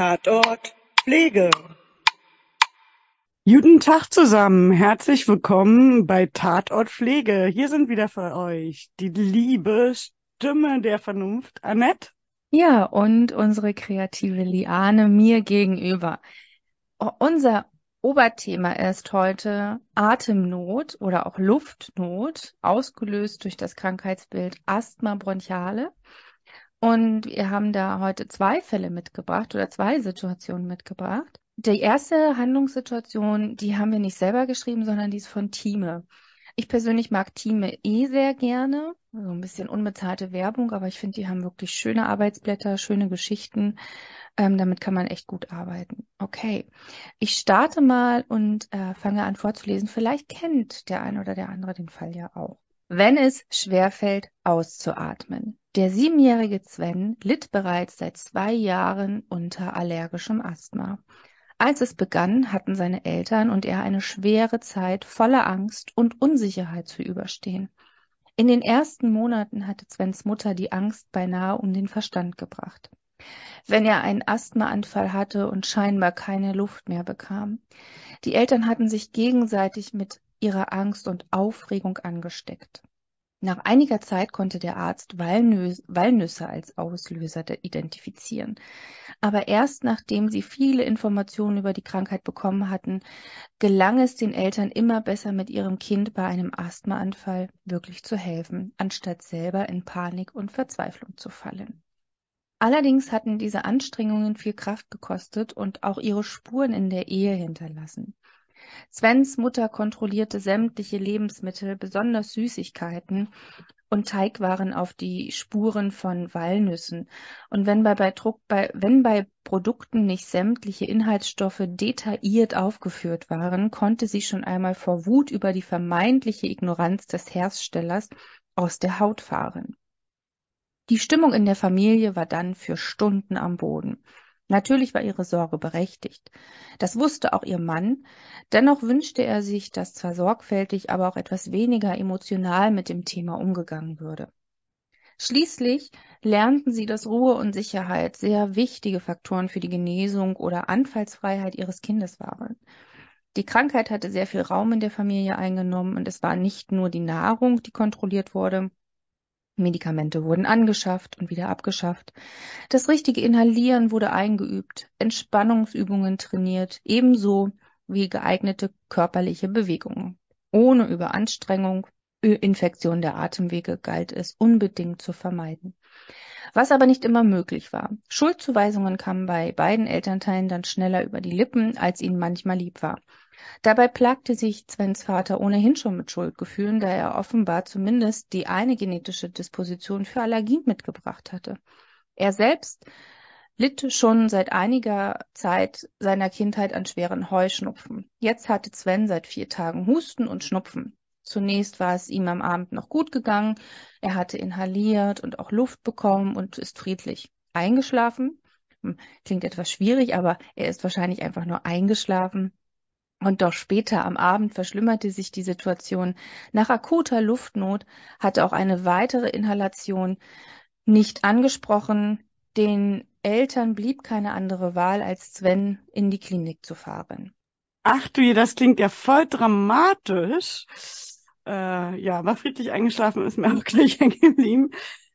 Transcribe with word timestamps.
Tatort 0.00 0.74
Pflege. 1.02 1.50
Guten 3.44 3.80
Tag 3.80 4.10
zusammen, 4.10 4.72
herzlich 4.72 5.28
willkommen 5.28 6.06
bei 6.06 6.24
Tatort 6.24 6.88
Pflege. 6.88 7.44
Hier 7.44 7.68
sind 7.68 7.90
wieder 7.90 8.08
für 8.08 8.34
euch 8.34 8.88
die 8.98 9.10
liebe 9.10 9.92
Stimme 9.94 10.80
der 10.80 10.98
Vernunft, 10.98 11.62
Annette. 11.62 12.08
Ja, 12.50 12.84
und 12.84 13.32
unsere 13.32 13.74
kreative 13.74 14.42
Liane 14.42 15.06
mir 15.06 15.42
gegenüber. 15.42 16.22
Unser 17.18 17.66
Oberthema 18.00 18.72
ist 18.72 19.12
heute 19.12 19.80
Atemnot 19.94 20.96
oder 21.00 21.26
auch 21.26 21.36
Luftnot, 21.36 22.54
ausgelöst 22.62 23.44
durch 23.44 23.58
das 23.58 23.76
Krankheitsbild 23.76 24.56
Asthma 24.64 25.14
bronchiale. 25.16 25.92
Und 26.80 27.26
wir 27.26 27.50
haben 27.50 27.72
da 27.72 28.00
heute 28.00 28.26
zwei 28.26 28.62
Fälle 28.62 28.90
mitgebracht 28.90 29.54
oder 29.54 29.68
zwei 29.68 30.00
Situationen 30.00 30.66
mitgebracht. 30.66 31.38
Die 31.56 31.78
erste 31.78 32.38
Handlungssituation, 32.38 33.56
die 33.56 33.76
haben 33.76 33.92
wir 33.92 33.98
nicht 33.98 34.16
selber 34.16 34.46
geschrieben, 34.46 34.86
sondern 34.86 35.10
die 35.10 35.18
ist 35.18 35.28
von 35.28 35.50
Thieme. 35.50 36.06
Ich 36.56 36.68
persönlich 36.68 37.10
mag 37.10 37.34
Thieme 37.34 37.78
eh 37.82 38.06
sehr 38.06 38.34
gerne. 38.34 38.94
So 39.12 39.30
ein 39.30 39.42
bisschen 39.42 39.68
unbezahlte 39.68 40.32
Werbung, 40.32 40.72
aber 40.72 40.86
ich 40.86 40.98
finde, 40.98 41.16
die 41.16 41.28
haben 41.28 41.42
wirklich 41.42 41.72
schöne 41.72 42.06
Arbeitsblätter, 42.06 42.78
schöne 42.78 43.10
Geschichten. 43.10 43.78
Ähm, 44.38 44.56
damit 44.56 44.80
kann 44.80 44.94
man 44.94 45.06
echt 45.06 45.26
gut 45.26 45.50
arbeiten. 45.50 46.06
Okay, 46.18 46.66
ich 47.18 47.32
starte 47.32 47.82
mal 47.82 48.24
und 48.28 48.72
äh, 48.72 48.94
fange 48.94 49.24
an 49.24 49.36
vorzulesen. 49.36 49.88
Vielleicht 49.88 50.30
kennt 50.30 50.88
der 50.88 51.02
ein 51.02 51.18
oder 51.18 51.34
der 51.34 51.50
andere 51.50 51.74
den 51.74 51.90
Fall 51.90 52.16
ja 52.16 52.34
auch. 52.34 52.58
Wenn 52.88 53.18
es 53.18 53.44
schwerfällt, 53.50 54.30
auszuatmen. 54.44 55.59
Der 55.76 55.88
siebenjährige 55.88 56.60
Sven 56.64 57.16
litt 57.22 57.52
bereits 57.52 57.96
seit 57.96 58.16
zwei 58.16 58.52
Jahren 58.52 59.22
unter 59.28 59.76
allergischem 59.76 60.40
Asthma. 60.40 60.98
Als 61.58 61.80
es 61.80 61.94
begann, 61.94 62.52
hatten 62.52 62.74
seine 62.74 63.04
Eltern 63.04 63.50
und 63.50 63.64
er 63.64 63.80
eine 63.80 64.00
schwere 64.00 64.58
Zeit 64.58 65.04
voller 65.04 65.46
Angst 65.46 65.92
und 65.96 66.20
Unsicherheit 66.20 66.88
zu 66.88 67.02
überstehen. 67.02 67.68
In 68.34 68.48
den 68.48 68.62
ersten 68.62 69.12
Monaten 69.12 69.68
hatte 69.68 69.86
Svens 69.88 70.24
Mutter 70.24 70.54
die 70.54 70.72
Angst 70.72 71.12
beinahe 71.12 71.58
um 71.58 71.72
den 71.72 71.86
Verstand 71.86 72.36
gebracht. 72.36 72.90
Wenn 73.68 73.86
er 73.86 74.00
einen 74.00 74.26
Asthmaanfall 74.26 75.12
hatte 75.12 75.48
und 75.48 75.66
scheinbar 75.66 76.10
keine 76.10 76.52
Luft 76.52 76.88
mehr 76.88 77.04
bekam. 77.04 77.60
Die 78.24 78.34
Eltern 78.34 78.66
hatten 78.66 78.88
sich 78.88 79.12
gegenseitig 79.12 79.94
mit 79.94 80.20
ihrer 80.40 80.72
Angst 80.72 81.06
und 81.06 81.26
Aufregung 81.30 81.98
angesteckt. 81.98 82.82
Nach 83.42 83.58
einiger 83.64 84.02
Zeit 84.02 84.32
konnte 84.32 84.58
der 84.58 84.76
Arzt 84.76 85.18
Walnüsse, 85.18 85.82
Walnüsse 85.86 86.46
als 86.46 86.76
Auslöser 86.76 87.44
identifizieren. 87.62 88.56
Aber 89.22 89.48
erst 89.48 89.82
nachdem 89.82 90.28
sie 90.28 90.42
viele 90.42 90.82
Informationen 90.82 91.56
über 91.56 91.72
die 91.72 91.82
Krankheit 91.82 92.22
bekommen 92.22 92.68
hatten, 92.68 93.00
gelang 93.58 93.98
es 93.98 94.16
den 94.16 94.34
Eltern 94.34 94.70
immer 94.70 95.00
besser 95.00 95.32
mit 95.32 95.48
ihrem 95.48 95.78
Kind 95.78 96.12
bei 96.12 96.24
einem 96.24 96.52
Asthmaanfall 96.54 97.48
wirklich 97.64 98.02
zu 98.02 98.16
helfen, 98.16 98.74
anstatt 98.76 99.22
selber 99.22 99.70
in 99.70 99.86
Panik 99.86 100.34
und 100.34 100.52
Verzweiflung 100.52 101.16
zu 101.16 101.30
fallen. 101.30 101.82
Allerdings 102.58 103.10
hatten 103.10 103.38
diese 103.38 103.64
Anstrengungen 103.64 104.36
viel 104.36 104.52
Kraft 104.52 104.90
gekostet 104.90 105.54
und 105.54 105.82
auch 105.82 105.96
ihre 105.96 106.24
Spuren 106.24 106.74
in 106.74 106.90
der 106.90 107.08
Ehe 107.08 107.34
hinterlassen. 107.34 108.14
Svens 108.92 109.36
Mutter 109.36 109.68
kontrollierte 109.68 110.40
sämtliche 110.40 110.98
Lebensmittel, 110.98 111.76
besonders 111.76 112.32
Süßigkeiten 112.32 113.28
und 113.90 114.08
Teigwaren 114.08 114.72
auf 114.72 114.92
die 114.92 115.32
Spuren 115.32 115.90
von 115.90 116.32
Walnüssen. 116.32 117.08
Und 117.50 117.66
wenn 117.66 117.82
bei, 117.82 117.94
bei, 117.94 118.12
Druck, 118.12 118.40
bei, 118.46 118.70
wenn 118.72 119.02
bei 119.02 119.26
Produkten 119.42 120.06
nicht 120.06 120.26
sämtliche 120.26 120.84
Inhaltsstoffe 120.84 121.62
detailliert 121.66 122.56
aufgeführt 122.56 123.28
waren, 123.28 123.70
konnte 123.70 124.06
sie 124.06 124.22
schon 124.22 124.44
einmal 124.44 124.74
vor 124.74 125.06
Wut 125.06 125.30
über 125.30 125.52
die 125.52 125.62
vermeintliche 125.62 126.46
Ignoranz 126.46 127.06
des 127.06 127.34
Herstellers 127.34 128.08
aus 128.54 128.78
der 128.78 129.00
Haut 129.00 129.20
fahren. 129.20 129.76
Die 130.88 130.98
Stimmung 130.98 131.32
in 131.32 131.44
der 131.44 131.56
Familie 131.56 132.16
war 132.16 132.26
dann 132.26 132.54
für 132.54 132.76
Stunden 132.76 133.36
am 133.36 133.56
Boden. 133.56 134.02
Natürlich 134.50 134.94
war 134.94 135.02
ihre 135.02 135.24
Sorge 135.24 135.58
berechtigt. 135.58 136.32
Das 136.80 136.98
wusste 136.98 137.34
auch 137.34 137.44
ihr 137.44 137.60
Mann. 137.60 138.04
Dennoch 138.50 138.82
wünschte 138.82 139.22
er 139.22 139.42
sich, 139.42 139.70
dass 139.70 139.94
zwar 139.94 140.12
sorgfältig, 140.12 140.90
aber 140.90 141.08
auch 141.08 141.16
etwas 141.16 141.52
weniger 141.52 141.96
emotional 141.96 142.72
mit 142.72 142.88
dem 142.88 143.04
Thema 143.04 143.36
umgegangen 143.36 144.00
würde. 144.00 144.32
Schließlich 145.18 145.92
lernten 146.22 146.72
sie, 146.72 146.84
dass 146.84 147.06
Ruhe 147.06 147.34
und 147.34 147.52
Sicherheit 147.52 148.16
sehr 148.16 148.56
wichtige 148.56 148.98
Faktoren 148.98 149.48
für 149.48 149.60
die 149.60 149.68
Genesung 149.68 150.34
oder 150.34 150.68
Anfallsfreiheit 150.68 151.54
ihres 151.54 151.80
Kindes 151.80 152.18
waren. 152.18 152.58
Die 153.36 153.46
Krankheit 153.46 153.90
hatte 153.90 154.10
sehr 154.10 154.26
viel 154.26 154.40
Raum 154.40 154.72
in 154.72 154.80
der 154.80 154.90
Familie 154.90 155.38
eingenommen 155.38 155.96
und 155.96 156.08
es 156.08 156.24
war 156.24 156.34
nicht 156.34 156.72
nur 156.72 156.90
die 156.90 156.98
Nahrung, 156.98 157.62
die 157.62 157.70
kontrolliert 157.70 158.34
wurde, 158.34 158.72
Medikamente 159.60 160.24
wurden 160.24 160.46
angeschafft 160.46 161.18
und 161.18 161.30
wieder 161.30 161.48
abgeschafft. 161.48 162.12
Das 162.68 162.88
richtige 162.88 163.20
Inhalieren 163.20 163.90
wurde 163.90 164.12
eingeübt, 164.12 164.90
Entspannungsübungen 164.98 166.18
trainiert, 166.18 166.80
ebenso 166.84 167.50
wie 167.86 168.08
geeignete 168.08 168.72
körperliche 168.88 169.48
Bewegungen. 169.48 170.18
Ohne 170.52 170.86
Überanstrengung, 170.86 171.86
Infektion 172.22 173.00
der 173.00 173.16
Atemwege 173.16 173.78
galt 173.78 174.12
es 174.12 174.34
unbedingt 174.38 175.00
zu 175.00 175.12
vermeiden. 175.12 175.74
Was 176.52 176.72
aber 176.72 176.86
nicht 176.86 177.04
immer 177.04 177.22
möglich 177.22 177.72
war. 177.72 177.90
Schuldzuweisungen 178.08 178.96
kamen 178.96 179.26
bei 179.26 179.52
beiden 179.52 179.86
Elternteilen 179.86 180.48
dann 180.48 180.64
schneller 180.64 181.04
über 181.04 181.20
die 181.20 181.30
Lippen, 181.30 181.78
als 181.78 182.00
ihnen 182.00 182.18
manchmal 182.18 182.58
lieb 182.58 182.82
war. 182.82 183.00
Dabei 183.62 183.88
plagte 183.88 184.34
sich 184.34 184.64
Svens 184.70 185.04
Vater 185.04 185.40
ohnehin 185.40 185.76
schon 185.76 185.96
mit 185.96 186.10
Schuldgefühlen, 186.10 186.80
da 186.80 186.88
er 186.88 187.14
offenbar 187.16 187.64
zumindest 187.64 188.32
die 188.32 188.46
eine 188.46 188.76
genetische 188.76 189.28
Disposition 189.28 190.04
für 190.04 190.22
Allergien 190.22 190.62
mitgebracht 190.66 191.32
hatte. 191.32 191.56
Er 192.16 192.32
selbst 192.32 192.84
litt 193.56 193.92
schon 193.92 194.28
seit 194.28 194.52
einiger 194.52 195.20
Zeit 195.34 195.88
seiner 195.98 196.30
Kindheit 196.30 196.72
an 196.72 196.86
schweren 196.86 197.30
Heuschnupfen. 197.30 198.10
Jetzt 198.18 198.48
hatte 198.48 198.70
Sven 198.72 199.06
seit 199.06 199.26
vier 199.26 199.48
Tagen 199.48 199.86
Husten 199.86 200.26
und 200.26 200.44
Schnupfen. 200.44 200.96
Zunächst 201.22 201.78
war 201.78 201.94
es 201.94 202.08
ihm 202.08 202.26
am 202.28 202.42
Abend 202.42 202.72
noch 202.72 202.88
gut 202.88 203.12
gegangen. 203.12 203.54
Er 204.00 204.14
hatte 204.14 204.38
inhaliert 204.38 205.20
und 205.20 205.38
auch 205.38 205.52
Luft 205.52 205.82
bekommen 205.84 206.36
und 206.36 206.58
ist 206.58 206.78
friedlich 206.78 207.30
eingeschlafen. 207.52 208.40
Hm, 208.82 208.96
klingt 209.24 209.44
etwas 209.44 209.70
schwierig, 209.70 210.14
aber 210.14 210.38
er 210.56 210.68
ist 210.68 210.82
wahrscheinlich 210.82 211.22
einfach 211.22 211.44
nur 211.44 211.66
eingeschlafen. 211.66 212.52
Und 213.22 213.42
doch 213.42 213.52
später 213.52 214.04
am 214.04 214.16
Abend 214.16 214.54
verschlimmerte 214.54 215.10
sich 215.10 215.30
die 215.30 215.42
Situation. 215.42 216.14
Nach 216.52 216.70
akuter 216.70 217.20
Luftnot 217.20 217.84
hatte 218.18 218.44
auch 218.44 218.52
eine 218.52 218.86
weitere 218.86 219.28
Inhalation 219.28 220.16
nicht 220.86 221.22
angesprochen. 221.22 222.22
Den 222.56 223.04
Eltern 223.22 223.74
blieb 223.74 224.02
keine 224.02 224.32
andere 224.32 224.74
Wahl, 224.74 225.02
als 225.02 225.34
Sven 225.34 225.80
in 225.92 226.10
die 226.10 226.18
Klinik 226.18 226.64
zu 226.64 226.74
fahren. 226.74 227.32
Ach 227.82 228.08
du, 228.08 228.32
das 228.32 228.54
klingt 228.54 228.80
ja 228.80 228.88
voll 228.88 229.26
dramatisch. 229.26 230.66
Äh, 231.46 232.00
ja, 232.00 232.24
war 232.24 232.36
friedlich 232.36 232.72
eingeschlafen, 232.72 233.24
ist 233.24 233.36
mir 233.36 233.52
auch 233.54 233.64
gleich 233.64 234.00
hängen 234.00 234.18
geblieben. 234.18 234.70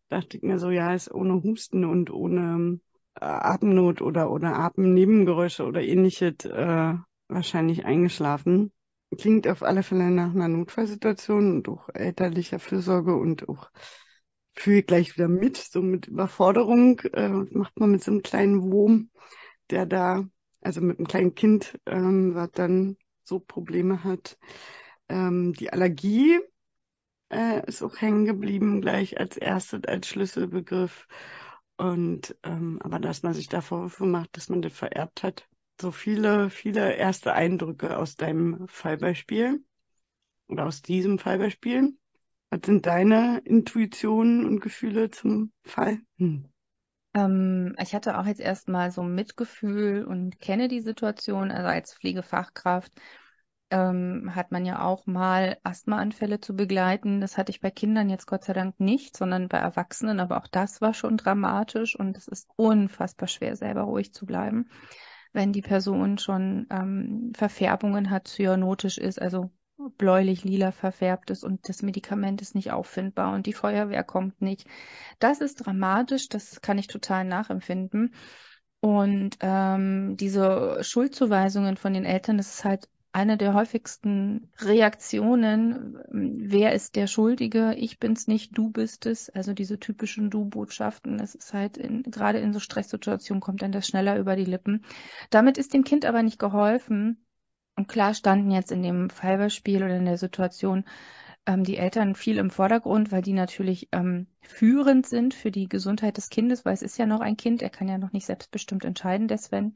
Dachte 0.10 0.38
ich 0.38 0.44
mir 0.44 0.60
so, 0.60 0.70
ja, 0.70 0.94
ist 0.94 1.12
ohne 1.12 1.42
Husten 1.42 1.86
und 1.86 2.12
ohne 2.12 2.80
äh, 3.16 3.26
Atemnot 3.26 4.02
oder, 4.02 4.30
oder 4.30 4.56
Atemnebengeräusche 4.56 5.66
oder 5.66 5.82
ähnliches 5.82 6.46
äh, 6.46 6.94
wahrscheinlich 7.28 7.86
eingeschlafen. 7.86 8.72
Klingt 9.18 9.48
auf 9.48 9.64
alle 9.64 9.84
Fälle 9.84 10.10
nach 10.12 10.34
einer 10.34 10.48
Notfallsituation 10.48 11.58
und 11.58 11.70
auch 11.70 11.90
elterlicher 11.94 12.60
Fürsorge 12.60 13.16
und 13.16 13.48
auch 13.48 13.70
fühle 14.54 14.80
ich 14.80 14.88
gleich 14.88 15.16
wieder 15.16 15.28
mit, 15.28 15.58
so 15.58 15.82
mit 15.82 16.08
Überforderung. 16.08 17.00
Äh, 17.14 17.30
macht 17.30 17.80
man 17.80 17.92
mit 17.92 18.04
so 18.04 18.12
einem 18.12 18.24
kleinen 18.24 18.62
Wurm, 18.72 19.10
der 19.70 19.86
da, 19.86 20.26
also 20.62 20.82
mit 20.82 20.98
einem 20.98 21.08
kleinen 21.08 21.36
Kind, 21.36 21.80
ähm, 21.86 22.36
was 22.36 22.52
dann 22.52 22.98
so 23.24 23.40
Probleme 23.40 24.04
hat. 24.04 24.38
Ähm, 25.10 25.54
die 25.54 25.72
Allergie 25.72 26.40
äh, 27.30 27.66
ist 27.68 27.84
auch 27.84 28.00
hängen 28.02 28.26
geblieben, 28.26 28.82
gleich 28.82 29.20
als 29.20 29.38
erstes, 29.38 29.82
als 29.86 30.08
Schlüsselbegriff. 30.08 31.08
Und 31.78 32.36
ähm, 32.44 32.80
aber 32.82 33.00
dass 33.00 33.24
man 33.24 33.34
sich 33.34 33.48
da 33.50 33.62
Vorwürfe 33.62 34.06
macht, 34.06 34.38
dass 34.38 34.50
man 34.50 34.62
das 34.62 34.74
vererbt 34.74 35.24
hat, 35.24 35.48
so 35.80 35.92
viele, 35.92 36.50
viele 36.50 36.94
erste 36.94 37.34
Eindrücke 37.34 37.98
aus 37.98 38.16
deinem 38.16 38.68
Fallbeispiel 38.68 39.64
oder 40.48 40.66
aus 40.66 40.82
diesem 40.82 41.20
Fallbeispiel. 41.20 41.98
Was 42.50 42.62
sind 42.66 42.86
deine 42.86 43.42
Intuitionen 43.44 44.46
und 44.46 44.60
Gefühle 44.60 45.12
zum 45.12 45.52
Fall? 45.64 46.00
Hm. 46.18 46.50
Ähm, 47.14 47.76
ich 47.82 47.96
hatte 47.96 48.18
auch 48.18 48.26
jetzt 48.26 48.42
erstmal 48.42 48.92
so 48.92 49.04
Mitgefühl 49.04 50.06
und 50.06 50.40
kenne 50.40 50.68
die 50.68 50.82
Situation, 50.82 51.52
also 51.52 51.68
als 51.68 51.96
Pflegefachkraft 51.96 52.92
ähm, 53.72 54.32
hat 54.36 54.52
man 54.52 54.66
ja 54.66 54.84
auch 54.84 55.08
mal 55.08 55.58
Asthmaanfälle 55.64 56.40
zu 56.40 56.56
begleiten. 56.56 57.22
Das 57.22 57.38
hatte 57.38 57.50
ich 57.52 57.62
bei 57.62 57.72
Kindern 57.72 58.10
jetzt 58.10 58.28
Gott 58.28 58.44
sei 58.44 58.54
Dank 58.54 58.80
nicht, 58.80 59.18
sondern 59.18 59.48
bei 59.48 59.58
Erwachsenen. 59.58 60.20
Aber 60.20 60.38
auch 60.38 60.48
das 60.48 60.82
war 60.82 60.94
schon 60.94 61.18
dramatisch 61.18 61.96
und 61.96 62.18
es 62.18 62.28
ist 62.28 62.48
unfassbar 62.56 63.28
schwer, 63.28 63.56
selber 63.56 63.82
ruhig 63.82 64.14
zu 64.14 64.26
bleiben, 64.26 64.70
wenn 65.36 65.54
die 65.54 65.62
Person 65.62 66.18
schon 66.18 66.68
ähm, 66.72 67.34
Verfärbungen 67.36 68.10
hat, 68.10 68.28
cyanotisch 68.28 68.98
ist, 68.98 69.22
also 69.22 69.52
bläulich-lila 69.98 70.72
verfärbt 70.72 71.30
ist 71.30 71.44
und 71.44 71.68
das 71.68 71.82
Medikament 71.82 72.42
ist 72.42 72.56
nicht 72.56 72.72
auffindbar 72.72 73.34
und 73.34 73.46
die 73.46 73.54
Feuerwehr 73.54 74.04
kommt 74.04 74.42
nicht. 74.42 74.68
Das 75.20 75.42
ist 75.42 75.66
dramatisch, 75.66 76.30
das 76.30 76.62
kann 76.62 76.78
ich 76.78 76.88
total 76.88 77.26
nachempfinden. 77.26 78.14
Und 78.80 79.38
ähm, 79.42 80.16
diese 80.18 80.78
Schuldzuweisungen 80.82 81.76
von 81.76 81.94
den 81.94 82.06
Eltern, 82.06 82.38
das 82.38 82.56
ist 82.56 82.66
halt 82.66 82.88
eine 83.16 83.38
der 83.38 83.54
häufigsten 83.54 84.52
Reaktionen, 84.60 85.98
wer 86.12 86.74
ist 86.74 86.98
der 86.98 87.08
Schuldige, 87.08 87.74
ich 87.76 87.98
bin's 87.98 88.28
nicht, 88.28 88.58
du 88.58 88.70
bist 88.70 89.06
es, 89.06 89.30
also 89.30 89.54
diese 89.54 89.80
typischen 89.80 90.30
Du-Botschaften, 90.30 91.18
das 91.18 91.34
ist 91.34 91.54
halt 91.54 91.78
in, 91.78 92.04
gerade 92.04 92.40
in 92.40 92.52
so 92.52 92.60
Stresssituationen 92.60 93.40
kommt 93.40 93.62
dann 93.62 93.72
das 93.72 93.88
schneller 93.88 94.20
über 94.20 94.36
die 94.36 94.44
Lippen. 94.44 94.84
Damit 95.30 95.58
ist 95.58 95.74
dem 95.74 95.86
Kind 95.86 96.04
aber 96.06 96.24
nicht 96.24 96.40
geholfen, 96.40 97.26
und 97.78 97.88
klar 97.88 98.14
standen 98.14 98.52
jetzt 98.52 98.72
in 98.72 98.84
dem 98.84 99.10
Fallbeispiel 99.10 99.84
oder 99.84 99.96
in 99.96 100.06
der 100.06 100.18
Situation 100.18 100.84
ähm, 101.46 101.64
die 101.64 101.78
Eltern 101.78 102.16
viel 102.16 102.38
im 102.38 102.50
Vordergrund, 102.50 103.14
weil 103.14 103.22
die 103.22 103.34
natürlich 103.34 103.88
ähm, 103.94 104.28
führend 104.42 105.06
sind 105.06 105.34
für 105.34 105.52
die 105.52 105.70
Gesundheit 105.70 106.18
des 106.18 106.30
Kindes, 106.30 106.66
weil 106.66 106.74
es 106.74 106.82
ist 106.82 106.98
ja 106.98 107.06
noch 107.06 107.22
ein 107.22 107.38
Kind, 107.38 107.62
er 107.62 107.70
kann 107.70 107.88
ja 107.88 107.98
noch 107.98 108.12
nicht 108.12 108.26
selbstbestimmt 108.26 108.84
entscheiden, 108.84 109.30
der 109.30 109.38
Sven. 109.38 109.76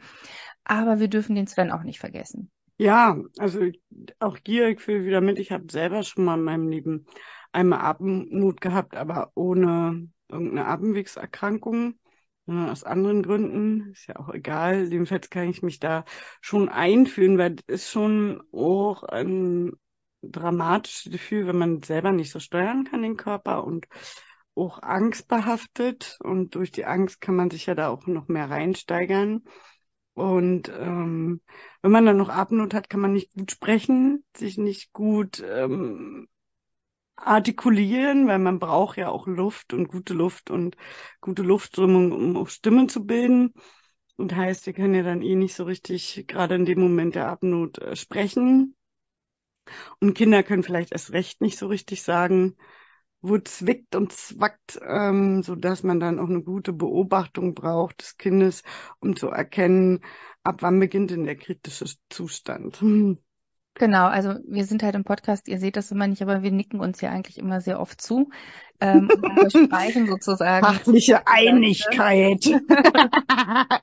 Aber 0.65 0.99
wir 0.99 1.07
dürfen 1.07 1.35
den 1.35 1.47
Sven 1.47 1.71
auch 1.71 1.83
nicht 1.83 1.99
vergessen. 1.99 2.51
Ja, 2.79 3.17
also 3.37 3.59
auch 4.19 4.37
ich 4.45 4.79
fühle 4.79 5.03
wieder 5.05 5.19
mit, 5.19 5.37
ich 5.37 5.51
habe 5.51 5.69
selber 5.69 6.01
schon 6.03 6.23
mal 6.23 6.35
in 6.35 6.43
meinem 6.45 6.69
Leben 6.69 7.05
einmal 7.51 7.81
Atemnot 7.81 8.61
gehabt, 8.61 8.95
aber 8.95 9.31
ohne 9.35 10.07
irgendeine 10.29 10.65
Atemwegserkrankung 10.65 11.99
aus 12.47 12.85
anderen 12.85 13.21
Gründen, 13.21 13.91
ist 13.91 14.07
ja 14.07 14.15
auch 14.15 14.29
egal. 14.29 14.91
Jedenfalls 14.91 15.29
kann 15.29 15.49
ich 15.49 15.61
mich 15.61 15.79
da 15.79 16.05
schon 16.41 16.69
einfühlen, 16.69 17.37
weil 17.37 17.57
es 17.67 17.83
ist 17.83 17.91
schon 17.91 18.41
auch 18.53 19.03
ein 19.03 19.73
dramatisches 20.21 21.11
Gefühl, 21.11 21.47
wenn 21.47 21.57
man 21.57 21.83
selber 21.83 22.13
nicht 22.13 22.31
so 22.31 22.39
steuern 22.39 22.85
kann, 22.85 23.01
den 23.01 23.17
Körper 23.17 23.65
und 23.65 23.87
auch 24.55 24.81
angstbehaftet. 24.81 26.17
Und 26.23 26.55
durch 26.55 26.71
die 26.71 26.85
Angst 26.85 27.19
kann 27.19 27.35
man 27.35 27.51
sich 27.51 27.65
ja 27.65 27.75
da 27.75 27.89
auch 27.89 28.07
noch 28.07 28.29
mehr 28.29 28.49
reinsteigern. 28.49 29.43
Und 30.19 30.67
ähm, 30.67 31.39
wenn 31.81 31.91
man 31.91 32.05
dann 32.05 32.17
noch 32.17 32.27
Atemnot 32.27 32.73
hat, 32.73 32.89
kann 32.89 32.99
man 32.99 33.13
nicht 33.13 33.31
gut 33.31 33.51
sprechen, 33.51 34.25
sich 34.35 34.57
nicht 34.57 34.91
gut 34.91 35.41
ähm, 35.47 36.27
artikulieren, 37.15 38.27
weil 38.27 38.39
man 38.39 38.59
braucht 38.59 38.97
ja 38.97 39.07
auch 39.07 39.27
Luft 39.27 39.73
und 39.73 39.87
gute 39.87 40.13
Luft 40.13 40.51
und 40.51 40.75
gute 41.21 41.41
Luftströmung, 41.41 42.11
um 42.11 42.35
auch 42.35 42.49
Stimmen 42.49 42.89
zu 42.89 43.05
bilden. 43.05 43.53
Und 44.17 44.35
heißt, 44.35 44.65
wir 44.65 44.73
können 44.73 44.93
ja 44.93 45.03
dann 45.03 45.21
eh 45.21 45.35
nicht 45.35 45.55
so 45.55 45.63
richtig 45.63 46.25
gerade 46.27 46.55
in 46.55 46.65
dem 46.65 46.81
Moment 46.81 47.15
der 47.15 47.29
Abnot 47.29 47.77
äh, 47.77 47.95
sprechen. 47.95 48.75
Und 50.01 50.15
Kinder 50.15 50.43
können 50.43 50.63
vielleicht 50.63 50.91
erst 50.91 51.13
recht 51.13 51.39
nicht 51.39 51.57
so 51.57 51.67
richtig 51.67 52.03
sagen, 52.03 52.57
wo 53.21 53.37
zwickt 53.37 53.95
und 53.95 54.13
zwackt, 54.13 54.79
ähm, 54.87 55.43
so 55.43 55.55
dass 55.55 55.83
man 55.83 55.99
dann 55.99 56.19
auch 56.19 56.29
eine 56.29 56.41
gute 56.41 56.73
Beobachtung 56.73 57.53
braucht 57.53 58.01
des 58.01 58.17
Kindes, 58.17 58.63
um 58.99 59.15
zu 59.15 59.27
erkennen, 59.27 60.01
ab 60.43 60.57
wann 60.61 60.79
beginnt 60.79 61.11
denn 61.11 61.25
der 61.25 61.35
kritische 61.35 61.85
Zustand. 62.09 62.81
Genau, 63.75 64.07
also 64.07 64.35
wir 64.47 64.65
sind 64.65 64.83
halt 64.83 64.95
im 64.95 65.03
Podcast, 65.03 65.47
ihr 65.47 65.59
seht 65.59 65.77
das 65.77 65.91
immer 65.91 66.07
nicht, 66.07 66.21
aber 66.21 66.43
wir 66.43 66.51
nicken 66.51 66.79
uns 66.79 67.01
ja 67.01 67.11
eigentlich 67.11 67.37
immer 67.37 67.61
sehr 67.61 67.79
oft 67.79 68.01
zu 68.01 68.29
ähm, 68.81 69.09
und 69.09 69.51
versprechen 69.51 70.07
sozusagen. 70.09 70.65
Fachliche 70.65 71.25
Einigkeit. 71.27 72.43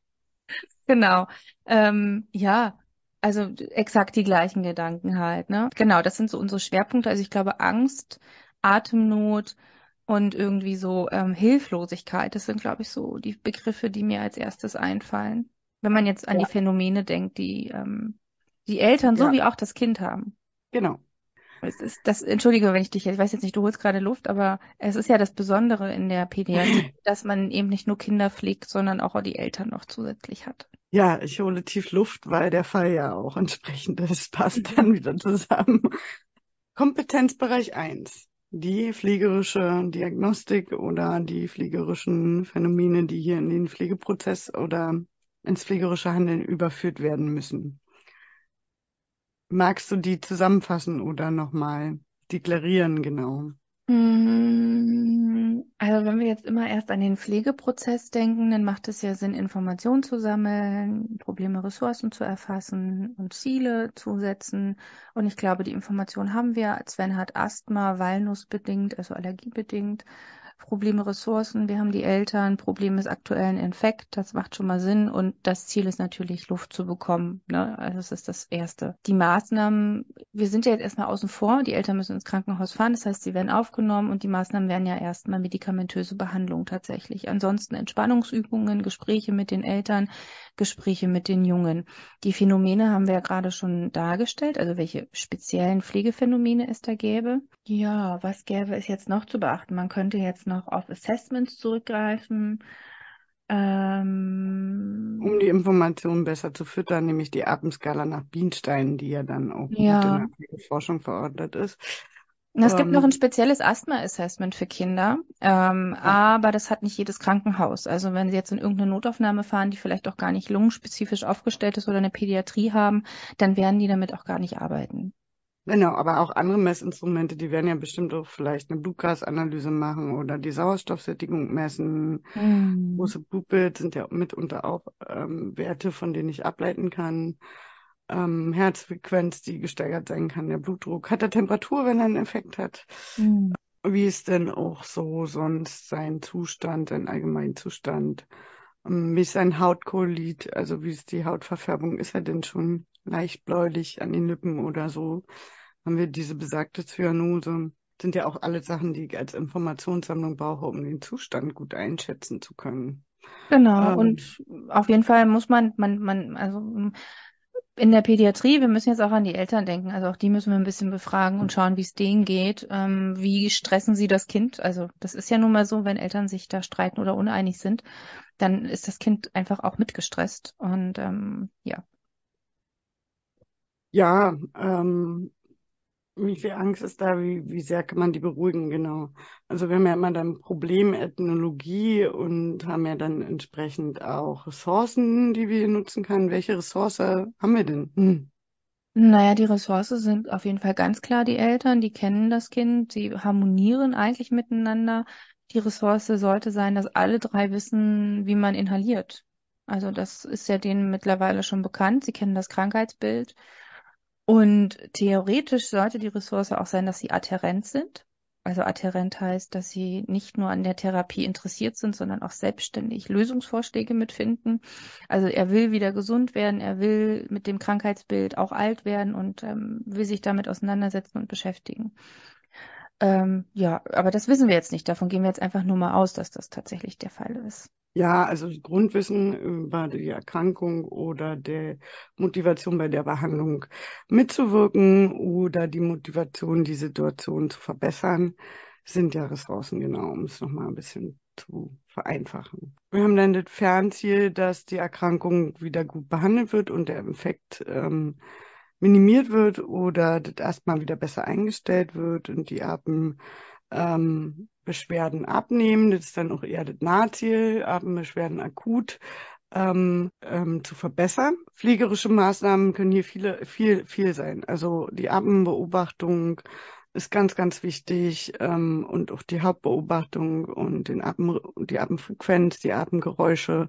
genau. 0.86 1.26
Ähm, 1.66 2.28
ja, 2.32 2.78
also 3.22 3.50
exakt 3.70 4.16
die 4.16 4.24
gleichen 4.24 4.62
Gedanken 4.62 5.18
halt. 5.18 5.50
Ne? 5.50 5.70
Genau, 5.74 6.02
das 6.02 6.16
sind 6.16 6.30
so 6.30 6.38
unsere 6.38 6.60
Schwerpunkte. 6.60 7.08
Also 7.08 7.22
ich 7.22 7.30
glaube, 7.30 7.60
Angst, 7.60 8.20
Atemnot 8.62 9.56
und 10.06 10.34
irgendwie 10.34 10.76
so 10.76 11.08
ähm, 11.10 11.34
Hilflosigkeit, 11.34 12.34
das 12.34 12.46
sind, 12.46 12.60
glaube 12.60 12.82
ich, 12.82 12.88
so 12.88 13.18
die 13.18 13.36
Begriffe, 13.36 13.90
die 13.90 14.02
mir 14.02 14.20
als 14.20 14.36
erstes 14.36 14.76
einfallen. 14.76 15.50
Wenn 15.82 15.92
man 15.92 16.06
jetzt 16.06 16.28
an 16.28 16.38
ja. 16.38 16.46
die 16.46 16.50
Phänomene 16.50 17.04
denkt, 17.04 17.38
die 17.38 17.68
ähm, 17.68 18.18
die 18.66 18.80
Eltern 18.80 19.16
ja. 19.16 19.32
wie 19.32 19.42
auch 19.42 19.54
das 19.54 19.74
Kind 19.74 20.00
haben. 20.00 20.36
Genau. 20.72 20.98
Es 21.62 21.80
ist 21.80 22.00
das, 22.04 22.22
entschuldige, 22.22 22.72
wenn 22.72 22.82
ich 22.82 22.90
dich, 22.90 23.06
ich 23.06 23.18
weiß 23.18 23.32
jetzt 23.32 23.42
nicht, 23.42 23.56
du 23.56 23.62
holst 23.62 23.80
gerade 23.80 23.98
Luft, 23.98 24.28
aber 24.28 24.60
es 24.78 24.94
ist 24.94 25.08
ja 25.08 25.18
das 25.18 25.32
Besondere 25.32 25.92
in 25.92 26.08
der 26.08 26.26
Pädiatrie, 26.26 26.92
dass 27.04 27.24
man 27.24 27.50
eben 27.50 27.68
nicht 27.68 27.86
nur 27.86 27.96
Kinder 27.96 28.30
pflegt, 28.30 28.68
sondern 28.68 29.00
auch 29.00 29.20
die 29.22 29.36
Eltern 29.36 29.70
noch 29.70 29.84
zusätzlich 29.84 30.46
hat. 30.46 30.68
Ja, 30.90 31.20
ich 31.20 31.40
hole 31.40 31.64
tief 31.64 31.92
Luft, 31.92 32.28
weil 32.28 32.50
der 32.50 32.64
Fall 32.64 32.92
ja 32.92 33.14
auch 33.14 33.36
entsprechend 33.36 34.00
ist. 34.00 34.32
Passt 34.32 34.60
dann 34.76 34.92
wieder 34.92 35.16
zusammen. 35.16 35.82
Kompetenzbereich 36.74 37.74
1. 37.74 38.28
Die 38.50 38.92
pflegerische 38.92 39.84
Diagnostik 39.88 40.72
oder 40.72 41.20
die 41.20 41.48
pflegerischen 41.48 42.44
Phänomene, 42.44 43.06
die 43.06 43.20
hier 43.20 43.38
in 43.38 43.50
den 43.50 43.68
Pflegeprozess 43.68 44.52
oder 44.54 45.00
ins 45.42 45.64
pflegerische 45.64 46.12
Handeln 46.12 46.42
überführt 46.42 47.00
werden 47.00 47.26
müssen. 47.26 47.80
Magst 49.48 49.90
du 49.90 49.96
die 49.96 50.20
zusammenfassen 50.20 51.00
oder 51.00 51.30
nochmal 51.30 52.00
deklarieren 52.32 53.02
genau? 53.02 53.52
Mm, 53.88 55.62
also 55.78 56.04
wenn 56.04 56.18
wir 56.18 56.26
jetzt 56.26 56.44
immer 56.44 56.68
erst 56.68 56.90
an 56.90 56.98
den 57.00 57.16
Pflegeprozess 57.16 58.10
denken, 58.10 58.50
dann 58.50 58.64
macht 58.64 58.88
es 58.88 59.00
ja 59.02 59.14
Sinn, 59.14 59.32
Informationen 59.34 60.02
zu 60.02 60.18
sammeln, 60.18 61.18
Probleme, 61.18 61.62
Ressourcen 61.62 62.10
zu 62.10 62.24
erfassen 62.24 63.14
und 63.16 63.32
Ziele 63.32 63.92
zu 63.94 64.18
setzen. 64.18 64.76
Und 65.14 65.26
ich 65.26 65.36
glaube, 65.36 65.62
die 65.62 65.70
Informationen 65.72 66.34
haben 66.34 66.56
wir. 66.56 66.80
Sven 66.88 67.16
hat 67.16 67.36
Asthma, 67.36 67.98
Walnussbedingt, 68.00 68.98
also 68.98 69.14
allergiebedingt. 69.14 70.04
Probleme 70.58 71.06
Ressourcen, 71.06 71.68
wir 71.68 71.78
haben 71.78 71.92
die 71.92 72.02
Eltern, 72.02 72.56
Problem 72.56 72.96
des 72.96 73.06
aktuellen 73.06 73.58
Infekt, 73.58 74.16
das 74.16 74.32
macht 74.32 74.56
schon 74.56 74.66
mal 74.66 74.80
Sinn 74.80 75.08
und 75.08 75.34
das 75.42 75.66
Ziel 75.66 75.86
ist 75.86 75.98
natürlich 75.98 76.48
Luft 76.48 76.72
zu 76.72 76.86
bekommen. 76.86 77.42
Ne? 77.46 77.78
Also 77.78 77.98
das 77.98 78.12
ist 78.12 78.28
das 78.28 78.44
Erste. 78.46 78.96
Die 79.06 79.14
Maßnahmen, 79.14 80.06
wir 80.32 80.48
sind 80.48 80.66
ja 80.66 80.72
jetzt 80.72 80.82
erstmal 80.82 81.06
außen 81.06 81.28
vor, 81.28 81.62
die 81.62 81.74
Eltern 81.74 81.96
müssen 81.96 82.14
ins 82.14 82.24
Krankenhaus 82.24 82.72
fahren, 82.72 82.92
das 82.92 83.06
heißt, 83.06 83.22
sie 83.22 83.34
werden 83.34 83.50
aufgenommen 83.50 84.10
und 84.10 84.22
die 84.22 84.28
Maßnahmen 84.28 84.68
werden 84.68 84.86
ja 84.86 84.96
erstmal 84.98 85.40
medikamentöse 85.40 86.16
Behandlung 86.16 86.64
tatsächlich. 86.64 87.28
Ansonsten 87.28 87.74
Entspannungsübungen, 87.74 88.82
Gespräche 88.82 89.32
mit 89.32 89.50
den 89.50 89.62
Eltern, 89.62 90.10
Gespräche 90.56 91.06
mit 91.06 91.28
den 91.28 91.44
Jungen. 91.44 91.84
Die 92.24 92.32
Phänomene 92.32 92.90
haben 92.90 93.06
wir 93.06 93.14
ja 93.14 93.20
gerade 93.20 93.50
schon 93.50 93.92
dargestellt, 93.92 94.58
also 94.58 94.76
welche 94.76 95.08
speziellen 95.12 95.82
Pflegephänomene 95.82 96.68
es 96.68 96.80
da 96.80 96.94
gäbe. 96.94 97.40
Ja, 97.66 98.22
was 98.22 98.44
gäbe 98.44 98.76
es 98.76 98.86
jetzt 98.86 99.08
noch 99.08 99.24
zu 99.24 99.40
beachten? 99.40 99.74
Man 99.74 99.88
könnte 99.88 100.18
jetzt 100.18 100.46
noch 100.46 100.68
auf 100.68 100.88
Assessments 100.88 101.58
zurückgreifen. 101.58 102.62
Ähm, 103.48 105.20
um 105.22 105.38
die 105.38 105.48
Informationen 105.48 106.24
besser 106.24 106.52
zu 106.52 106.64
füttern, 106.64 107.06
nämlich 107.06 107.30
die 107.30 107.44
Atemskala 107.44 108.04
nach 108.04 108.24
Bienstein, 108.24 108.98
die 108.98 109.08
ja 109.08 109.22
dann 109.22 109.52
auch 109.52 109.68
ja. 109.70 110.16
in 110.16 110.46
der 110.50 110.58
Forschung 110.66 111.00
verordnet 111.00 111.54
ist. 111.54 111.78
Es 112.58 112.74
gibt 112.74 112.90
noch 112.90 113.00
ähm. 113.00 113.10
ein 113.10 113.12
spezielles 113.12 113.60
Asthma-Assessment 113.60 114.54
für 114.54 114.66
Kinder, 114.66 115.18
ähm, 115.42 115.94
aber 116.00 116.52
das 116.52 116.70
hat 116.70 116.82
nicht 116.82 116.96
jedes 116.96 117.18
Krankenhaus. 117.18 117.86
Also 117.86 118.14
wenn 118.14 118.30
Sie 118.30 118.36
jetzt 118.36 118.50
in 118.50 118.58
irgendeine 118.58 118.90
Notaufnahme 118.90 119.44
fahren, 119.44 119.70
die 119.70 119.76
vielleicht 119.76 120.08
auch 120.08 120.16
gar 120.16 120.32
nicht 120.32 120.48
lungenspezifisch 120.48 121.24
aufgestellt 121.24 121.76
ist 121.76 121.86
oder 121.86 121.98
eine 121.98 122.10
Pädiatrie 122.10 122.72
haben, 122.72 123.04
dann 123.36 123.58
werden 123.58 123.78
die 123.78 123.88
damit 123.88 124.14
auch 124.14 124.24
gar 124.24 124.38
nicht 124.38 124.58
arbeiten. 124.58 125.12
Genau, 125.66 125.94
aber 125.94 126.20
auch 126.20 126.30
andere 126.30 126.58
Messinstrumente, 126.58 127.36
die 127.36 127.50
werden 127.50 127.66
ja 127.66 127.74
bestimmt 127.74 128.14
auch 128.14 128.26
vielleicht 128.26 128.70
eine 128.70 128.80
Blutgasanalyse 128.80 129.70
machen 129.70 130.16
oder 130.16 130.38
die 130.38 130.52
Sauerstoffsättigung 130.52 131.52
messen. 131.52 132.24
Mhm. 132.34 132.96
Große 132.96 133.18
Blutbild 133.20 133.78
sind 133.78 133.94
ja 133.94 134.06
mitunter 134.10 134.64
auch 134.64 134.86
ähm, 135.08 135.56
Werte, 135.58 135.92
von 135.92 136.14
denen 136.14 136.28
ich 136.28 136.46
ableiten 136.46 136.90
kann 136.90 137.36
ähm, 138.08 138.52
Herzfrequenz, 138.52 139.42
die 139.42 139.58
gesteigert 139.58 140.08
sein 140.08 140.28
kann, 140.28 140.48
der 140.48 140.58
Blutdruck, 140.58 141.10
hat 141.10 141.22
er 141.22 141.30
Temperatur, 141.30 141.86
wenn 141.86 141.98
er 141.98 142.06
einen 142.06 142.16
Effekt 142.16 142.58
hat. 142.58 142.86
Mhm. 143.16 143.52
Wie 143.84 144.04
ist 144.04 144.28
denn 144.28 144.50
auch 144.50 144.84
so 144.84 145.26
sonst 145.26 145.88
sein 145.88 146.22
Zustand, 146.22 146.88
sein 146.88 147.08
Allgemeinzustand? 147.08 148.22
Ähm, 148.22 148.36
wie 148.88 149.20
ist 149.20 149.32
sein 149.32 149.58
Hautkolorit, 149.58 150.54
also 150.54 150.82
wie 150.82 150.90
ist 150.90 151.12
die 151.12 151.24
Hautverfärbung? 151.24 151.98
Ist 151.98 152.14
er 152.14 152.20
denn 152.20 152.42
schon 152.42 152.86
leicht 153.04 153.44
bläulich 153.44 154.02
an 154.02 154.12
den 154.12 154.28
Lippen 154.28 154.64
oder 154.64 154.88
so? 154.88 155.24
Haben 155.84 155.98
wir 155.98 156.06
diese 156.06 156.34
besagte 156.34 156.84
Zyanose? 156.84 157.72
Sind 158.00 158.14
ja 158.14 158.26
auch 158.26 158.42
alle 158.42 158.62
Sachen, 158.62 158.92
die 158.92 159.06
ich 159.06 159.16
als 159.16 159.34
Informationssammlung 159.34 160.36
brauche, 160.36 160.66
um 160.66 160.82
den 160.82 161.00
Zustand 161.00 161.54
gut 161.54 161.74
einschätzen 161.74 162.42
zu 162.42 162.54
können. 162.54 163.04
Genau, 163.48 163.92
ähm, 163.92 163.98
und 163.98 164.42
auf 164.68 164.88
jeden 164.88 165.04
Fall 165.04 165.26
muss 165.26 165.48
man, 165.48 165.72
man, 165.76 165.98
man, 165.98 166.36
also 166.36 166.60
in 167.76 167.92
der 167.92 168.00
Pädiatrie, 168.02 168.60
wir 168.60 168.68
müssen 168.68 168.88
jetzt 168.88 169.02
auch 169.02 169.10
an 169.10 169.24
die 169.24 169.34
Eltern 169.34 169.66
denken, 169.66 169.90
also 169.90 170.08
auch 170.08 170.16
die 170.16 170.30
müssen 170.30 170.50
wir 170.50 170.58
ein 170.58 170.64
bisschen 170.64 170.90
befragen 170.90 171.40
und 171.40 171.52
schauen, 171.52 171.76
wie 171.76 171.82
es 171.82 171.92
denen 171.92 172.24
geht. 172.24 172.66
Ähm, 172.70 173.14
wie 173.18 173.50
stressen 173.50 173.94
sie 173.94 174.08
das 174.08 174.26
Kind? 174.26 174.60
Also 174.60 174.88
das 174.98 175.14
ist 175.14 175.30
ja 175.30 175.36
nun 175.36 175.52
mal 175.52 175.66
so, 175.66 175.84
wenn 175.84 175.98
Eltern 175.98 176.26
sich 176.26 176.48
da 176.48 176.62
streiten 176.62 177.00
oder 177.00 177.14
uneinig 177.14 177.58
sind, 177.58 177.82
dann 178.38 178.64
ist 178.64 178.88
das 178.88 178.98
Kind 178.98 179.30
einfach 179.34 179.60
auch 179.60 179.76
mitgestresst. 179.76 180.54
Und 180.56 180.98
ähm, 180.98 181.50
ja. 181.64 181.84
Ja, 183.92 184.36
ähm, 184.58 185.30
wie 186.16 186.36
viel 186.36 186.52
Angst 186.52 186.82
ist 186.82 187.00
da? 187.00 187.20
Wie, 187.20 187.48
wie 187.48 187.60
sehr 187.60 187.82
kann 187.82 187.98
man 187.98 188.12
die 188.12 188.20
beruhigen? 188.20 188.70
Genau. 188.70 189.10
Also 189.48 189.68
wir 189.68 189.76
haben 189.76 189.86
ja 189.86 189.92
immer 189.92 190.10
dann 190.10 190.40
Problemethnologie 190.40 192.06
und 192.06 192.66
haben 192.66 192.86
ja 192.86 192.96
dann 192.96 193.22
entsprechend 193.22 194.02
auch 194.02 194.46
Ressourcen, 194.46 195.34
die 195.34 195.48
wir 195.48 195.68
nutzen 195.68 196.02
können. 196.02 196.30
Welche 196.30 196.56
Ressource 196.56 196.98
haben 197.00 197.54
wir 197.54 197.64
denn? 197.64 197.92
Hm. 197.94 198.30
Naja, 198.94 199.34
die 199.34 199.44
Ressourcen 199.44 199.98
sind 199.98 200.32
auf 200.32 200.46
jeden 200.46 200.58
Fall 200.58 200.72
ganz 200.72 201.02
klar 201.02 201.24
die 201.26 201.36
Eltern, 201.36 201.82
die 201.82 201.92
kennen 201.92 202.30
das 202.30 202.48
Kind, 202.48 202.92
sie 202.92 203.12
harmonieren 203.12 203.94
eigentlich 203.94 204.30
miteinander. 204.30 205.04
Die 205.50 205.58
Ressource 205.58 206.06
sollte 206.06 206.50
sein, 206.50 206.74
dass 206.74 206.86
alle 206.86 207.18
drei 207.18 207.50
wissen, 207.50 208.24
wie 208.26 208.34
man 208.34 208.54
inhaliert. 208.54 209.22
Also 209.66 209.90
das 209.90 210.24
ist 210.24 210.48
ja 210.48 210.56
denen 210.56 210.90
mittlerweile 210.90 211.42
schon 211.42 211.60
bekannt. 211.60 212.04
Sie 212.04 212.12
kennen 212.12 212.34
das 212.34 212.48
Krankheitsbild. 212.48 213.34
Und 214.26 214.78
theoretisch 214.92 215.68
sollte 215.68 215.98
die 215.98 216.08
Ressource 216.08 216.52
auch 216.52 216.66
sein, 216.66 216.84
dass 216.84 216.98
sie 216.98 217.10
adherent 217.10 217.64
sind. 217.64 218.04
Also 218.42 218.62
adherent 218.62 219.20
heißt, 219.20 219.54
dass 219.54 219.70
sie 219.70 220.04
nicht 220.06 220.38
nur 220.38 220.50
an 220.50 220.62
der 220.62 220.76
Therapie 220.76 221.24
interessiert 221.24 221.76
sind, 221.76 221.96
sondern 221.96 222.22
auch 222.22 222.30
selbstständig 222.30 223.08
Lösungsvorschläge 223.08 223.92
mitfinden. 223.92 224.60
Also 225.08 225.26
er 225.26 225.50
will 225.50 225.72
wieder 225.72 225.92
gesund 225.92 226.36
werden, 226.36 226.60
er 226.60 226.78
will 226.78 227.26
mit 227.28 227.48
dem 227.48 227.58
Krankheitsbild 227.58 228.38
auch 228.38 228.52
alt 228.52 228.84
werden 228.84 229.16
und 229.16 229.42
ähm, 229.42 229.82
will 229.84 230.04
sich 230.04 230.20
damit 230.20 230.48
auseinandersetzen 230.48 231.18
und 231.18 231.28
beschäftigen. 231.28 231.92
Ähm, 233.00 233.44
ja, 233.52 233.82
aber 233.92 234.10
das 234.10 234.28
wissen 234.28 234.48
wir 234.48 234.54
jetzt 234.54 234.72
nicht. 234.72 234.88
Davon 234.88 235.08
gehen 235.08 235.22
wir 235.22 235.28
jetzt 235.28 235.42
einfach 235.42 235.62
nur 235.62 235.76
mal 235.76 235.94
aus, 235.94 236.12
dass 236.12 236.30
das 236.30 236.48
tatsächlich 236.48 236.98
der 236.98 237.10
Fall 237.10 237.36
ist. 237.46 237.70
Ja, 237.94 238.24
also 238.24 238.50
Grundwissen 238.62 239.32
über 239.38 239.88
die 239.88 240.08
Erkrankung 240.08 240.84
oder 240.84 241.34
der 241.34 241.78
Motivation 242.16 242.76
bei 242.76 242.88
der 242.88 243.02
Behandlung 243.02 243.64
mitzuwirken 244.08 245.12
oder 245.12 245.66
die 245.66 245.80
Motivation, 245.80 246.62
die 246.62 246.74
Situation 246.74 247.48
zu 247.48 247.58
verbessern, 247.58 248.34
sind 248.84 249.14
ja 249.14 249.24
Ressourcen, 249.26 249.80
genau, 249.80 250.10
um 250.10 250.24
es 250.24 250.40
nochmal 250.40 250.68
ein 250.68 250.74
bisschen 250.74 251.18
zu 251.36 251.78
vereinfachen. 251.88 252.76
Wir 252.90 253.02
haben 253.02 253.16
dann 253.16 253.32
das 253.32 253.44
Fernziel, 253.48 254.30
dass 254.30 254.66
die 254.66 254.76
Erkrankung 254.76 255.60
wieder 255.60 255.84
gut 255.84 256.08
behandelt 256.08 256.52
wird 256.52 256.70
und 256.70 256.88
der 256.90 256.98
Infekt 256.98 257.64
ähm, 257.66 258.16
minimiert 258.80 259.30
wird 259.30 259.58
oder 259.58 260.20
das 260.20 260.34
erstmal 260.38 260.80
wieder 260.80 260.96
besser 260.96 261.26
eingestellt 261.26 261.94
wird 261.94 262.28
und 262.28 262.50
die 262.50 262.62
Atembeschwerden 262.62 263.18
ähm, 265.20 265.24
abnehmen. 265.26 265.90
Das 265.90 266.06
ist 266.06 266.16
dann 266.16 266.32
auch 266.32 266.42
eher 266.42 266.64
das 266.64 266.76
Nahziel, 266.80 267.64
Atembeschwerden 267.64 268.40
akut 268.40 268.98
ähm, 269.52 270.10
ähm, 270.22 270.64
zu 270.64 270.74
verbessern. 270.74 271.36
Pflegerische 271.54 272.08
Maßnahmen 272.08 272.72
können 272.74 272.92
hier 272.92 273.04
viele, 273.04 273.44
viel, 273.46 273.86
viel 273.86 274.14
sein. 274.14 274.44
Also 274.44 274.88
die 274.92 275.10
Atembeobachtung 275.10 276.40
ist 276.92 277.10
ganz, 277.10 277.34
ganz 277.34 277.62
wichtig 277.62 278.32
ähm, 278.40 278.86
und 278.88 279.12
auch 279.12 279.22
die 279.22 279.42
Hauptbeobachtung 279.42 280.46
und 280.46 280.88
den 280.88 281.02
Atem, 281.02 281.40
die 281.56 281.78
Atemfrequenz, 281.78 282.60
die 282.60 282.72
Atemgeräusche 282.72 283.68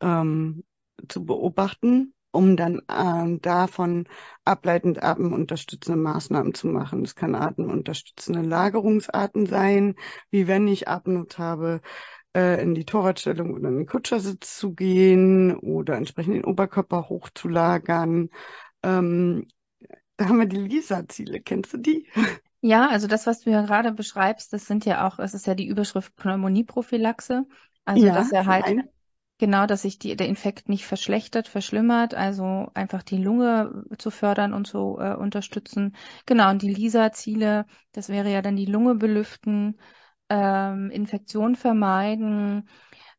ähm, 0.00 0.64
zu 1.08 1.24
beobachten 1.24 2.14
um 2.30 2.56
dann 2.56 2.80
äh, 2.88 3.38
davon 3.40 4.06
ableitend 4.44 5.02
atemunterstützende 5.02 5.98
Maßnahmen 5.98 6.54
zu 6.54 6.66
machen. 6.68 7.02
Es 7.04 7.14
kann 7.14 7.34
atemunterstützende 7.34 8.42
Lagerungsarten 8.42 9.46
sein, 9.46 9.94
wie 10.30 10.46
wenn 10.46 10.68
ich 10.68 10.88
Atemnot 10.88 11.38
habe, 11.38 11.80
äh, 12.36 12.62
in 12.62 12.74
die 12.74 12.84
Torwartstellung 12.84 13.54
oder 13.54 13.68
in 13.68 13.78
den 13.78 13.86
Kutschersitz 13.86 14.58
zu 14.58 14.74
gehen 14.74 15.56
oder 15.56 15.96
entsprechend 15.96 16.34
den 16.34 16.44
Oberkörper 16.44 17.08
hochzulagern. 17.08 18.30
Ähm, 18.82 19.46
da 20.16 20.28
haben 20.28 20.38
wir 20.38 20.46
die 20.46 20.56
Lisa-Ziele. 20.56 21.40
Kennst 21.40 21.72
du 21.72 21.78
die? 21.78 22.08
Ja, 22.60 22.88
also 22.88 23.06
das, 23.06 23.26
was 23.26 23.40
du 23.40 23.50
ja 23.50 23.62
gerade 23.62 23.92
beschreibst, 23.92 24.52
das 24.52 24.66
sind 24.66 24.84
ja 24.84 25.06
auch, 25.06 25.20
es 25.20 25.32
ist 25.32 25.46
ja 25.46 25.54
die 25.54 25.68
Überschrift 25.68 26.16
Pneumonieprophylaxe. 26.16 27.44
Also, 27.84 28.06
ja, 28.06 28.14
dass 28.14 28.32
er 28.32 28.46
halt 28.46 28.66
Genau, 29.38 29.66
dass 29.66 29.82
sich 29.82 30.00
die, 30.00 30.16
der 30.16 30.26
Infekt 30.26 30.68
nicht 30.68 30.84
verschlechtert, 30.84 31.46
verschlimmert, 31.46 32.12
also 32.12 32.68
einfach 32.74 33.04
die 33.04 33.18
Lunge 33.18 33.84
zu 33.96 34.10
fördern 34.10 34.52
und 34.52 34.66
zu 34.66 34.98
äh, 34.98 35.14
unterstützen. 35.14 35.94
Genau, 36.26 36.50
und 36.50 36.62
die 36.62 36.74
LISA-Ziele, 36.74 37.64
das 37.92 38.08
wäre 38.08 38.32
ja 38.32 38.42
dann 38.42 38.56
die 38.56 38.66
Lunge 38.66 38.96
belüften, 38.96 39.78
ähm, 40.28 40.90
Infektion 40.90 41.54
vermeiden. 41.54 42.68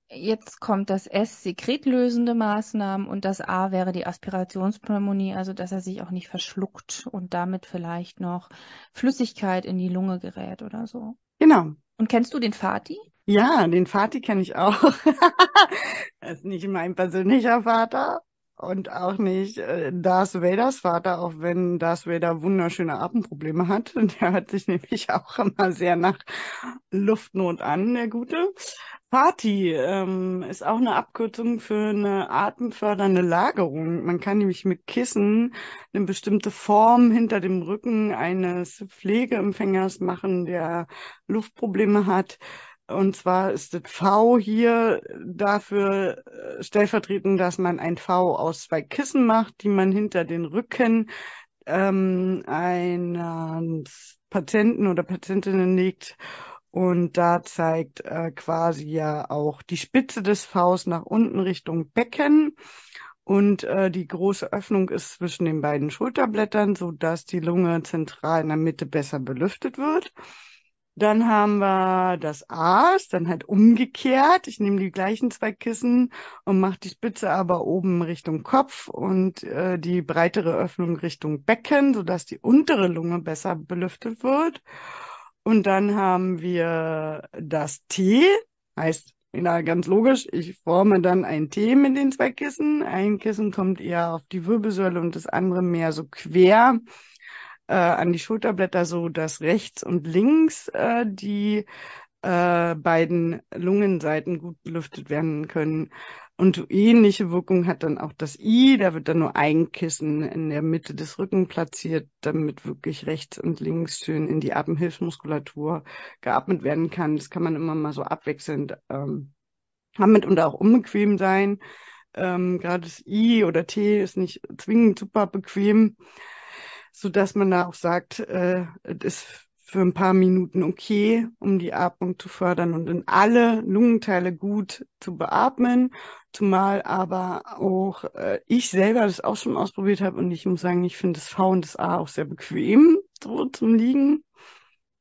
Jetzt 0.10 0.60
kommt 0.60 0.90
das 0.90 1.08
S, 1.08 1.42
sekretlösende 1.44 2.36
Maßnahmen 2.36 3.08
und 3.08 3.24
das 3.24 3.40
A 3.40 3.72
wäre 3.72 3.94
die 3.94 4.06
Aspirationspneumonie, 4.06 5.36
also 5.36 5.54
dass 5.54 5.72
er 5.72 5.80
sich 5.80 6.02
auch 6.02 6.12
nicht 6.12 6.28
verschluckt 6.28 7.08
und 7.10 7.34
damit 7.34 7.66
vielleicht 7.66 8.20
noch 8.20 8.50
Flüssigkeit 8.92 9.66
in 9.66 9.78
die 9.78 9.90
Lunge 9.90 10.20
gerät 10.20 10.64
oder 10.64 10.86
so. 10.86 11.16
Genau. 11.38 11.72
Und 11.98 12.10
kennst 12.10 12.34
du 12.34 12.40
den 12.40 12.54
Fati? 12.54 12.98
Ja, 13.30 13.68
den 13.68 13.86
Vati 13.86 14.22
kenne 14.22 14.42
ich 14.42 14.56
auch. 14.56 14.82
er 16.20 16.32
ist 16.32 16.46
nicht 16.46 16.68
mein 16.68 16.96
persönlicher 16.96 17.62
Vater 17.62 18.22
und 18.56 18.92
auch 18.92 19.20
nicht 19.20 19.60
äh, 19.60 19.92
Darth 19.94 20.42
Vaders 20.42 20.80
Vater, 20.80 21.20
auch 21.20 21.34
wenn 21.38 21.78
Darth 21.78 22.08
Vader 22.08 22.42
wunderschöne 22.42 23.00
Atemprobleme 23.00 23.68
hat. 23.68 23.94
Der 24.20 24.32
hört 24.32 24.50
sich 24.50 24.68
nämlich 24.68 25.12
auch 25.12 25.38
immer 25.38 25.72
sehr 25.72 25.96
nach 25.96 26.18
Luftnot 26.90 27.62
an, 27.62 27.94
der 27.94 28.08
Gute. 28.08 28.52
Vati 29.12 29.74
ähm, 29.74 30.42
ist 30.42 30.66
auch 30.66 30.78
eine 30.78 30.96
Abkürzung 30.96 31.60
für 31.60 31.90
eine 31.90 32.32
atemfördernde 32.32 33.22
Lagerung. 33.22 34.06
Man 34.06 34.20
kann 34.20 34.40
nämlich 34.40 34.66
mit 34.66 34.88
Kissen 34.88 35.54
eine 35.94 36.06
bestimmte 36.06 36.50
Form 36.50 37.12
hinter 37.12 37.40
dem 37.40 37.62
Rücken 37.62 38.12
eines 38.12 38.84
Pflegeempfängers 38.88 40.00
machen, 40.00 40.46
der 40.46 40.88
Luftprobleme 41.28 42.08
hat 42.08 42.40
und 42.90 43.16
zwar 43.16 43.52
ist 43.52 43.74
das 43.74 43.84
V 43.86 44.38
hier 44.38 45.02
dafür 45.26 46.24
äh, 46.28 46.64
stellvertretend, 46.64 47.40
dass 47.40 47.58
man 47.58 47.80
ein 47.80 47.98
V 47.98 48.36
aus 48.36 48.64
zwei 48.64 48.82
Kissen 48.82 49.26
macht, 49.26 49.64
die 49.64 49.70
man 49.70 49.92
hinter 49.92 50.26
den 50.26 50.46
Rücken 50.46 51.10
ähm, 51.66 52.44
eines 52.48 54.20
Patienten 54.30 54.88
oder 54.88 55.04
Patientinnen 55.04 55.76
legt. 55.76 56.18
Und 56.72 57.18
da 57.18 57.42
zeigt 57.42 58.02
äh, 58.02 58.32
quasi 58.32 58.88
ja 58.88 59.30
auch 59.30 59.62
die 59.64 59.78
Spitze 59.78 60.22
des 60.22 60.46
Vs 60.46 60.86
nach 60.86 61.04
unten 61.04 61.40
Richtung 61.40 61.92
Becken. 61.92 62.56
Und 63.24 63.64
äh, 63.64 63.92
die 63.92 64.08
große 64.08 64.52
Öffnung 64.52 64.90
ist 64.90 65.16
zwischen 65.16 65.46
den 65.46 65.62
beiden 65.62 65.92
Schulterblättern, 65.92 66.76
so 66.76 66.92
dass 66.92 67.26
die 67.26 67.40
Lunge 67.40 67.84
zentral 67.84 68.42
in 68.42 68.48
der 68.48 68.58
Mitte 68.58 68.86
besser 68.86 69.20
belüftet 69.20 69.78
wird. 69.78 70.12
Dann 71.00 71.28
haben 71.28 71.60
wir 71.60 72.18
das 72.18 72.50
A's, 72.50 73.08
dann 73.08 73.30
halt 73.30 73.46
umgekehrt. 73.46 74.48
Ich 74.48 74.60
nehme 74.60 74.82
die 74.82 74.92
gleichen 74.92 75.32
zwei 75.32 75.54
Kissen 75.54 76.12
und 76.44 76.60
mache 76.60 76.78
die 76.78 76.90
Spitze 76.90 77.30
aber 77.32 77.66
oben 77.66 78.02
Richtung 78.02 78.44
Kopf 78.44 78.90
und 78.90 79.44
äh, 79.44 79.80
die 79.80 80.02
breitere 80.02 80.54
Öffnung 80.54 80.98
Richtung 80.98 81.46
Becken, 81.46 81.94
sodass 81.94 82.26
die 82.26 82.40
untere 82.40 82.88
Lunge 82.90 83.20
besser 83.20 83.56
belüftet 83.56 84.24
wird. 84.24 84.62
Und 85.44 85.64
dann 85.64 85.96
haben 85.96 86.42
wir 86.42 87.30
das 87.32 87.80
T, 87.88 88.26
heißt 88.78 89.14
ja, 89.34 89.62
ganz 89.62 89.88
logisch. 89.88 90.28
Ich 90.34 90.60
forme 90.64 91.00
dann 91.00 91.24
ein 91.24 91.50
T 91.50 91.76
mit 91.76 91.96
den 91.96 92.12
zwei 92.12 92.32
Kissen. 92.32 92.84
Ein 92.84 93.20
Kissen 93.20 93.52
kommt 93.52 93.80
eher 93.80 94.16
auf 94.16 94.24
die 94.32 94.46
Wirbelsäule 94.46 95.00
und 95.00 95.16
das 95.16 95.28
andere 95.28 95.62
mehr 95.62 95.94
so 95.94 96.04
quer 96.10 96.80
äh, 97.70 97.74
an 97.74 98.12
die 98.12 98.20
Schulterblätter, 98.20 98.84
so 98.84 99.10
dass 99.10 99.42
rechts 99.42 99.84
und 99.84 100.08
links 100.08 100.70
äh, 100.70 101.06
die 101.08 101.66
äh, 102.24 102.76
beiden 102.76 103.42
Lungenseiten 103.54 104.40
gut 104.40 104.58
belüftet 104.64 105.10
werden 105.12 105.48
können. 105.48 105.92
Und 106.36 106.66
ähnliche 106.70 107.32
Wirkung 107.32 107.68
hat 107.68 107.84
dann 107.84 108.00
auch 108.00 108.14
das 108.14 108.40
I. 108.40 108.78
Da 108.78 108.94
wird 108.94 109.08
dann 109.08 109.20
nur 109.20 109.36
ein 109.36 109.72
Kissen 109.72 110.24
in 110.24 110.50
der 110.50 110.64
Mitte 110.64 110.96
des 110.96 111.20
Rücken 111.20 111.48
platziert, 111.48 112.10
damit 112.22 112.66
wirklich 112.66 113.06
rechts 113.06 113.38
und 113.38 113.60
links 113.60 114.00
schön 114.00 114.28
in 114.28 114.40
die 114.40 114.54
Atemhilfsmuskulatur 114.54 115.84
geatmet 116.22 116.64
werden 116.64 116.90
kann. 116.90 117.18
Das 117.18 117.30
kann 117.30 117.44
man 117.44 117.56
immer 117.56 117.76
mal 117.76 117.94
so 117.94 118.02
abwechselnd 118.02 118.78
ähm, 118.90 119.34
damit 119.96 120.26
und 120.26 120.40
auch 120.40 120.56
unbequem 120.56 121.20
sein. 121.20 121.60
Ähm, 122.16 122.58
Gerade 122.58 122.82
das 122.82 123.04
I 123.06 123.44
oder 123.44 123.68
T 123.68 124.02
ist 124.02 124.18
nicht 124.18 124.42
zwingend 124.58 124.98
super 124.98 125.28
bequem 125.28 125.98
so 127.00 127.10
dass 127.10 127.34
man 127.34 127.52
da 127.52 127.66
auch 127.66 127.74
sagt, 127.74 128.20
äh, 128.20 128.66
ist 129.02 129.26
für 129.56 129.80
ein 129.80 129.94
paar 129.94 130.14
Minuten 130.14 130.64
okay, 130.64 131.28
um 131.40 131.60
die 131.60 131.74
Atmung 131.74 132.18
zu 132.18 132.28
fördern 132.28 132.74
und 132.74 132.90
in 132.90 133.08
alle 133.08 133.62
Lungenteile 133.62 134.36
gut 134.36 134.86
zu 135.00 135.16
beatmen. 135.16 135.92
Zumal 136.34 136.82
aber 136.82 137.60
auch 137.60 138.04
äh, 138.16 138.42
ich 138.48 138.70
selber 138.70 139.02
das 139.02 139.22
auch 139.22 139.38
schon 139.38 139.56
ausprobiert 139.56 140.02
habe 140.02 140.18
und 140.18 140.32
ich 140.32 140.46
muss 140.46 140.62
sagen, 140.62 140.84
ich 140.84 140.98
finde 140.98 141.20
das 141.20 141.30
V 141.30 141.52
und 141.52 141.66
das 141.66 141.76
A 141.78 141.98
auch 141.98 142.08
sehr 142.08 142.26
bequem 142.26 142.98
so 143.24 143.46
zum 143.46 143.76
Liegen. 143.76 144.24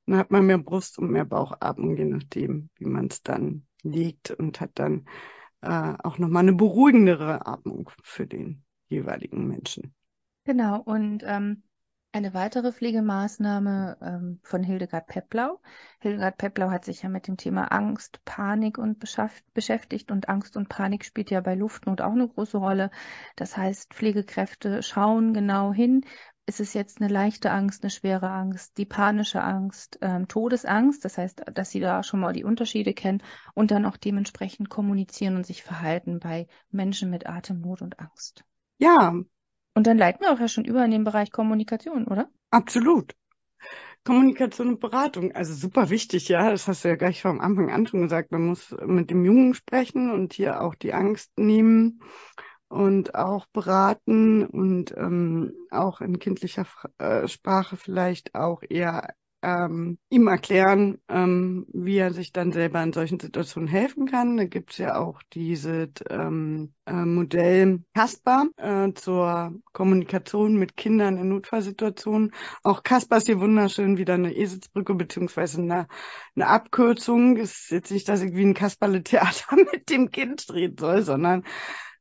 Dann 0.06 0.18
hat 0.18 0.30
man 0.30 0.46
mehr 0.46 0.58
Brust 0.58 0.98
und 0.98 1.10
mehr 1.10 1.24
Bauchatmung, 1.24 1.96
je 1.96 2.04
nachdem, 2.04 2.70
wie 2.76 2.86
man 2.86 3.06
es 3.06 3.22
dann 3.22 3.66
liegt 3.82 4.30
und 4.30 4.60
hat 4.60 4.72
dann 4.74 5.06
äh, 5.62 5.94
auch 6.02 6.18
nochmal 6.18 6.42
eine 6.42 6.54
beruhigendere 6.54 7.46
Atmung 7.46 7.90
für 8.02 8.26
den 8.26 8.62
jeweiligen 8.88 9.48
Menschen. 9.48 9.94
Genau, 10.44 10.80
und 10.80 11.22
ähm, 11.26 11.62
eine 12.12 12.34
weitere 12.34 12.72
Pflegemaßnahme 12.72 13.98
ähm, 14.00 14.40
von 14.42 14.62
Hildegard 14.62 15.06
Peplau. 15.06 15.60
Hildegard 16.00 16.38
Peplau 16.38 16.70
hat 16.70 16.84
sich 16.84 17.02
ja 17.02 17.08
mit 17.08 17.28
dem 17.28 17.36
Thema 17.36 17.70
Angst, 17.70 18.24
Panik 18.24 18.78
und 18.78 18.98
beschäftigt 18.98 20.10
und 20.10 20.28
Angst 20.28 20.56
und 20.56 20.68
Panik 20.68 21.04
spielt 21.04 21.30
ja 21.30 21.40
bei 21.40 21.54
Luftnot 21.54 22.00
auch 22.00 22.12
eine 22.12 22.28
große 22.28 22.56
Rolle. 22.56 22.90
Das 23.36 23.56
heißt, 23.56 23.92
Pflegekräfte 23.92 24.82
schauen 24.82 25.34
genau 25.34 25.72
hin, 25.72 26.04
ist 26.46 26.60
es 26.60 26.72
jetzt 26.72 27.02
eine 27.02 27.12
leichte 27.12 27.50
Angst, 27.50 27.82
eine 27.82 27.90
schwere 27.90 28.30
Angst, 28.30 28.78
die 28.78 28.86
panische 28.86 29.42
Angst, 29.42 29.98
ähm, 30.00 30.28
Todesangst. 30.28 31.04
Das 31.04 31.18
heißt, 31.18 31.42
dass 31.52 31.70
sie 31.70 31.80
da 31.80 32.02
schon 32.02 32.20
mal 32.20 32.32
die 32.32 32.44
Unterschiede 32.44 32.94
kennen 32.94 33.22
und 33.52 33.70
dann 33.70 33.84
auch 33.84 33.98
dementsprechend 33.98 34.70
kommunizieren 34.70 35.36
und 35.36 35.44
sich 35.44 35.62
verhalten 35.62 36.20
bei 36.20 36.46
Menschen 36.70 37.10
mit 37.10 37.26
Atemnot 37.26 37.82
und 37.82 38.00
Angst. 38.00 38.44
Ja. 38.78 39.12
Und 39.78 39.86
dann 39.86 39.96
leiten 39.96 40.22
wir 40.22 40.32
auch 40.32 40.40
ja 40.40 40.48
schon 40.48 40.64
über 40.64 40.84
in 40.84 40.90
den 40.90 41.04
Bereich 41.04 41.30
Kommunikation, 41.30 42.08
oder? 42.08 42.28
Absolut. 42.50 43.14
Kommunikation 44.04 44.70
und 44.70 44.80
Beratung, 44.80 45.30
also 45.36 45.54
super 45.54 45.88
wichtig, 45.88 46.28
ja. 46.28 46.50
Das 46.50 46.66
hast 46.66 46.82
du 46.82 46.88
ja 46.88 46.96
gleich 46.96 47.22
vom 47.22 47.40
Anfang 47.40 47.70
an 47.70 47.86
schon 47.86 48.02
gesagt. 48.02 48.32
Man 48.32 48.44
muss 48.44 48.74
mit 48.84 49.08
dem 49.08 49.24
Jungen 49.24 49.54
sprechen 49.54 50.10
und 50.10 50.32
hier 50.32 50.62
auch 50.62 50.74
die 50.74 50.94
Angst 50.94 51.30
nehmen 51.38 52.02
und 52.66 53.14
auch 53.14 53.46
beraten 53.52 54.44
und 54.44 54.96
ähm, 54.96 55.52
auch 55.70 56.00
in 56.00 56.18
kindlicher 56.18 56.66
äh, 56.98 57.28
Sprache 57.28 57.76
vielleicht 57.76 58.34
auch 58.34 58.62
eher 58.68 59.14
ähm, 59.42 59.98
ihm 60.10 60.26
erklären, 60.26 60.98
ähm, 61.08 61.66
wie 61.72 61.96
er 61.96 62.12
sich 62.12 62.32
dann 62.32 62.52
selber 62.52 62.82
in 62.82 62.92
solchen 62.92 63.20
Situationen 63.20 63.68
helfen 63.68 64.06
kann. 64.06 64.36
Da 64.36 64.44
gibt's 64.44 64.78
ja 64.78 64.98
auch 64.98 65.22
dieses 65.32 65.90
ähm, 66.10 66.74
äh, 66.86 66.92
Modell 66.92 67.84
Casper 67.94 68.46
äh, 68.56 68.92
zur 68.94 69.52
Kommunikation 69.72 70.56
mit 70.56 70.76
Kindern 70.76 71.18
in 71.18 71.28
Notfallsituationen. 71.28 72.32
Auch 72.62 72.82
Casper 72.82 73.18
ist 73.18 73.26
hier 73.26 73.40
wunderschön 73.40 73.96
wieder 73.96 74.14
eine 74.14 74.34
Eselsbrücke 74.34 74.94
beziehungsweise 74.94 75.60
eine, 75.62 75.86
eine 76.34 76.46
Abkürzung. 76.48 77.36
Ist 77.36 77.70
jetzt 77.70 77.90
nicht, 77.90 78.08
dass 78.08 78.22
ich 78.22 78.34
wie 78.34 78.44
ein 78.44 78.54
Kasperle-Theater 78.54 79.56
mit 79.72 79.90
dem 79.90 80.10
Kind 80.10 80.48
drehen 80.48 80.76
soll, 80.78 81.02
sondern 81.02 81.44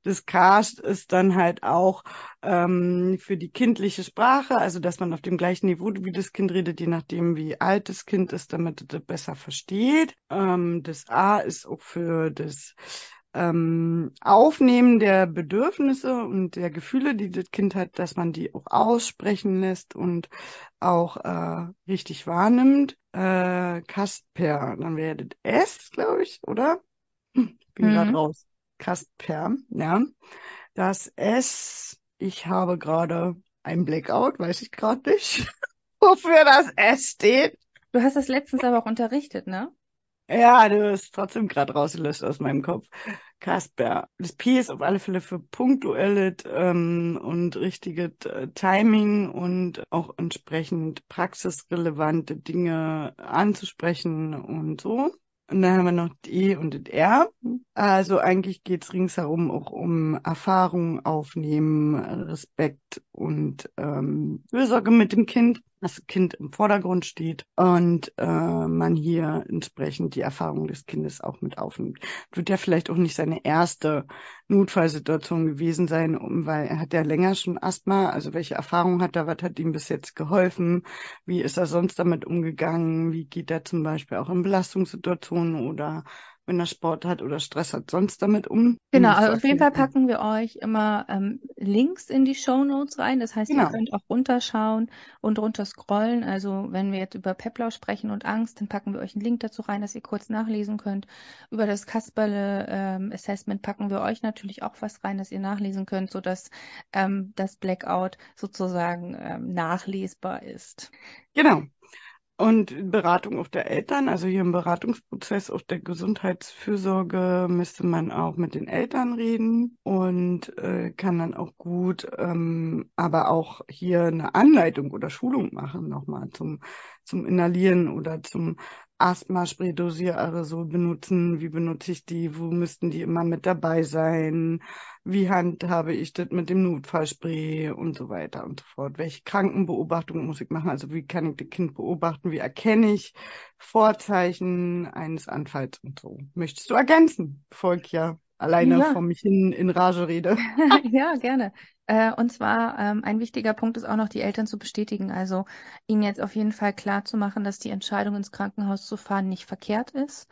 das 0.07 0.25
Cast 0.25 0.79
ist 0.79 1.11
dann 1.11 1.35
halt 1.35 1.63
auch 1.63 2.03
ähm, 2.41 3.17
für 3.19 3.35
die 3.37 3.49
kindliche 3.49 4.03
Sprache, 4.03 4.57
also 4.57 4.79
dass 4.79 4.99
man 4.99 5.13
auf 5.13 5.21
dem 5.21 5.37
gleichen 5.37 5.65
Niveau 5.67 5.91
wie 5.93 6.13
das 6.13 6.31
Kind 6.31 6.51
redet, 6.51 6.79
je 6.79 6.87
nachdem 6.87 7.35
wie 7.35 7.59
alt 7.59 7.89
das 7.89 8.05
Kind 8.05 8.31
ist, 8.31 8.53
damit 8.53 8.81
es 8.81 8.87
das 8.87 9.01
besser 9.01 9.35
versteht. 9.35 10.15
Ähm, 10.29 10.81
das 10.81 11.09
A 11.09 11.39
ist 11.39 11.67
auch 11.67 11.81
für 11.81 12.31
das 12.31 12.73
ähm, 13.33 14.13
Aufnehmen 14.21 14.99
der 14.99 15.27
Bedürfnisse 15.27 16.13
und 16.23 16.55
der 16.55 16.71
Gefühle, 16.71 17.13
die 17.13 17.29
das 17.29 17.51
Kind 17.51 17.75
hat, 17.75 17.99
dass 17.99 18.15
man 18.15 18.31
die 18.31 18.55
auch 18.55 18.65
aussprechen 18.65 19.59
lässt 19.59 19.93
und 19.93 20.29
auch 20.79 21.17
äh, 21.17 21.67
richtig 21.87 22.27
wahrnimmt. 22.27 22.97
Äh, 23.11 23.81
Kasper, 23.81 24.77
dann 24.79 24.95
wäre 24.95 25.17
das 25.17 25.37
S, 25.43 25.89
glaube 25.91 26.23
ich, 26.23 26.39
oder? 26.43 26.81
Hm, 27.35 27.59
bin 27.75 27.89
mhm. 27.89 27.91
gerade 27.91 28.11
raus. 28.13 28.46
Kasper, 28.77 29.55
ja. 29.69 30.03
Das 30.73 31.11
S, 31.15 31.99
ich 32.17 32.45
habe 32.45 32.77
gerade 32.77 33.35
ein 33.63 33.85
Blackout, 33.85 34.39
weiß 34.39 34.61
ich 34.61 34.71
gerade 34.71 35.09
nicht, 35.09 35.47
wofür 35.99 36.45
das 36.45 36.71
S 36.75 37.09
steht. 37.09 37.57
Du 37.91 38.01
hast 38.01 38.15
das 38.15 38.27
letztens 38.27 38.63
aber 38.63 38.79
auch 38.79 38.85
unterrichtet, 38.85 39.47
ne? 39.47 39.71
Ja, 40.29 40.67
du 40.67 40.91
bist 40.91 41.15
trotzdem 41.15 41.47
gerade 41.47 41.73
rausgelöscht 41.73 42.23
aus 42.23 42.39
meinem 42.39 42.61
Kopf. 42.61 42.85
Kasper. 43.39 44.09
Das 44.17 44.33
P 44.33 44.59
ist 44.59 44.69
auf 44.69 44.81
alle 44.81 44.99
Fälle 44.99 45.21
für 45.21 45.39
punktuelles 45.39 46.37
ähm, 46.45 47.17
und 47.21 47.55
richtiges 47.55 48.11
äh, 48.25 48.47
Timing 48.49 49.29
und 49.29 49.83
auch 49.89 50.15
entsprechend 50.17 51.07
praxisrelevante 51.07 52.35
Dinge 52.35 53.13
anzusprechen 53.17 54.33
und 54.33 54.81
so. 54.81 55.11
Und 55.49 55.61
dann 55.61 55.77
haben 55.77 55.85
wir 55.85 55.91
noch 55.93 56.13
D 56.25 56.57
und 56.57 56.73
das 56.73 56.93
R. 56.93 57.29
Also 57.73 58.19
eigentlich 58.19 58.63
geht's 58.63 58.91
ringsherum 58.91 59.49
auch 59.49 59.71
um 59.71 60.19
Erfahrung 60.23 61.05
aufnehmen, 61.05 61.95
Respekt 61.95 63.01
und 63.13 63.69
ähm, 63.77 64.43
Fürsorge 64.49 64.91
mit 64.91 65.13
dem 65.13 65.25
Kind 65.25 65.61
das 65.79 66.03
Kind 66.07 66.33
im 66.35 66.51
Vordergrund 66.51 67.05
steht 67.05 67.45
und 67.55 68.11
äh, 68.17 68.25
man 68.25 68.95
hier 68.95 69.45
entsprechend 69.47 70.15
die 70.15 70.21
Erfahrung 70.21 70.67
des 70.67 70.85
Kindes 70.85 71.21
auch 71.21 71.41
mit 71.41 71.57
aufnimmt. 71.57 71.99
Wird 72.31 72.49
ja 72.49 72.57
vielleicht 72.57 72.89
auch 72.89 72.95
nicht 72.95 73.15
seine 73.15 73.45
erste 73.45 74.05
Notfallsituation 74.47 75.45
gewesen 75.45 75.87
sein, 75.87 76.17
weil 76.45 76.67
er 76.67 76.79
hat 76.79 76.93
ja 76.93 77.01
länger 77.01 77.35
schon 77.35 77.57
Asthma. 77.61 78.09
Also 78.09 78.33
welche 78.33 78.55
Erfahrung 78.55 79.01
hat 79.01 79.15
er? 79.15 79.27
Was 79.27 79.43
hat 79.43 79.59
ihm 79.59 79.71
bis 79.71 79.89
jetzt 79.89 80.15
geholfen? 80.15 80.83
Wie 81.25 81.41
ist 81.41 81.57
er 81.57 81.67
sonst 81.67 81.99
damit 81.99 82.25
umgegangen? 82.25 83.11
Wie 83.11 83.25
geht 83.25 83.51
er 83.51 83.63
zum 83.63 83.83
Beispiel 83.83 84.17
auch 84.17 84.29
in 84.29 84.41
Belastungssituationen 84.41 85.67
oder 85.67 86.03
wenn 86.47 86.59
er 86.59 86.65
Sport 86.65 87.05
hat 87.05 87.21
oder 87.21 87.39
Stress 87.39 87.73
hat, 87.73 87.91
sonst 87.91 88.21
damit 88.21 88.47
um? 88.47 88.77
Genau, 88.91 89.11
also 89.11 89.33
auf 89.33 89.43
jeden 89.43 89.59
Fall 89.59 89.71
packen 89.71 90.07
wir 90.07 90.21
euch 90.21 90.55
immer 90.55 91.05
ähm, 91.09 91.41
Links 91.57 92.09
in 92.09 92.23
die 92.23 92.35
Show 92.35 92.63
Notes 92.63 92.97
rein. 92.97 93.19
Das 93.19 93.35
heißt, 93.35 93.51
genau. 93.51 93.63
ihr 93.63 93.69
könnt 93.69 93.93
auch 93.93 94.01
runterschauen 94.09 94.89
und 95.19 95.37
runter 95.39 95.65
scrollen. 95.65 96.23
Also 96.23 96.67
wenn 96.69 96.91
wir 96.93 96.99
jetzt 96.99 97.15
über 97.15 97.33
Peplau 97.33 97.69
sprechen 97.69 98.11
und 98.11 98.25
Angst, 98.25 98.61
dann 98.61 98.69
packen 98.69 98.93
wir 98.93 99.01
euch 99.01 99.13
einen 99.13 99.25
Link 99.25 99.41
dazu 99.41 99.61
rein, 99.61 99.81
dass 99.81 99.93
ihr 99.93 100.01
kurz 100.01 100.29
nachlesen 100.29 100.77
könnt. 100.77 101.05
Über 101.51 101.67
das 101.67 101.85
Kasperle 101.85 102.65
ähm, 102.69 103.11
Assessment 103.13 103.61
packen 103.61 103.89
wir 103.89 104.01
euch 104.01 104.21
natürlich 104.21 104.63
auch 104.63 104.75
was 104.79 105.03
rein, 105.03 105.17
dass 105.17 105.31
ihr 105.31 105.39
nachlesen 105.39 105.85
könnt, 105.85 106.11
sodass 106.11 106.49
ähm, 106.93 107.33
das 107.35 107.57
Blackout 107.57 108.17
sozusagen 108.35 109.17
ähm, 109.19 109.53
nachlesbar 109.53 110.43
ist. 110.43 110.91
Genau. 111.33 111.63
Und 112.39 112.91
Beratung 112.91 113.39
auf 113.39 113.49
der 113.49 113.71
Eltern, 113.71 114.07
also 114.07 114.27
hier 114.27 114.41
im 114.41 114.51
Beratungsprozess 114.51 115.49
auf 115.49 115.63
der 115.63 115.79
Gesundheitsfürsorge 115.79 117.47
müsste 117.49 117.83
man 117.83 118.11
auch 118.11 118.37
mit 118.37 118.53
den 118.53 118.67
Eltern 118.67 119.13
reden 119.13 119.79
und 119.81 120.55
äh, 120.59 120.91
kann 120.91 121.17
dann 121.17 121.33
auch 121.33 121.57
gut, 121.57 122.07
ähm, 122.15 122.91
aber 122.95 123.31
auch 123.31 123.61
hier 123.67 124.03
eine 124.03 124.35
Anleitung 124.35 124.91
oder 124.91 125.09
Schulung 125.09 125.49
machen 125.51 125.89
nochmal 125.89 126.29
zum 126.29 126.59
zum 127.07 127.25
Inhalieren 127.25 127.87
oder 127.87 128.21
zum 128.21 128.57
Asthma-Spray-Dosiererasol 128.99 130.65
benutzen? 130.65 131.39
Wie 131.39 131.49
benutze 131.49 131.91
ich 131.91 132.05
die? 132.05 132.37
Wo 132.37 132.45
müssten 132.51 132.91
die 132.91 133.01
immer 133.01 133.23
mit 133.23 133.45
dabei 133.45 133.83
sein? 133.83 134.61
Wie 135.03 135.29
handhabe 135.29 135.93
ich 135.93 136.13
das 136.13 136.29
mit 136.31 136.49
dem 136.49 136.63
Notfallspray 136.63 137.71
und 137.71 137.95
so 137.95 138.09
weiter 138.09 138.43
und 138.43 138.61
so 138.61 138.65
fort? 138.75 138.97
Welche 138.97 139.23
Krankenbeobachtung 139.23 140.25
muss 140.25 140.41
ich 140.41 140.49
machen? 140.49 140.69
Also 140.69 140.91
wie 140.91 141.05
kann 141.05 141.31
ich 141.31 141.37
das 141.37 141.49
Kind 141.49 141.75
beobachten? 141.75 142.31
Wie 142.31 142.39
erkenne 142.39 142.91
ich 142.93 143.13
Vorzeichen 143.57 144.87
eines 144.87 145.27
Anfalls 145.27 145.79
und 145.83 145.99
so? 145.99 146.17
Möchtest 146.33 146.69
du 146.69 146.73
ergänzen, 146.73 147.45
ich 147.85 147.91
ja 147.91 148.19
alleine 148.37 148.77
ja. 148.77 148.91
vor 148.93 149.01
mich 149.01 149.19
hin 149.19 149.51
in 149.51 149.69
Rage 149.69 150.07
rede? 150.07 150.37
ja, 150.91 151.15
gerne. 151.15 151.51
Äh, 151.87 152.11
und 152.13 152.31
zwar 152.31 152.77
ähm, 152.77 153.03
ein 153.03 153.19
wichtiger 153.19 153.53
Punkt 153.53 153.77
ist 153.77 153.85
auch 153.85 153.95
noch, 153.95 154.09
die 154.09 154.21
Eltern 154.21 154.47
zu 154.47 154.59
bestätigen. 154.59 155.11
Also 155.11 155.45
ihnen 155.87 156.03
jetzt 156.03 156.21
auf 156.21 156.35
jeden 156.35 156.51
Fall 156.51 156.73
klar 156.73 157.05
zu 157.05 157.17
machen, 157.17 157.43
dass 157.43 157.59
die 157.59 157.69
Entscheidung 157.69 158.15
ins 158.15 158.31
Krankenhaus 158.31 158.85
zu 158.85 158.97
fahren 158.97 159.29
nicht 159.29 159.45
verkehrt 159.45 159.91
ist, 159.91 160.27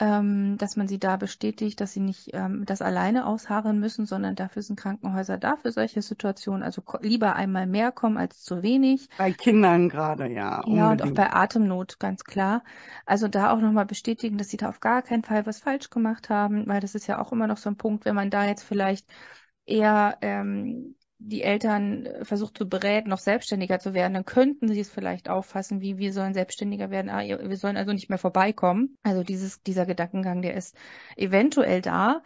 ähm, 0.00 0.56
dass 0.58 0.76
man 0.76 0.88
sie 0.88 0.98
da 0.98 1.16
bestätigt, 1.16 1.80
dass 1.80 1.92
sie 1.92 2.00
nicht 2.00 2.30
ähm, 2.32 2.64
das 2.66 2.82
alleine 2.82 3.26
ausharren 3.26 3.78
müssen, 3.78 4.06
sondern 4.06 4.34
dafür 4.34 4.62
sind 4.62 4.78
Krankenhäuser 4.78 5.38
da 5.38 5.56
für 5.56 5.70
solche 5.70 6.02
Situationen. 6.02 6.64
Also 6.64 6.82
lieber 7.00 7.36
einmal 7.36 7.66
mehr 7.66 7.92
kommen 7.92 8.16
als 8.16 8.42
zu 8.42 8.62
wenig. 8.62 9.08
Bei 9.16 9.32
Kindern 9.32 9.88
gerade, 9.88 10.28
ja. 10.28 10.60
Unbedingt. 10.62 10.76
Ja, 10.76 10.90
und 10.90 11.02
auch 11.02 11.12
bei 11.12 11.32
Atemnot, 11.32 12.00
ganz 12.00 12.24
klar. 12.24 12.64
Also 13.06 13.28
da 13.28 13.52
auch 13.52 13.60
nochmal 13.60 13.86
bestätigen, 13.86 14.36
dass 14.36 14.48
sie 14.48 14.56
da 14.56 14.68
auf 14.68 14.80
gar 14.80 15.02
keinen 15.02 15.22
Fall 15.22 15.46
was 15.46 15.60
falsch 15.60 15.90
gemacht 15.90 16.28
haben, 16.28 16.66
weil 16.66 16.80
das 16.80 16.96
ist 16.96 17.06
ja 17.06 17.20
auch 17.20 17.30
immer 17.30 17.46
noch 17.46 17.58
so 17.58 17.70
ein 17.70 17.76
Punkt, 17.76 18.04
wenn 18.04 18.16
man 18.16 18.30
da 18.30 18.44
jetzt 18.46 18.64
vielleicht 18.64 19.06
eher 19.64 20.18
ähm, 20.22 20.96
die 21.26 21.42
Eltern 21.42 22.08
versucht 22.22 22.58
zu 22.58 22.68
berät, 22.68 23.06
noch 23.06 23.18
selbstständiger 23.18 23.78
zu 23.78 23.94
werden, 23.94 24.14
dann 24.14 24.24
könnten 24.24 24.68
sie 24.68 24.80
es 24.80 24.90
vielleicht 24.90 25.28
auffassen, 25.28 25.80
wie 25.80 25.96
wir 25.98 26.12
sollen 26.12 26.34
selbstständiger 26.34 26.90
werden, 26.90 27.10
ah, 27.10 27.22
wir 27.22 27.56
sollen 27.56 27.76
also 27.76 27.92
nicht 27.92 28.10
mehr 28.10 28.18
vorbeikommen. 28.18 28.98
Also 29.02 29.22
dieses, 29.22 29.62
dieser 29.62 29.86
Gedankengang, 29.86 30.42
der 30.42 30.54
ist 30.54 30.76
eventuell 31.16 31.80
da. 31.80 32.22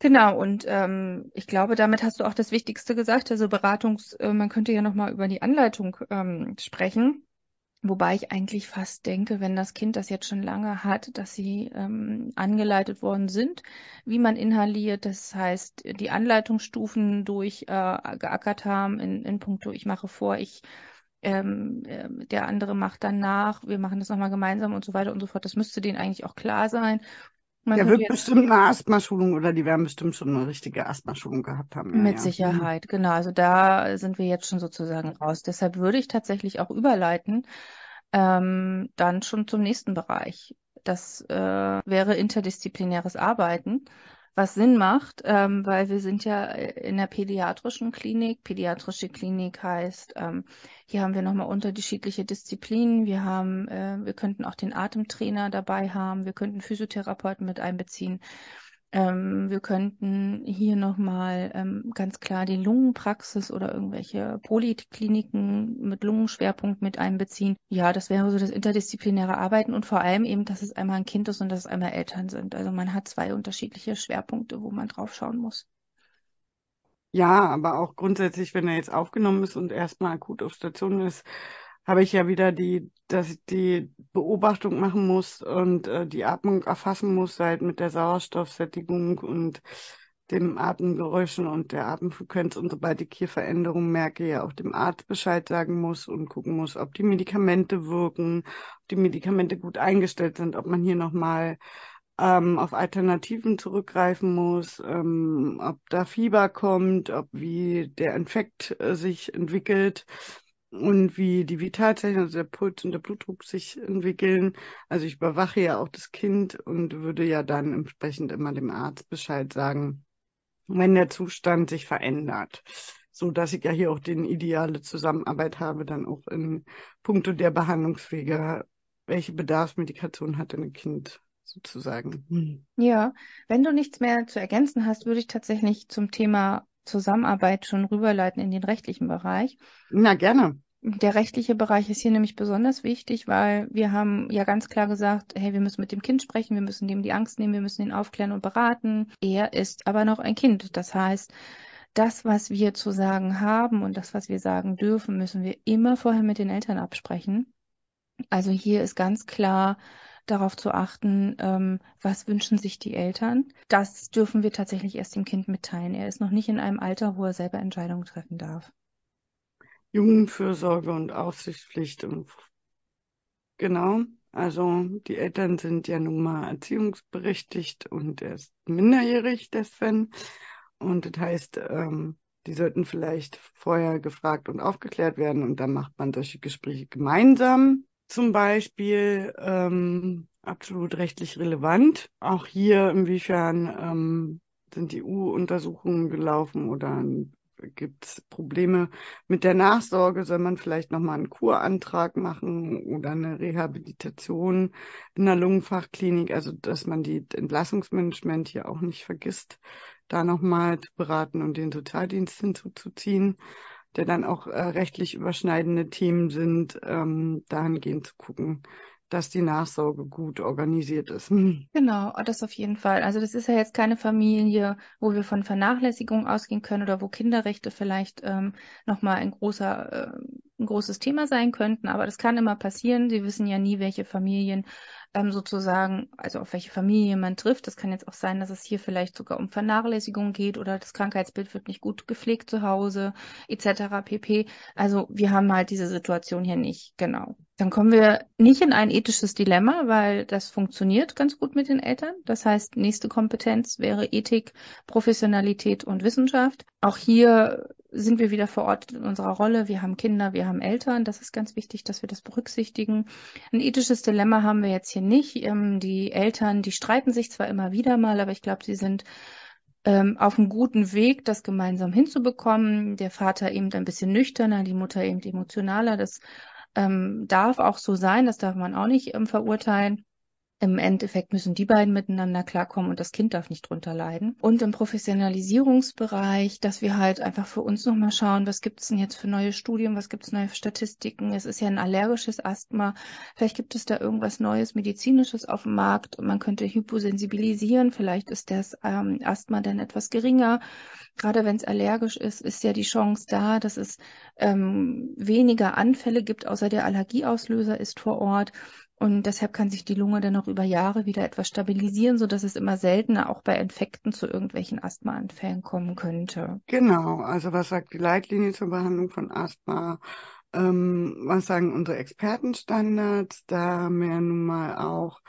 Genau, 0.00 0.38
und 0.38 0.64
ähm, 0.66 1.30
ich 1.34 1.46
glaube, 1.46 1.74
damit 1.74 2.02
hast 2.02 2.20
du 2.20 2.24
auch 2.24 2.34
das 2.34 2.52
Wichtigste 2.52 2.94
gesagt. 2.94 3.30
Also 3.30 3.48
Beratungs, 3.48 4.14
äh, 4.14 4.32
man 4.32 4.48
könnte 4.48 4.72
ja 4.72 4.82
nochmal 4.82 5.12
über 5.12 5.28
die 5.28 5.42
Anleitung 5.42 5.96
ähm, 6.10 6.56
sprechen. 6.58 7.26
Wobei 7.82 8.14
ich 8.14 8.30
eigentlich 8.30 8.68
fast 8.68 9.06
denke, 9.06 9.40
wenn 9.40 9.56
das 9.56 9.72
Kind 9.72 9.96
das 9.96 10.10
jetzt 10.10 10.26
schon 10.28 10.42
lange 10.42 10.84
hat, 10.84 11.16
dass 11.16 11.32
sie 11.34 11.70
ähm, 11.74 12.30
angeleitet 12.36 13.00
worden 13.00 13.28
sind, 13.28 13.62
wie 14.04 14.18
man 14.18 14.36
inhaliert. 14.36 15.06
Das 15.06 15.34
heißt, 15.34 15.84
die 15.98 16.10
Anleitungsstufen 16.10 17.24
durchgeackert 17.24 18.66
äh, 18.66 18.68
haben 18.68 19.00
in, 19.00 19.24
in 19.24 19.38
puncto, 19.38 19.70
ich 19.72 19.86
mache 19.86 20.08
vor, 20.08 20.36
ich 20.36 20.60
ähm, 21.22 21.82
äh, 21.86 22.08
der 22.26 22.46
andere 22.48 22.74
macht 22.74 23.04
dann 23.04 23.18
nach, 23.18 23.62
wir 23.66 23.78
machen 23.78 23.98
das 23.98 24.08
nochmal 24.10 24.30
gemeinsam 24.30 24.74
und 24.74 24.84
so 24.84 24.92
weiter 24.92 25.12
und 25.12 25.20
so 25.20 25.26
fort. 25.26 25.44
Das 25.46 25.56
müsste 25.56 25.80
denen 25.80 25.98
eigentlich 25.98 26.24
auch 26.24 26.34
klar 26.34 26.68
sein. 26.68 27.00
Man 27.64 27.76
der 27.76 27.86
wird 27.88 28.08
bestimmt 28.08 28.50
eine 28.50 28.68
Asthmaschulung 28.68 29.34
oder 29.34 29.52
die 29.52 29.64
werden 29.64 29.84
bestimmt 29.84 30.16
schon 30.16 30.34
eine 30.34 30.46
richtige 30.46 30.86
Asthmaschulung 30.86 31.42
gehabt 31.42 31.76
haben. 31.76 31.94
Ja, 31.94 32.00
mit 32.00 32.14
ja. 32.14 32.20
Sicherheit, 32.20 32.88
genau. 32.88 33.10
Also 33.10 33.32
da 33.32 33.96
sind 33.98 34.18
wir 34.18 34.26
jetzt 34.26 34.48
schon 34.48 34.60
sozusagen 34.60 35.10
raus. 35.10 35.42
Deshalb 35.42 35.76
würde 35.76 35.98
ich 35.98 36.08
tatsächlich 36.08 36.60
auch 36.60 36.70
überleiten, 36.70 37.46
ähm, 38.12 38.88
dann 38.96 39.22
schon 39.22 39.46
zum 39.46 39.60
nächsten 39.62 39.94
Bereich. 39.94 40.54
Das 40.84 41.20
äh, 41.28 41.34
wäre 41.34 42.14
interdisziplinäres 42.14 43.16
Arbeiten 43.16 43.84
was 44.34 44.54
Sinn 44.54 44.76
macht, 44.76 45.22
ähm, 45.24 45.66
weil 45.66 45.88
wir 45.88 46.00
sind 46.00 46.24
ja 46.24 46.44
in 46.44 46.96
der 46.96 47.06
pädiatrischen 47.06 47.92
Klinik. 47.92 48.42
Pädiatrische 48.44 49.08
Klinik 49.08 49.62
heißt, 49.62 50.14
ähm, 50.16 50.44
hier 50.86 51.02
haben 51.02 51.14
wir 51.14 51.22
nochmal 51.22 51.46
unterschiedliche 51.46 52.24
Disziplinen. 52.24 53.06
Wir 53.06 53.24
haben, 53.24 53.68
äh, 53.68 53.98
wir 54.04 54.14
könnten 54.14 54.44
auch 54.44 54.54
den 54.54 54.72
Atemtrainer 54.72 55.50
dabei 55.50 55.88
haben. 55.90 56.24
Wir 56.24 56.32
könnten 56.32 56.60
Physiotherapeuten 56.60 57.44
mit 57.44 57.60
einbeziehen. 57.60 58.20
Ähm, 58.92 59.50
wir 59.50 59.60
könnten 59.60 60.44
hier 60.46 60.74
nochmal 60.74 61.52
ähm, 61.54 61.92
ganz 61.94 62.18
klar 62.18 62.44
die 62.44 62.56
Lungenpraxis 62.56 63.52
oder 63.52 63.72
irgendwelche 63.72 64.40
Polikliniken 64.42 65.80
mit 65.80 66.02
Lungenschwerpunkt 66.02 66.82
mit 66.82 66.98
einbeziehen. 66.98 67.56
Ja, 67.68 67.92
das 67.92 68.10
wäre 68.10 68.30
so 68.32 68.38
das 68.38 68.50
interdisziplinäre 68.50 69.38
Arbeiten 69.38 69.74
und 69.74 69.86
vor 69.86 70.00
allem 70.00 70.24
eben, 70.24 70.44
dass 70.44 70.62
es 70.62 70.72
einmal 70.72 70.96
ein 70.96 71.04
Kind 71.04 71.28
ist 71.28 71.40
und 71.40 71.50
dass 71.50 71.60
es 71.60 71.66
einmal 71.66 71.92
Eltern 71.92 72.28
sind. 72.28 72.54
Also 72.56 72.72
man 72.72 72.92
hat 72.92 73.06
zwei 73.06 73.32
unterschiedliche 73.32 73.94
Schwerpunkte, 73.94 74.60
wo 74.60 74.70
man 74.72 74.88
drauf 74.88 75.14
schauen 75.14 75.36
muss. 75.36 75.68
Ja, 77.12 77.48
aber 77.48 77.78
auch 77.78 77.96
grundsätzlich, 77.96 78.54
wenn 78.54 78.68
er 78.68 78.76
jetzt 78.76 78.92
aufgenommen 78.92 79.42
ist 79.42 79.56
und 79.56 79.72
erstmal 79.72 80.14
akut 80.14 80.42
auf 80.42 80.52
Station 80.54 81.00
ist, 81.00 81.24
habe 81.86 82.02
ich 82.02 82.12
ja 82.12 82.26
wieder 82.28 82.52
die, 82.52 82.90
dass 83.08 83.30
ich 83.30 83.44
die 83.46 83.92
Beobachtung 84.12 84.78
machen 84.78 85.06
muss 85.06 85.42
und 85.42 85.86
äh, 85.86 86.06
die 86.06 86.24
Atmung 86.24 86.62
erfassen 86.62 87.14
muss, 87.14 87.40
halt 87.40 87.62
mit 87.62 87.80
der 87.80 87.90
Sauerstoffsättigung 87.90 89.18
und 89.18 89.62
dem 90.30 90.58
Atemgeräuschen 90.58 91.46
und 91.46 91.72
der 91.72 91.88
Atemfrequenz. 91.88 92.56
Und 92.56 92.70
sobald 92.70 93.00
ich 93.00 93.08
hier 93.12 93.28
Veränderungen 93.28 93.90
merke, 93.90 94.28
ja 94.28 94.44
auch 94.44 94.52
dem 94.52 94.74
Arzt 94.74 95.06
Bescheid 95.08 95.48
sagen 95.48 95.80
muss 95.80 96.06
und 96.06 96.28
gucken 96.28 96.56
muss, 96.56 96.76
ob 96.76 96.94
die 96.94 97.02
Medikamente 97.02 97.86
wirken, 97.86 98.44
ob 98.46 98.88
die 98.90 98.96
Medikamente 98.96 99.58
gut 99.58 99.76
eingestellt 99.78 100.36
sind, 100.36 100.56
ob 100.56 100.66
man 100.66 100.82
hier 100.82 100.96
nochmal 100.96 101.58
ähm, 102.18 102.58
auf 102.58 102.74
Alternativen 102.74 103.58
zurückgreifen 103.58 104.34
muss, 104.34 104.80
ähm, 104.86 105.58
ob 105.60 105.78
da 105.88 106.04
Fieber 106.04 106.48
kommt, 106.48 107.10
ob 107.10 107.28
wie 107.32 107.88
der 107.88 108.14
Infekt 108.14 108.76
äh, 108.78 108.94
sich 108.94 109.34
entwickelt 109.34 110.06
und 110.70 111.16
wie 111.16 111.44
die 111.44 111.60
Vitalzeichen, 111.60 112.20
also 112.20 112.38
der 112.38 112.44
Puls 112.44 112.84
und 112.84 112.92
der 112.92 113.00
Blutdruck 113.00 113.44
sich 113.44 113.76
entwickeln. 113.80 114.54
Also 114.88 115.06
ich 115.06 115.16
überwache 115.16 115.60
ja 115.60 115.78
auch 115.78 115.88
das 115.88 116.12
Kind 116.12 116.58
und 116.60 116.94
würde 116.94 117.24
ja 117.24 117.42
dann 117.42 117.72
entsprechend 117.72 118.32
immer 118.32 118.52
dem 118.52 118.70
Arzt 118.70 119.08
Bescheid 119.08 119.52
sagen, 119.52 120.04
wenn 120.68 120.94
der 120.94 121.10
Zustand 121.10 121.70
sich 121.70 121.86
verändert. 121.86 122.62
So 123.12 123.30
dass 123.30 123.52
ich 123.52 123.64
ja 123.64 123.72
hier 123.72 123.90
auch 123.90 123.98
den 123.98 124.24
ideale 124.24 124.80
Zusammenarbeit 124.80 125.58
habe, 125.60 125.84
dann 125.84 126.06
auch 126.06 126.26
in 126.28 126.64
puncto 127.02 127.32
der 127.32 127.50
Behandlungswege, 127.50 128.64
welche 129.06 129.32
Bedarfsmedikation 129.32 130.38
hat 130.38 130.52
denn 130.52 130.62
ein 130.62 130.72
Kind 130.72 131.20
sozusagen. 131.42 132.24
Hm. 132.28 132.66
Ja, 132.76 133.12
wenn 133.48 133.64
du 133.64 133.72
nichts 133.72 133.98
mehr 133.98 134.26
zu 134.26 134.38
ergänzen 134.38 134.86
hast, 134.86 135.04
würde 135.04 135.18
ich 135.18 135.26
tatsächlich 135.26 135.88
zum 135.88 136.12
Thema 136.12 136.66
Zusammenarbeit 136.84 137.66
schon 137.66 137.84
rüberleiten 137.84 138.42
in 138.42 138.50
den 138.50 138.64
rechtlichen 138.64 139.08
Bereich. 139.08 139.58
Na, 139.90 140.14
gerne. 140.14 140.60
Der 140.82 141.14
rechtliche 141.14 141.54
Bereich 141.54 141.90
ist 141.90 142.00
hier 142.00 142.10
nämlich 142.10 142.36
besonders 142.36 142.84
wichtig, 142.84 143.28
weil 143.28 143.68
wir 143.70 143.92
haben 143.92 144.30
ja 144.30 144.44
ganz 144.44 144.68
klar 144.68 144.86
gesagt, 144.86 145.34
hey, 145.36 145.52
wir 145.52 145.60
müssen 145.60 145.82
mit 145.82 145.92
dem 145.92 146.00
Kind 146.00 146.22
sprechen, 146.22 146.54
wir 146.54 146.62
müssen 146.62 146.88
dem 146.88 147.02
die 147.02 147.12
Angst 147.12 147.38
nehmen, 147.38 147.52
wir 147.52 147.60
müssen 147.60 147.82
ihn 147.82 147.92
aufklären 147.92 148.32
und 148.32 148.40
beraten. 148.40 149.12
Er 149.20 149.52
ist 149.52 149.86
aber 149.86 150.06
noch 150.06 150.18
ein 150.18 150.34
Kind. 150.34 150.76
Das 150.78 150.94
heißt, 150.94 151.32
das, 151.92 152.24
was 152.24 152.48
wir 152.48 152.72
zu 152.72 152.92
sagen 152.92 153.40
haben 153.40 153.82
und 153.82 153.96
das, 153.96 154.14
was 154.14 154.30
wir 154.30 154.38
sagen 154.38 154.76
dürfen, 154.76 155.18
müssen 155.18 155.42
wir 155.42 155.56
immer 155.64 155.98
vorher 155.98 156.22
mit 156.22 156.38
den 156.38 156.48
Eltern 156.48 156.78
absprechen. 156.78 157.52
Also 158.30 158.50
hier 158.50 158.82
ist 158.82 158.94
ganz 158.94 159.26
klar, 159.26 159.76
darauf 160.26 160.56
zu 160.56 160.72
achten, 160.72 161.36
ähm, 161.38 161.80
was 162.00 162.28
wünschen 162.28 162.58
sich 162.58 162.78
die 162.78 162.94
Eltern. 162.94 163.46
Das 163.68 164.10
dürfen 164.10 164.42
wir 164.42 164.52
tatsächlich 164.52 164.96
erst 164.96 165.16
dem 165.16 165.24
Kind 165.24 165.48
mitteilen. 165.48 165.94
Er 165.94 166.08
ist 166.08 166.20
noch 166.20 166.30
nicht 166.30 166.48
in 166.48 166.60
einem 166.60 166.80
Alter, 166.80 167.16
wo 167.16 167.24
er 167.24 167.32
selber 167.32 167.58
Entscheidungen 167.58 168.04
treffen 168.04 168.38
darf. 168.38 168.72
Jugendfürsorge 169.92 170.92
und 170.92 171.12
Aufsichtspflicht. 171.12 172.06
Genau. 173.58 174.02
Also 174.32 174.84
die 175.06 175.16
Eltern 175.16 175.58
sind 175.58 175.88
ja 175.88 175.98
nun 175.98 176.22
mal 176.22 176.48
erziehungsberechtigt 176.48 177.86
und 177.86 178.22
er 178.22 178.34
ist 178.34 178.54
minderjährig, 178.66 179.50
der 179.50 179.64
Sven. 179.64 180.10
Und 180.78 181.04
das 181.04 181.20
heißt, 181.20 181.60
ähm, 181.68 182.16
die 182.46 182.52
sollten 182.52 182.84
vielleicht 182.84 183.36
vorher 183.36 183.98
gefragt 183.98 184.48
und 184.48 184.60
aufgeklärt 184.60 185.18
werden 185.18 185.42
und 185.42 185.56
dann 185.56 185.72
macht 185.72 185.98
man 185.98 186.14
solche 186.14 186.38
Gespräche 186.38 186.86
gemeinsam 186.86 187.84
zum 188.10 188.32
Beispiel 188.32 189.32
ähm, 189.38 190.28
absolut 190.42 190.96
rechtlich 190.96 191.38
relevant. 191.38 192.10
Auch 192.20 192.46
hier, 192.46 192.90
inwiefern 192.90 193.66
ähm, 193.80 194.40
sind 194.74 194.92
die 194.92 195.02
EU-Untersuchungen 195.02 196.10
gelaufen 196.10 196.68
oder 196.68 197.02
gibt 197.76 198.06
es 198.06 198.20
Probleme 198.22 198.90
mit 199.28 199.44
der 199.44 199.54
Nachsorge? 199.54 200.24
Soll 200.24 200.38
man 200.38 200.56
vielleicht 200.56 200.90
nochmal 200.90 201.16
einen 201.18 201.30
Kurantrag 201.30 202.16
machen 202.16 202.84
oder 202.84 203.10
eine 203.10 203.38
Rehabilitation 203.38 204.74
in 205.14 205.26
der 205.26 205.36
Lungenfachklinik? 205.36 206.32
Also, 206.32 206.52
dass 206.52 206.86
man 206.86 207.02
die 207.02 207.26
Entlassungsmanagement 207.32 208.48
hier 208.48 208.68
auch 208.68 208.80
nicht 208.80 209.04
vergisst, 209.04 209.58
da 210.08 210.24
nochmal 210.24 210.80
zu 210.80 210.90
beraten 210.96 211.42
und 211.42 211.56
den 211.56 211.70
Sozialdienst 211.70 212.40
hinzuzuziehen 212.40 213.36
der 213.96 214.04
dann 214.04 214.24
auch 214.24 214.46
äh, 214.46 214.60
rechtlich 214.60 215.14
überschneidende 215.14 215.88
Themen 215.88 216.30
sind, 216.30 216.78
ähm, 216.84 217.44
dahingehend 217.48 218.06
zu 218.06 218.14
gucken, 218.16 218.62
dass 219.10 219.28
die 219.28 219.42
Nachsorge 219.42 220.04
gut 220.06 220.40
organisiert 220.40 221.10
ist. 221.10 221.30
Genau, 221.72 222.12
das 222.24 222.42
auf 222.42 222.52
jeden 222.52 222.76
Fall. 222.76 223.02
Also 223.02 223.20
das 223.20 223.34
ist 223.34 223.48
ja 223.48 223.54
jetzt 223.54 223.74
keine 223.74 223.96
Familie, 223.96 224.76
wo 224.98 225.12
wir 225.12 225.24
von 225.24 225.44
Vernachlässigung 225.44 226.26
ausgehen 226.26 226.62
können 226.62 226.82
oder 226.82 227.00
wo 227.00 227.08
Kinderrechte 227.08 227.70
vielleicht 227.70 228.22
ähm, 228.24 228.54
nochmal 228.86 229.16
ein 229.16 229.30
großer, 229.30 229.92
äh, 229.92 230.18
ein 230.58 230.66
großes 230.66 230.98
Thema 230.98 231.26
sein 231.26 231.52
könnten. 231.52 231.88
Aber 231.88 232.06
das 232.06 232.18
kann 232.18 232.36
immer 232.38 232.56
passieren. 232.56 233.10
Sie 233.10 233.22
wissen 233.22 233.46
ja 233.46 233.58
nie, 233.58 233.78
welche 233.78 234.04
Familien 234.04 234.64
ähm, 235.14 235.32
sozusagen, 235.32 236.08
also 236.16 236.38
auf 236.38 236.52
welche 236.52 236.70
Familie 236.70 237.16
man 237.16 237.36
trifft. 237.36 237.66
Das 237.66 237.76
kann 237.76 237.90
jetzt 237.90 238.06
auch 238.06 238.12
sein, 238.12 238.40
dass 238.40 238.50
es 238.50 238.62
hier 238.62 238.78
vielleicht 238.78 239.16
sogar 239.16 239.38
um 239.38 239.48
Vernachlässigung 239.48 240.32
geht 240.32 240.56
oder 240.58 240.78
das 240.78 240.92
Krankheitsbild 240.92 241.52
wird 241.52 241.68
nicht 241.68 241.80
gut 241.80 242.06
gepflegt 242.06 242.50
zu 242.50 242.62
Hause 242.62 243.12
etc. 243.48 244.02
pp. 244.04 244.46
Also 244.74 245.06
wir 245.10 245.30
haben 245.30 245.52
halt 245.52 245.70
diese 245.70 245.88
Situation 245.88 246.44
hier 246.44 246.56
nicht, 246.56 246.94
genau. 246.96 247.36
Dann 247.56 247.70
kommen 247.70 247.92
wir 247.92 248.24
nicht 248.38 248.62
in 248.62 248.72
ein 248.72 248.90
ethisches 248.90 249.34
Dilemma, 249.34 249.82
weil 249.86 250.24
das 250.24 250.48
funktioniert 250.48 251.16
ganz 251.16 251.38
gut 251.38 251.54
mit 251.54 251.68
den 251.68 251.80
Eltern. 251.80 252.14
Das 252.24 252.46
heißt, 252.46 252.76
nächste 252.76 253.08
Kompetenz 253.08 253.78
wäre 253.78 254.06
Ethik, 254.06 254.54
Professionalität 254.86 255.84
und 255.84 256.02
Wissenschaft. 256.02 256.64
Auch 256.80 256.96
hier 256.96 257.68
sind 257.92 258.18
wir 258.18 258.30
wieder 258.30 258.46
verortet 258.46 258.92
in 258.92 259.04
unserer 259.04 259.32
Rolle. 259.32 259.68
Wir 259.68 259.82
haben 259.82 259.96
Kinder, 259.96 260.32
wir 260.32 260.46
haben 260.46 260.60
Eltern. 260.60 261.04
Das 261.04 261.20
ist 261.20 261.32
ganz 261.32 261.56
wichtig, 261.56 261.84
dass 261.84 262.02
wir 262.02 262.08
das 262.08 262.22
berücksichtigen. 262.22 263.06
Ein 263.52 263.60
ethisches 263.60 264.02
Dilemma 264.02 264.42
haben 264.42 264.62
wir 264.62 264.70
jetzt 264.70 264.90
hier 264.90 265.02
nicht. 265.02 265.36
Ähm, 265.36 265.80
die 265.80 266.12
Eltern, 266.12 266.62
die 266.62 266.72
streiten 266.72 267.12
sich 267.12 267.30
zwar 267.30 267.48
immer 267.48 267.72
wieder 267.72 267.96
mal, 267.96 268.20
aber 268.20 268.32
ich 268.32 268.42
glaube, 268.42 268.64
sie 268.64 268.76
sind 268.76 269.04
ähm, 269.84 270.16
auf 270.18 270.38
einem 270.38 270.48
guten 270.48 270.92
Weg, 270.92 271.24
das 271.24 271.42
gemeinsam 271.42 271.92
hinzubekommen. 271.92 272.96
Der 272.96 273.10
Vater 273.10 273.52
eben 273.52 273.72
ein 273.72 273.84
bisschen 273.84 274.12
nüchterner, 274.12 274.64
die 274.64 274.74
Mutter 274.74 275.02
eben 275.02 275.20
emotionaler. 275.20 275.96
Das 275.96 276.20
ähm, 276.74 277.26
darf 277.28 277.58
auch 277.58 277.78
so 277.78 277.94
sein, 277.94 278.26
das 278.26 278.38
darf 278.38 278.54
man 278.54 278.74
auch 278.74 278.86
nicht 278.86 279.16
verurteilen. 279.26 280.04
Im 280.62 280.76
Endeffekt 280.76 281.32
müssen 281.32 281.54
die 281.54 281.64
beiden 281.64 281.94
miteinander 281.94 282.42
klarkommen 282.42 282.90
und 282.90 283.00
das 283.00 283.12
Kind 283.12 283.32
darf 283.32 283.48
nicht 283.48 283.70
drunter 283.70 283.94
leiden. 283.94 284.36
Und 284.42 284.60
im 284.60 284.72
Professionalisierungsbereich, 284.72 286.60
dass 286.60 286.82
wir 286.82 286.98
halt 286.98 287.18
einfach 287.20 287.46
für 287.46 287.62
uns 287.62 287.86
nochmal 287.86 288.12
schauen, 288.12 288.46
was 288.46 288.60
gibt 288.60 288.82
es 288.82 288.88
denn 288.88 288.98
jetzt 288.98 289.14
für 289.14 289.26
neue 289.26 289.54
Studien, 289.54 289.96
was 289.96 290.10
gibt 290.10 290.24
es 290.24 290.32
neue 290.32 290.50
Statistiken. 290.50 291.32
Es 291.32 291.46
ist 291.46 291.60
ja 291.60 291.68
ein 291.68 291.78
allergisches 291.78 292.44
Asthma. 292.44 292.92
Vielleicht 293.36 293.56
gibt 293.56 293.74
es 293.74 293.86
da 293.86 293.98
irgendwas 293.98 294.38
Neues, 294.38 294.74
medizinisches 294.74 295.46
auf 295.46 295.62
dem 295.62 295.74
Markt. 295.76 296.20
Man 296.20 296.38
könnte 296.38 296.66
hyposensibilisieren. 296.66 297.90
Vielleicht 297.90 298.28
ist 298.28 298.50
das 298.50 298.76
ähm, 298.84 299.18
Asthma 299.24 299.62
dann 299.62 299.78
etwas 299.78 300.10
geringer. 300.10 300.60
Gerade 301.16 301.46
wenn 301.46 301.56
es 301.56 301.64
allergisch 301.64 302.18
ist, 302.18 302.42
ist 302.42 302.62
ja 302.64 302.74
die 302.74 302.82
Chance 302.82 303.24
da, 303.28 303.60
dass 303.60 303.78
es 303.78 303.96
ähm, 304.36 305.14
weniger 305.16 305.78
Anfälle 305.78 306.22
gibt, 306.22 306.46
außer 306.46 306.68
der 306.68 306.84
Allergieauslöser 306.84 307.80
ist 307.80 307.98
vor 307.98 308.18
Ort. 308.18 308.52
Und 309.02 309.22
deshalb 309.22 309.54
kann 309.54 309.70
sich 309.70 309.86
die 309.86 309.94
Lunge 309.94 310.20
dann 310.20 310.36
auch 310.36 310.46
über 310.46 310.62
Jahre 310.62 311.06
wieder 311.06 311.24
etwas 311.24 311.48
stabilisieren, 311.48 312.18
so 312.18 312.26
dass 312.26 312.42
es 312.42 312.54
immer 312.54 312.76
seltener 312.76 313.30
auch 313.30 313.40
bei 313.42 313.58
Infekten 313.58 314.12
zu 314.12 314.26
irgendwelchen 314.26 314.82
Asthmaanfällen 314.82 315.62
kommen 315.62 315.96
könnte. 315.96 316.60
Genau. 316.66 317.20
Also 317.20 317.50
was 317.52 317.70
sagt 317.70 317.94
die 317.94 317.98
Leitlinie 317.98 318.52
zur 318.52 318.68
Behandlung 318.68 319.08
von 319.08 319.30
Asthma? 319.30 319.98
Ähm, 320.52 321.16
was 321.24 321.46
sagen 321.46 321.72
unsere 321.72 321.96
Expertenstandards? 321.96 323.46
Da 323.46 323.80
haben 323.80 324.00
wir 324.02 324.20
nun 324.20 324.44
mal 324.44 324.76
auch 324.76 325.20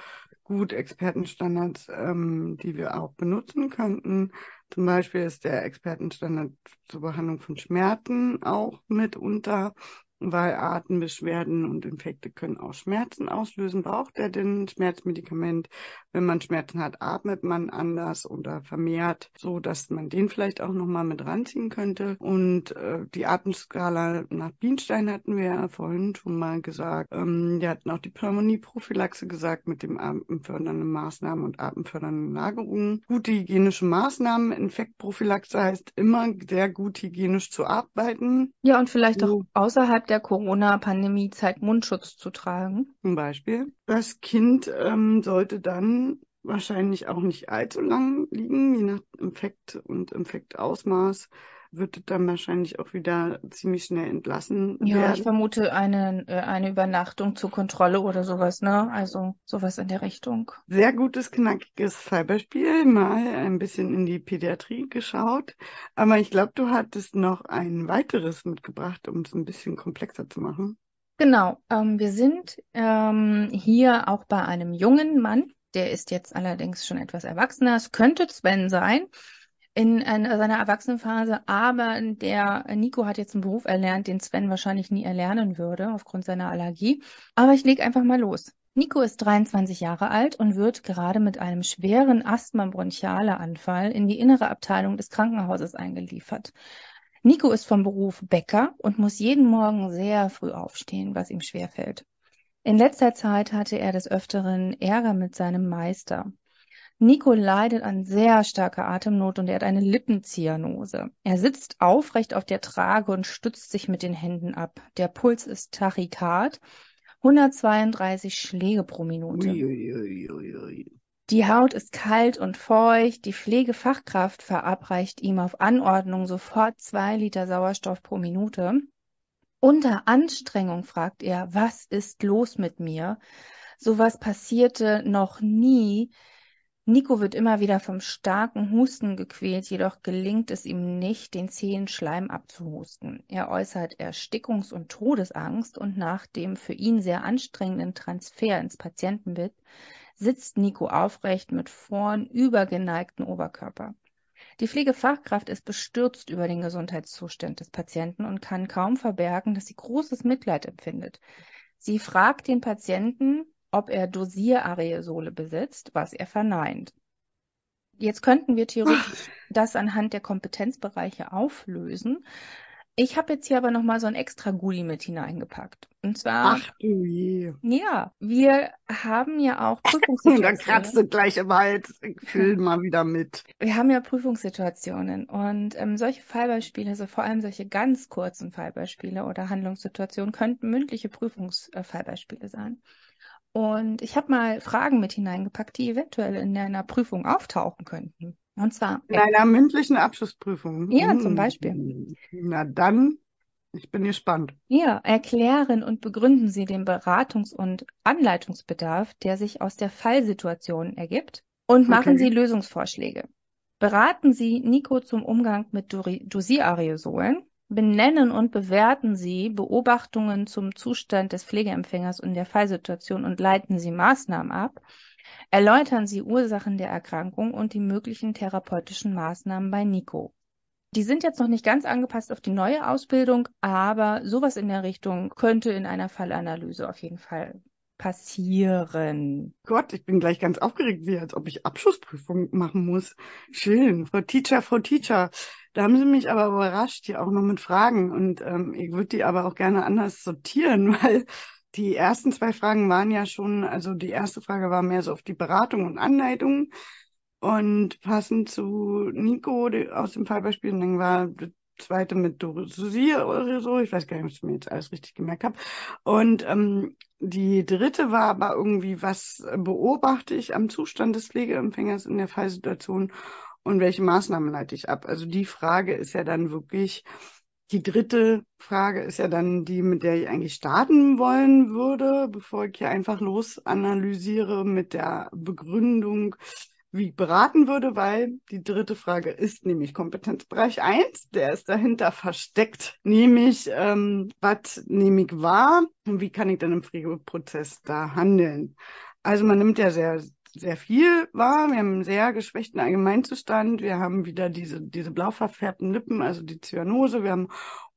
gut 0.43 0.73
Expertenstandards, 0.73 1.87
ähm, 1.95 2.57
die 2.61 2.75
wir 2.75 2.99
auch 2.99 3.13
benutzen 3.13 3.69
könnten. 3.69 4.33
Zum 4.69 4.85
Beispiel 4.85 5.21
ist 5.21 5.45
der 5.45 5.63
Expertenstandard 5.63 6.51
zur 6.89 6.99
Behandlung 6.99 7.39
von 7.39 7.55
Schmerzen 7.55 8.43
auch 8.43 8.81
mitunter 8.89 9.73
weil 10.21 10.55
Atembeschwerden 10.55 11.65
und 11.65 11.85
Infekte 11.85 12.29
können 12.29 12.57
auch 12.57 12.73
Schmerzen 12.73 13.29
auslösen. 13.29 13.83
Braucht 13.83 14.17
er 14.17 14.29
denn 14.29 14.67
Schmerzmedikament? 14.67 15.69
Wenn 16.13 16.25
man 16.25 16.41
Schmerzen 16.41 16.83
hat, 16.83 17.01
atmet 17.01 17.43
man 17.43 17.69
anders 17.69 18.29
oder 18.29 18.61
vermehrt, 18.61 19.31
so 19.37 19.59
dass 19.59 19.89
man 19.89 20.09
den 20.09 20.29
vielleicht 20.29 20.61
auch 20.61 20.73
nochmal 20.73 21.05
mit 21.05 21.25
ranziehen 21.25 21.69
könnte. 21.69 22.17
Und 22.19 22.75
äh, 22.75 23.05
die 23.15 23.25
Atemskala 23.25 24.25
nach 24.29 24.51
Bienstein 24.51 25.09
hatten 25.09 25.37
wir 25.37 25.45
ja 25.45 25.67
vorhin 25.69 26.13
schon 26.15 26.37
mal 26.37 26.61
gesagt. 26.61 27.09
Ähm, 27.13 27.61
wir 27.61 27.69
hatten 27.69 27.89
auch 27.89 27.99
die 27.99 28.09
Pneumonie-Prophylaxe 28.09 29.27
gesagt 29.27 29.67
mit 29.67 29.83
dem 29.83 29.97
atemfördernden 29.97 30.91
Maßnahmen 30.91 31.45
und 31.45 31.59
atemfördernden 31.59 32.33
Lagerungen. 32.33 33.03
Gute 33.07 33.31
hygienische 33.31 33.85
Maßnahmen. 33.85 34.51
Infektprophylaxe 34.51 35.61
heißt 35.61 35.93
immer 35.95 36.27
sehr 36.49 36.69
gut 36.69 37.01
hygienisch 37.01 37.51
zu 37.51 37.65
arbeiten. 37.65 38.53
Ja, 38.63 38.79
und 38.79 38.89
vielleicht 38.89 39.23
auch 39.23 39.43
außerhalb 39.53 40.07
der 40.11 40.19
Corona-Pandemie-Zeit 40.19 41.61
Mundschutz 41.61 42.17
zu 42.17 42.29
tragen. 42.29 42.93
Zum 43.01 43.15
Beispiel. 43.15 43.73
Das 43.85 44.19
Kind 44.19 44.69
ähm, 44.77 45.23
sollte 45.23 45.61
dann 45.61 46.19
wahrscheinlich 46.43 47.07
auch 47.07 47.21
nicht 47.21 47.49
allzu 47.49 47.79
lang 47.79 48.27
liegen, 48.29 48.75
je 48.75 48.83
nach 48.83 48.99
Infekt 49.17 49.77
und 49.85 50.11
Infektausmaß 50.11 51.29
wird 51.71 52.09
dann 52.09 52.27
wahrscheinlich 52.27 52.79
auch 52.79 52.93
wieder 52.93 53.39
ziemlich 53.49 53.85
schnell 53.85 54.09
entlassen 54.09 54.77
ja, 54.83 54.97
werden. 54.97 55.13
Ich 55.15 55.23
vermute 55.23 55.73
eine, 55.73 56.25
äh, 56.27 56.39
eine 56.39 56.69
Übernachtung 56.69 57.35
zur 57.35 57.49
Kontrolle 57.49 58.01
oder 58.01 58.23
sowas, 58.23 58.61
ne? 58.61 58.91
Also 58.91 59.35
sowas 59.45 59.77
in 59.77 59.87
der 59.87 60.01
Richtung. 60.01 60.51
Sehr 60.67 60.91
gutes, 60.91 61.31
knackiges 61.31 61.95
Fallbeispiel. 61.95 62.85
Mal 62.85 63.27
ein 63.27 63.57
bisschen 63.57 63.93
in 63.93 64.05
die 64.05 64.19
Pädiatrie 64.19 64.89
geschaut. 64.89 65.55
Aber 65.95 66.17
ich 66.17 66.29
glaube, 66.29 66.51
du 66.55 66.69
hattest 66.69 67.15
noch 67.15 67.45
ein 67.45 67.87
weiteres 67.87 68.43
mitgebracht, 68.43 69.07
um 69.07 69.21
es 69.21 69.33
ein 69.33 69.45
bisschen 69.45 69.77
komplexer 69.77 70.29
zu 70.29 70.41
machen. 70.41 70.77
Genau. 71.17 71.61
Ähm, 71.69 71.99
wir 71.99 72.11
sind 72.11 72.57
ähm, 72.73 73.49
hier 73.53 74.09
auch 74.09 74.25
bei 74.25 74.43
einem 74.43 74.73
jungen 74.73 75.21
Mann. 75.21 75.53
Der 75.73 75.91
ist 75.91 76.11
jetzt 76.11 76.35
allerdings 76.35 76.85
schon 76.85 76.97
etwas 76.97 77.23
erwachsener. 77.23 77.77
Es 77.77 77.93
könnte 77.93 78.27
Sven 78.27 78.69
sein 78.69 79.05
in, 79.73 79.99
in 79.99 80.25
seiner 80.25 80.57
Erwachsenenphase, 80.57 81.41
aber 81.47 81.99
der 82.01 82.65
Nico 82.75 83.05
hat 83.05 83.17
jetzt 83.17 83.35
einen 83.35 83.41
Beruf 83.41 83.65
erlernt, 83.65 84.07
den 84.07 84.19
Sven 84.19 84.49
wahrscheinlich 84.49 84.91
nie 84.91 85.03
erlernen 85.03 85.57
würde 85.57 85.93
aufgrund 85.93 86.25
seiner 86.25 86.49
Allergie. 86.49 87.03
Aber 87.35 87.53
ich 87.53 87.63
lege 87.63 87.83
einfach 87.83 88.03
mal 88.03 88.19
los. 88.19 88.51
Nico 88.73 89.01
ist 89.01 89.17
23 89.17 89.81
Jahre 89.81 90.11
alt 90.11 90.35
und 90.35 90.55
wird 90.55 90.83
gerade 90.83 91.19
mit 91.19 91.39
einem 91.39 91.61
schweren 91.61 92.25
Asthma-Bronchiale-Anfall 92.25 93.91
in 93.91 94.07
die 94.07 94.17
innere 94.17 94.49
Abteilung 94.49 94.95
des 94.95 95.09
Krankenhauses 95.09 95.75
eingeliefert. 95.75 96.53
Nico 97.21 97.51
ist 97.51 97.65
vom 97.65 97.83
Beruf 97.83 98.21
Bäcker 98.23 98.73
und 98.77 98.97
muss 98.97 99.19
jeden 99.19 99.45
Morgen 99.45 99.91
sehr 99.91 100.29
früh 100.29 100.51
aufstehen, 100.51 101.15
was 101.15 101.29
ihm 101.29 101.41
schwerfällt. 101.41 102.05
In 102.63 102.77
letzter 102.77 103.13
Zeit 103.13 103.53
hatte 103.53 103.77
er 103.77 103.91
des 103.91 104.09
Öfteren 104.09 104.79
Ärger 104.79 105.13
mit 105.13 105.35
seinem 105.35 105.67
Meister. 105.67 106.31
Nico 107.01 107.33
leidet 107.33 107.81
an 107.81 108.05
sehr 108.05 108.43
starker 108.43 108.87
Atemnot 108.87 109.39
und 109.39 109.47
er 109.47 109.55
hat 109.55 109.63
eine 109.63 109.79
Lippenzyanose. 109.79 111.09
Er 111.23 111.37
sitzt 111.39 111.77
aufrecht 111.79 112.35
auf 112.35 112.45
der 112.45 112.61
Trage 112.61 113.11
und 113.11 113.25
stützt 113.25 113.71
sich 113.71 113.87
mit 113.89 114.03
den 114.03 114.13
Händen 114.13 114.53
ab. 114.53 114.79
Der 114.97 115.07
Puls 115.07 115.47
ist 115.47 115.71
tachykard, 115.71 116.59
132 117.23 118.35
Schläge 118.35 118.83
pro 118.83 119.03
Minute. 119.03 119.49
Ui, 119.49 120.91
Die 121.31 121.47
Haut 121.47 121.73
ist 121.73 121.91
kalt 121.91 122.37
und 122.37 122.55
feucht. 122.55 123.25
Die 123.25 123.33
Pflegefachkraft 123.33 124.43
verabreicht 124.43 125.21
ihm 125.21 125.39
auf 125.39 125.59
Anordnung 125.59 126.27
sofort 126.27 126.79
zwei 126.79 127.17
Liter 127.17 127.47
Sauerstoff 127.47 128.03
pro 128.03 128.19
Minute. 128.19 128.73
Unter 129.59 130.07
Anstrengung 130.07 130.83
fragt 130.83 131.23
er, 131.23 131.51
was 131.51 131.85
ist 131.85 132.21
los 132.21 132.59
mit 132.59 132.79
mir? 132.79 133.17
Sowas 133.79 134.19
passierte 134.19 135.01
noch 135.03 135.41
nie. 135.41 136.11
Nico 136.85 137.19
wird 137.19 137.35
immer 137.35 137.59
wieder 137.59 137.79
vom 137.79 138.01
starken 138.01 138.71
Husten 138.71 139.15
gequält, 139.15 139.69
jedoch 139.69 140.01
gelingt 140.01 140.49
es 140.49 140.65
ihm 140.65 140.97
nicht, 140.97 141.35
den 141.35 141.47
zähen 141.47 141.87
Schleim 141.87 142.31
abzuhusten. 142.31 143.23
Er 143.27 143.49
äußert 143.49 143.99
Erstickungs- 143.99 144.73
und 144.73 144.89
Todesangst 144.89 145.77
und 145.77 145.95
nach 145.95 146.25
dem 146.25 146.55
für 146.55 146.73
ihn 146.73 147.01
sehr 147.01 147.23
anstrengenden 147.23 147.93
Transfer 147.93 148.59
ins 148.59 148.77
Patientenbett 148.77 149.53
sitzt 150.15 150.57
Nico 150.57 150.87
aufrecht 150.87 151.51
mit 151.51 151.69
vorn 151.69 152.25
übergeneigten 152.25 153.25
Oberkörper. 153.25 153.93
Die 154.59 154.67
Pflegefachkraft 154.67 155.49
ist 155.49 155.65
bestürzt 155.65 156.29
über 156.31 156.47
den 156.47 156.61
Gesundheitszustand 156.61 157.59
des 157.59 157.69
Patienten 157.69 158.25
und 158.25 158.41
kann 158.41 158.67
kaum 158.67 158.97
verbergen, 158.97 159.53
dass 159.53 159.67
sie 159.67 159.75
großes 159.75 160.23
Mitleid 160.23 160.65
empfindet. 160.65 161.19
Sie 161.77 161.99
fragt 161.99 162.47
den 162.47 162.61
Patienten, 162.61 163.45
ob 163.71 163.89
er 163.89 164.07
Dosieraerosole 164.07 165.31
besitzt, 165.31 165.91
was 165.93 166.13
er 166.13 166.27
verneint. 166.27 166.93
Jetzt 167.97 168.21
könnten 168.21 168.55
wir 168.55 168.67
theoretisch 168.67 169.29
das 169.49 169.75
anhand 169.75 170.13
der 170.13 170.21
Kompetenzbereiche 170.21 171.31
auflösen. 171.31 172.25
Ich 172.95 173.17
habe 173.17 173.33
jetzt 173.33 173.47
hier 173.47 173.57
aber 173.57 173.71
nochmal 173.71 173.99
so 174.01 174.07
ein 174.07 174.15
extra 174.15 174.51
Gulli 174.51 174.83
mit 174.83 175.01
hineingepackt. 175.03 175.87
Und 176.03 176.17
zwar. 176.17 176.57
Ach 176.57 176.71
du 176.79 177.05
je. 177.05 177.53
Ja, 177.61 178.13
wir 178.19 178.71
haben 178.89 179.39
ja 179.39 179.69
auch 179.69 179.81
Prüfungssituationen. 179.83 180.41
da 180.41 180.53
kratzt 180.53 180.97
du 180.97 181.07
gleich 181.07 181.37
im 181.37 181.53
Hals. 181.53 181.99
Füll 182.25 182.57
mal 182.57 182.81
wieder 182.81 183.05
mit. 183.05 183.43
Wir 183.59 183.75
haben 183.75 183.89
ja 183.91 184.01
Prüfungssituationen 184.01 185.25
und 185.25 185.79
ähm, 185.79 185.97
solche 185.97 186.21
Fallbeispiele, 186.21 186.89
also 186.89 187.07
vor 187.07 187.23
allem 187.23 187.41
solche 187.41 187.65
ganz 187.65 188.09
kurzen 188.09 188.51
Fallbeispiele 188.51 189.25
oder 189.25 189.49
Handlungssituationen 189.49 190.33
könnten 190.33 190.69
mündliche 190.69 191.07
Prüfungsfallbeispiele 191.07 192.49
sein. 192.49 192.81
Und 193.53 194.01
ich 194.01 194.15
habe 194.15 194.31
mal 194.31 194.61
Fragen 194.61 194.99
mit 194.99 195.11
hineingepackt, 195.13 195.77
die 195.77 195.89
eventuell 195.89 196.35
in 196.35 196.57
einer 196.57 196.83
Prüfung 196.83 197.25
auftauchen 197.25 197.85
könnten. 197.85 198.37
Und 198.55 198.73
zwar. 198.73 199.01
In 199.07 199.19
einer 199.19 199.45
mündlichen 199.45 199.97
Abschlussprüfung. 199.97 200.91
Ja, 200.91 201.17
zum 201.17 201.35
Beispiel. 201.35 202.15
Na 202.31 202.63
dann, 202.63 203.17
ich 203.73 203.91
bin 203.91 204.03
gespannt. 204.03 204.53
Ja, 204.67 204.99
erklären 205.03 205.83
und 205.83 206.01
begründen 206.01 206.49
Sie 206.49 206.65
den 206.65 206.85
Beratungs- 206.85 207.53
und 207.53 207.85
Anleitungsbedarf, 208.03 209.13
der 209.15 209.37
sich 209.37 209.61
aus 209.61 209.77
der 209.77 209.89
Fallsituation 209.89 210.95
ergibt, 210.95 211.43
und 211.67 211.87
machen 211.87 212.13
okay. 212.13 212.17
Sie 212.17 212.29
Lösungsvorschläge. 212.29 213.27
Beraten 213.79 214.33
Sie 214.33 214.59
Nico 214.59 214.99
zum 214.99 215.23
Umgang 215.23 215.65
mit 215.71 215.91
Dosirareosolen 215.91 217.43
Benennen 217.73 218.31
und 218.31 218.51
bewerten 218.51 219.15
Sie 219.15 219.47
Beobachtungen 219.47 220.45
zum 220.45 220.75
Zustand 220.75 221.31
des 221.31 221.45
Pflegeempfängers 221.45 222.19
und 222.19 222.33
der 222.33 222.45
Fallsituation 222.45 223.23
und 223.23 223.39
leiten 223.39 223.79
Sie 223.79 223.91
Maßnahmen 223.91 224.51
ab. 224.51 224.81
Erläutern 225.51 226.05
Sie 226.05 226.21
Ursachen 226.21 226.77
der 226.77 226.89
Erkrankung 226.89 227.53
und 227.53 227.73
die 227.73 227.79
möglichen 227.79 228.33
therapeutischen 228.33 229.13
Maßnahmen 229.13 229.71
bei 229.71 229.85
Nico. 229.85 230.33
Die 230.93 231.03
sind 231.03 231.23
jetzt 231.23 231.39
noch 231.39 231.47
nicht 231.47 231.63
ganz 231.63 231.85
angepasst 231.85 232.33
auf 232.33 232.41
die 232.41 232.51
neue 232.51 232.85
Ausbildung, 232.85 233.47
aber 233.61 234.19
sowas 234.25 234.57
in 234.57 234.67
der 234.67 234.83
Richtung 234.83 235.29
könnte 235.29 235.71
in 235.71 235.85
einer 235.85 236.09
Fallanalyse 236.09 236.89
auf 236.89 236.97
jeden 236.97 237.19
Fall 237.19 237.61
passieren. 237.97 239.53
Gott, 239.65 239.93
ich 239.93 240.03
bin 240.03 240.19
gleich 240.19 240.39
ganz 240.39 240.57
aufgeregt, 240.57 241.05
wie 241.05 241.19
als 241.19 241.35
ob 241.35 241.47
ich 241.47 241.65
Abschlussprüfung 241.65 242.49
machen 242.51 242.85
muss. 242.85 243.15
Schön, 243.51 244.07
Frau 244.07 244.19
Teacher, 244.19 244.61
Frau 244.61 244.79
Teacher. 244.79 245.29
Da 245.73 245.83
haben 245.83 245.97
Sie 245.97 246.05
mich 246.05 246.29
aber 246.29 246.47
überrascht, 246.47 247.05
hier 247.05 247.21
auch 247.21 247.31
noch 247.31 247.41
mit 247.41 247.59
Fragen. 247.59 248.11
Und 248.11 248.41
ähm, 248.41 248.73
ich 248.73 248.91
würde 248.91 249.07
die 249.07 249.23
aber 249.23 249.45
auch 249.45 249.55
gerne 249.55 249.85
anders 249.85 250.23
sortieren, 250.23 250.93
weil 251.03 251.25
die 251.75 251.95
ersten 251.95 252.31
zwei 252.31 252.51
Fragen 252.53 252.89
waren 252.89 253.11
ja 253.11 253.25
schon, 253.25 253.63
also 253.63 253.93
die 253.93 254.09
erste 254.09 254.41
Frage 254.41 254.69
war 254.69 254.81
mehr 254.81 255.01
so 255.01 255.13
auf 255.13 255.21
die 255.21 255.33
Beratung 255.33 255.85
und 255.85 255.97
Anleitung. 255.97 256.69
Und 257.39 258.01
passend 258.01 258.49
zu 258.49 259.09
Nico 259.13 259.69
aus 259.93 260.11
dem 260.13 260.25
Fallbeispiel, 260.27 260.71
dann 260.71 260.99
war 260.99 261.27
die 261.27 261.51
zweite 261.79 262.13
mit 262.15 262.43
Dosier 262.43 263.27
oder 263.27 263.61
so. 263.61 263.79
Ich 263.79 263.91
weiß 263.91 264.05
gar 264.05 264.17
nicht, 264.17 264.25
ob 264.25 264.31
ich 264.31 264.43
mir 264.43 264.53
jetzt 264.53 264.71
alles 264.71 264.91
richtig 264.91 265.15
gemerkt 265.15 265.43
habe. 265.43 265.57
Und 266.03 266.45
ähm, 266.47 266.95
die 267.19 267.65
dritte 267.65 268.11
war 268.11 268.23
aber 268.25 268.53
irgendwie, 268.53 269.01
was 269.01 269.43
beobachte 269.57 270.35
ich 270.35 270.53
am 270.55 270.69
Zustand 270.69 271.15
des 271.15 271.29
Pflegeempfängers 271.29 272.05
in 272.05 272.17
der 272.17 272.27
Fallsituation 272.27 273.11
und 273.63 273.79
welche 273.79 274.01
Maßnahmen 274.01 274.51
leite 274.51 274.75
ich 274.75 274.89
ab? 274.89 275.05
Also 275.07 275.25
die 275.25 275.45
Frage 275.45 275.93
ist 275.93 276.13
ja 276.13 276.23
dann 276.23 276.51
wirklich, 276.51 277.03
die 277.71 277.83
dritte 277.83 278.43
Frage 278.59 279.03
ist 279.03 279.17
ja 279.17 279.27
dann 279.27 279.65
die, 279.65 279.81
mit 279.81 280.03
der 280.03 280.15
ich 280.15 280.27
eigentlich 280.27 280.53
starten 280.53 281.17
wollen 281.19 281.71
würde, 281.71 282.27
bevor 282.29 282.65
ich 282.65 282.77
hier 282.77 282.89
einfach 282.89 283.21
los 283.21 283.59
analysiere 283.65 284.65
mit 284.65 284.93
der 284.93 285.29
Begründung, 285.33 286.35
wie 286.91 287.09
ich 287.09 287.15
beraten 287.15 287.67
würde, 287.67 287.95
weil 287.95 288.39
die 288.51 288.63
dritte 288.63 288.95
Frage 288.95 289.29
ist 289.29 289.65
nämlich 289.65 289.93
Kompetenzbereich 289.93 290.81
1, 290.81 291.29
der 291.29 291.53
ist 291.53 291.69
dahinter 291.69 292.11
versteckt, 292.11 292.99
nämlich 293.03 293.69
ähm, 293.71 294.29
was 294.41 294.83
nehme 294.87 295.21
ich 295.21 295.31
wahr 295.31 295.85
und 296.05 296.19
wie 296.19 296.31
kann 296.31 296.49
ich 296.49 296.59
dann 296.59 296.73
im 296.73 296.83
Pflegeprozess 296.83 297.81
da 297.83 298.13
handeln. 298.15 298.75
Also 299.23 299.45
man 299.45 299.59
nimmt 299.59 299.77
ja 299.77 299.91
sehr 299.91 300.21
sehr 300.53 300.77
viel 300.77 301.29
wahr. 301.33 301.69
Wir 301.69 301.77
haben 301.77 301.93
einen 301.93 302.03
sehr 302.03 302.33
geschwächten 302.33 302.79
Allgemeinzustand. 302.79 303.81
Wir 303.81 303.99
haben 303.99 304.25
wieder 304.25 304.49
diese, 304.49 304.81
diese 304.81 305.11
blau 305.11 305.31
verfärbten 305.31 305.93
Lippen, 305.93 306.21
also 306.21 306.41
die 306.43 306.59
Zyanose. 306.59 307.23
Wir 307.23 307.31
haben 307.31 307.47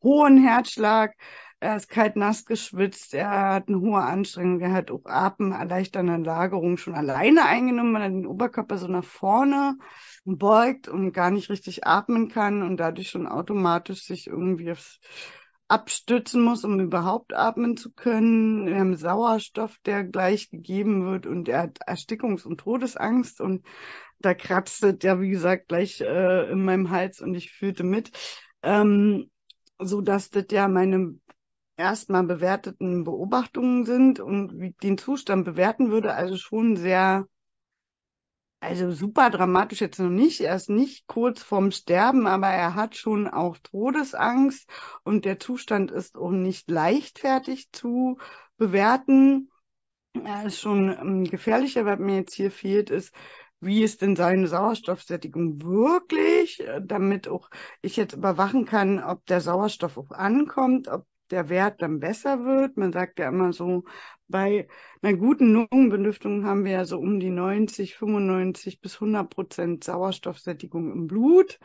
hohen 0.02 0.38
Herzschlag. 0.38 1.14
Er 1.60 1.76
ist 1.76 1.88
kalt 1.88 2.16
nass 2.16 2.44
geschwitzt. 2.44 3.14
Er 3.14 3.30
hat 3.30 3.68
eine 3.68 3.80
hohe 3.80 4.00
Anstrengung. 4.00 4.60
Er 4.60 4.72
hat 4.72 4.90
auch 4.90 5.04
atemerleichternde 5.04 6.16
Lagerung 6.18 6.76
schon 6.76 6.94
alleine 6.94 7.44
eingenommen, 7.44 7.94
weil 7.94 8.02
er 8.02 8.10
den 8.10 8.26
Oberkörper 8.26 8.78
so 8.78 8.86
nach 8.86 9.04
vorne 9.04 9.76
beugt 10.24 10.88
und 10.88 11.12
gar 11.12 11.30
nicht 11.30 11.50
richtig 11.50 11.86
atmen 11.86 12.28
kann 12.28 12.62
und 12.62 12.76
dadurch 12.76 13.10
schon 13.10 13.26
automatisch 13.26 14.04
sich 14.04 14.26
irgendwie 14.26 14.70
aufs 14.72 15.00
abstützen 15.68 16.42
muss, 16.42 16.64
um 16.64 16.78
überhaupt 16.80 17.34
atmen 17.34 17.76
zu 17.76 17.92
können. 17.92 18.66
Wir 18.66 18.78
haben 18.78 18.96
Sauerstoff, 18.96 19.78
der 19.86 20.04
gleich 20.04 20.50
gegeben 20.50 21.06
wird 21.06 21.26
und 21.26 21.48
er 21.48 21.62
hat 21.62 21.78
Erstickungs- 21.86 22.46
und 22.46 22.60
Todesangst. 22.60 23.40
Und 23.40 23.64
da 24.18 24.34
kratzt 24.34 24.82
es 24.84 24.96
ja, 25.02 25.20
wie 25.20 25.30
gesagt, 25.30 25.68
gleich 25.68 26.00
äh, 26.00 26.50
in 26.50 26.64
meinem 26.64 26.90
Hals 26.90 27.20
und 27.20 27.34
ich 27.34 27.52
fühlte 27.52 27.84
mit, 27.84 28.10
ähm, 28.62 29.30
so 29.78 30.00
dass 30.00 30.30
das 30.30 30.46
ja 30.50 30.68
meine 30.68 31.18
erstmal 31.76 32.24
bewerteten 32.24 33.04
Beobachtungen 33.04 33.84
sind 33.84 34.20
und 34.20 34.60
wie 34.60 34.72
den 34.82 34.98
Zustand 34.98 35.44
bewerten 35.44 35.90
würde, 35.90 36.14
also 36.14 36.36
schon 36.36 36.76
sehr 36.76 37.26
also 38.64 38.90
super 38.90 39.30
dramatisch 39.30 39.80
jetzt 39.80 39.98
noch 39.98 40.10
nicht. 40.10 40.40
Er 40.40 40.56
ist 40.56 40.70
nicht 40.70 41.06
kurz 41.06 41.42
vorm 41.42 41.70
Sterben, 41.70 42.26
aber 42.26 42.48
er 42.48 42.74
hat 42.74 42.96
schon 42.96 43.28
auch 43.28 43.58
Todesangst 43.58 44.68
und 45.04 45.24
der 45.24 45.38
Zustand 45.38 45.90
ist 45.90 46.16
auch 46.16 46.30
nicht 46.30 46.70
leichtfertig 46.70 47.70
zu 47.72 48.18
bewerten. 48.56 49.50
Er 50.14 50.46
ist 50.46 50.60
schon 50.60 50.90
ähm, 50.90 51.24
gefährlicher, 51.24 51.84
was 51.86 51.98
mir 51.98 52.16
jetzt 52.16 52.34
hier 52.34 52.50
fehlt, 52.50 52.90
ist, 52.90 53.14
wie 53.60 53.82
ist 53.82 54.02
denn 54.02 54.16
seine 54.16 54.46
Sauerstoffsättigung 54.46 55.62
wirklich, 55.62 56.60
äh, 56.60 56.80
damit 56.84 57.28
auch 57.28 57.50
ich 57.82 57.96
jetzt 57.96 58.14
überwachen 58.14 58.64
kann, 58.64 59.02
ob 59.02 59.26
der 59.26 59.40
Sauerstoff 59.40 59.98
auch 59.98 60.10
ankommt, 60.10 60.88
ob 60.88 61.06
der 61.30 61.48
Wert 61.48 61.82
dann 61.82 62.00
besser 62.00 62.44
wird. 62.44 62.76
Man 62.76 62.92
sagt 62.92 63.18
ja 63.18 63.28
immer 63.28 63.52
so, 63.52 63.84
bei 64.28 64.68
einer 65.02 65.16
guten 65.16 65.52
Lungenbelüftung 65.52 66.44
haben 66.44 66.64
wir 66.64 66.72
ja 66.72 66.84
so 66.84 66.98
um 66.98 67.20
die 67.20 67.30
90, 67.30 67.96
95 67.96 68.80
bis 68.80 68.96
100 68.96 69.30
Prozent 69.30 69.84
Sauerstoffsättigung 69.84 70.92
im 70.92 71.06
Blut. 71.06 71.58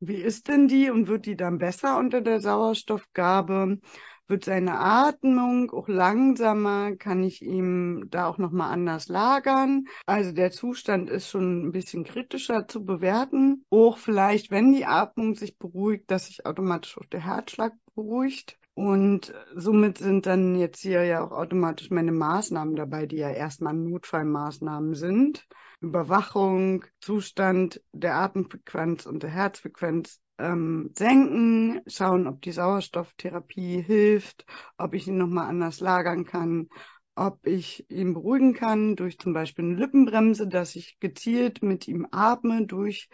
Wie 0.00 0.16
ist 0.16 0.48
denn 0.48 0.66
die 0.66 0.90
und 0.90 1.06
wird 1.06 1.26
die 1.26 1.36
dann 1.36 1.58
besser 1.58 1.96
unter 1.98 2.20
der 2.20 2.40
Sauerstoffgabe? 2.40 3.78
Wird 4.26 4.44
seine 4.44 4.78
Atmung 4.78 5.70
auch 5.70 5.88
langsamer? 5.88 6.96
Kann 6.96 7.22
ich 7.22 7.42
ihm 7.42 8.06
da 8.08 8.26
auch 8.26 8.38
nochmal 8.38 8.72
anders 8.72 9.08
lagern? 9.08 9.84
Also 10.06 10.32
der 10.32 10.50
Zustand 10.50 11.10
ist 11.10 11.28
schon 11.28 11.66
ein 11.66 11.72
bisschen 11.72 12.04
kritischer 12.04 12.66
zu 12.66 12.84
bewerten. 12.84 13.64
Auch 13.70 13.98
vielleicht, 13.98 14.50
wenn 14.50 14.72
die 14.72 14.86
Atmung 14.86 15.34
sich 15.34 15.58
beruhigt, 15.58 16.10
dass 16.10 16.26
sich 16.26 16.46
automatisch 16.46 16.98
auch 16.98 17.06
der 17.06 17.24
Herzschlag 17.24 17.72
beruhigt. 17.94 18.58
Und 18.74 19.34
somit 19.54 19.98
sind 19.98 20.24
dann 20.24 20.56
jetzt 20.56 20.80
hier 20.80 21.04
ja 21.04 21.22
auch 21.22 21.32
automatisch 21.32 21.90
meine 21.90 22.12
Maßnahmen 22.12 22.74
dabei, 22.74 23.06
die 23.06 23.16
ja 23.16 23.30
erstmal 23.30 23.74
Notfallmaßnahmen 23.74 24.94
sind. 24.94 25.46
Überwachung, 25.80 26.84
Zustand 27.00 27.82
der 27.92 28.14
Atemfrequenz 28.16 29.04
und 29.04 29.22
der 29.22 29.30
Herzfrequenz 29.30 30.20
ähm, 30.38 30.90
senken, 30.94 31.82
schauen, 31.86 32.26
ob 32.26 32.40
die 32.40 32.52
Sauerstofftherapie 32.52 33.82
hilft, 33.82 34.46
ob 34.78 34.94
ich 34.94 35.06
ihn 35.06 35.18
nochmal 35.18 35.48
anders 35.48 35.80
lagern 35.80 36.24
kann, 36.24 36.68
ob 37.14 37.46
ich 37.46 37.90
ihn 37.90 38.14
beruhigen 38.14 38.54
kann 38.54 38.96
durch 38.96 39.18
zum 39.18 39.34
Beispiel 39.34 39.66
eine 39.66 39.74
Lippenbremse, 39.74 40.48
dass 40.48 40.76
ich 40.76 40.98
gezielt 40.98 41.62
mit 41.62 41.86
ihm 41.88 42.06
atme 42.10 42.66
durch 42.66 43.10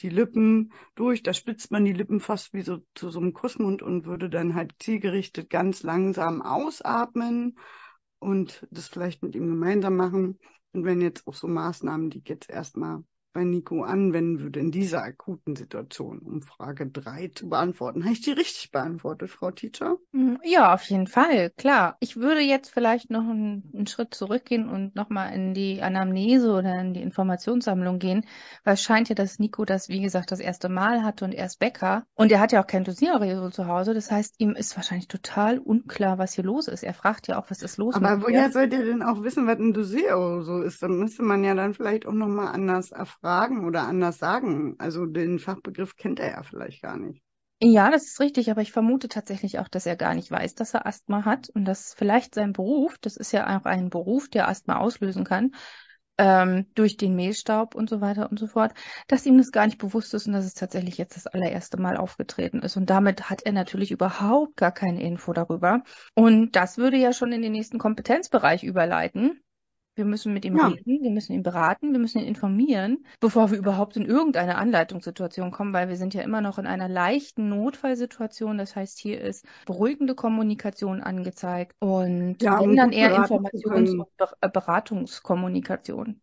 die 0.00 0.08
Lippen 0.08 0.72
durch, 0.94 1.22
da 1.22 1.32
spitzt 1.32 1.70
man 1.70 1.84
die 1.84 1.92
Lippen 1.92 2.20
fast 2.20 2.52
wie 2.52 2.62
so 2.62 2.78
zu 2.94 3.10
so 3.10 3.20
einem 3.20 3.32
Kussmund 3.32 3.82
und 3.82 4.06
würde 4.06 4.28
dann 4.28 4.54
halt 4.54 4.74
zielgerichtet 4.78 5.50
ganz 5.50 5.82
langsam 5.82 6.42
ausatmen 6.42 7.58
und 8.18 8.66
das 8.70 8.88
vielleicht 8.88 9.22
mit 9.22 9.34
ihm 9.34 9.46
gemeinsam 9.46 9.96
machen. 9.96 10.38
Und 10.72 10.84
wenn 10.84 11.00
jetzt 11.00 11.26
auch 11.26 11.34
so 11.34 11.46
Maßnahmen, 11.46 12.10
die 12.10 12.22
jetzt 12.26 12.50
erstmal 12.50 13.04
bei 13.34 13.44
Nico 13.44 13.82
anwenden 13.82 14.40
würde 14.40 14.60
in 14.60 14.70
dieser 14.70 15.02
akuten 15.02 15.56
Situation, 15.56 16.20
um 16.20 16.40
Frage 16.40 16.86
drei 16.86 17.32
zu 17.34 17.48
beantworten. 17.48 18.04
Habe 18.04 18.14
ich 18.14 18.20
die 18.20 18.30
richtig 18.30 18.70
beantwortet, 18.70 19.28
Frau 19.28 19.50
Teacher? 19.50 19.98
Hm, 20.12 20.38
ja, 20.44 20.72
auf 20.72 20.84
jeden 20.84 21.08
Fall, 21.08 21.50
klar. 21.50 21.96
Ich 21.98 22.16
würde 22.16 22.40
jetzt 22.40 22.72
vielleicht 22.72 23.10
noch 23.10 23.28
einen, 23.28 23.70
einen 23.74 23.86
Schritt 23.88 24.14
zurückgehen 24.14 24.68
und 24.68 24.94
nochmal 24.94 25.34
in 25.34 25.52
die 25.52 25.82
Anamnese 25.82 26.52
oder 26.52 26.80
in 26.80 26.94
die 26.94 27.02
Informationssammlung 27.02 27.98
gehen, 27.98 28.24
weil 28.62 28.74
es 28.74 28.82
scheint 28.82 29.08
ja, 29.08 29.16
dass 29.16 29.40
Nico 29.40 29.64
das, 29.64 29.88
wie 29.88 30.00
gesagt, 30.00 30.30
das 30.30 30.38
erste 30.38 30.68
Mal 30.68 31.02
hatte 31.02 31.24
und 31.24 31.32
er 31.32 31.46
ist 31.46 31.58
Bäcker 31.58 32.06
und 32.14 32.30
er 32.30 32.38
hat 32.38 32.52
ja 32.52 32.62
auch 32.62 32.68
kein 32.68 32.84
Dosierer 32.84 33.50
zu 33.50 33.66
Hause. 33.66 33.94
Das 33.94 34.12
heißt, 34.12 34.36
ihm 34.38 34.52
ist 34.52 34.76
wahrscheinlich 34.76 35.08
total 35.08 35.58
unklar, 35.58 36.18
was 36.18 36.34
hier 36.34 36.44
los 36.44 36.68
ist. 36.68 36.84
Er 36.84 36.94
fragt 36.94 37.26
ja 37.26 37.38
auch, 37.38 37.50
was 37.50 37.62
ist 37.62 37.78
los 37.78 37.96
Aber 37.96 38.22
woher 38.22 38.52
sollt 38.52 38.72
ihr 38.72 38.84
denn 38.84 39.02
auch 39.02 39.24
wissen, 39.24 39.48
was 39.48 39.58
ein 39.58 39.72
Dosierer 39.72 40.42
so 40.42 40.62
ist? 40.62 40.80
Dann 40.84 40.98
müsste 40.98 41.24
man 41.24 41.42
ja 41.42 41.54
dann 41.54 41.74
vielleicht 41.74 42.06
auch 42.06 42.12
nochmal 42.12 42.54
anders 42.54 42.92
erfragen 42.92 43.23
fragen 43.24 43.64
oder 43.64 43.88
anders 43.88 44.18
sagen. 44.18 44.74
Also 44.78 45.06
den 45.06 45.38
Fachbegriff 45.38 45.96
kennt 45.96 46.20
er 46.20 46.32
ja 46.32 46.42
vielleicht 46.42 46.82
gar 46.82 46.98
nicht. 46.98 47.22
Ja, 47.62 47.90
das 47.90 48.04
ist 48.04 48.20
richtig, 48.20 48.50
aber 48.50 48.60
ich 48.60 48.70
vermute 48.70 49.08
tatsächlich 49.08 49.58
auch, 49.58 49.68
dass 49.68 49.86
er 49.86 49.96
gar 49.96 50.14
nicht 50.14 50.30
weiß, 50.30 50.54
dass 50.56 50.74
er 50.74 50.86
Asthma 50.86 51.24
hat 51.24 51.48
und 51.48 51.64
dass 51.64 51.94
vielleicht 51.94 52.34
sein 52.34 52.52
Beruf, 52.52 52.98
das 52.98 53.16
ist 53.16 53.32
ja 53.32 53.58
auch 53.58 53.64
ein 53.64 53.88
Beruf, 53.88 54.28
der 54.28 54.48
Asthma 54.48 54.76
auslösen 54.76 55.24
kann, 55.24 55.52
ähm, 56.18 56.66
durch 56.74 56.98
den 56.98 57.16
Mehlstaub 57.16 57.74
und 57.74 57.88
so 57.88 58.02
weiter 58.02 58.30
und 58.30 58.38
so 58.38 58.46
fort, 58.46 58.74
dass 59.08 59.24
ihm 59.24 59.38
das 59.38 59.52
gar 59.52 59.64
nicht 59.64 59.78
bewusst 59.78 60.12
ist 60.12 60.26
und 60.26 60.34
dass 60.34 60.44
es 60.44 60.52
tatsächlich 60.52 60.98
jetzt 60.98 61.16
das 61.16 61.26
allererste 61.26 61.80
Mal 61.80 61.96
aufgetreten 61.96 62.60
ist. 62.60 62.76
Und 62.76 62.90
damit 62.90 63.30
hat 63.30 63.40
er 63.46 63.52
natürlich 63.52 63.90
überhaupt 63.90 64.56
gar 64.56 64.72
keine 64.72 65.02
Info 65.02 65.32
darüber. 65.32 65.82
Und 66.14 66.56
das 66.56 66.76
würde 66.76 66.98
ja 66.98 67.14
schon 67.14 67.32
in 67.32 67.40
den 67.40 67.52
nächsten 67.52 67.78
Kompetenzbereich 67.78 68.64
überleiten. 68.64 69.40
Wir 69.96 70.04
müssen 70.04 70.34
mit 70.34 70.44
ihm 70.44 70.56
ja. 70.56 70.66
reden, 70.66 71.02
wir 71.02 71.10
müssen 71.10 71.32
ihn 71.34 71.42
beraten, 71.42 71.92
wir 71.92 72.00
müssen 72.00 72.18
ihn 72.18 72.26
informieren, 72.26 73.04
bevor 73.20 73.50
wir 73.50 73.58
überhaupt 73.58 73.96
in 73.96 74.04
irgendeine 74.04 74.56
Anleitungssituation 74.56 75.52
kommen, 75.52 75.72
weil 75.72 75.88
wir 75.88 75.96
sind 75.96 76.14
ja 76.14 76.22
immer 76.22 76.40
noch 76.40 76.58
in 76.58 76.66
einer 76.66 76.88
leichten 76.88 77.48
Notfallsituation. 77.48 78.58
Das 78.58 78.74
heißt, 78.74 78.98
hier 78.98 79.20
ist 79.20 79.46
beruhigende 79.66 80.14
Kommunikation 80.14 81.00
angezeigt 81.00 81.76
und 81.78 82.42
ja, 82.42 82.60
wenn 82.60 82.74
dann 82.74 82.92
eher 82.92 83.16
Informations- 83.16 83.92
und 83.92 84.52
Beratungskommunikation. 84.52 86.20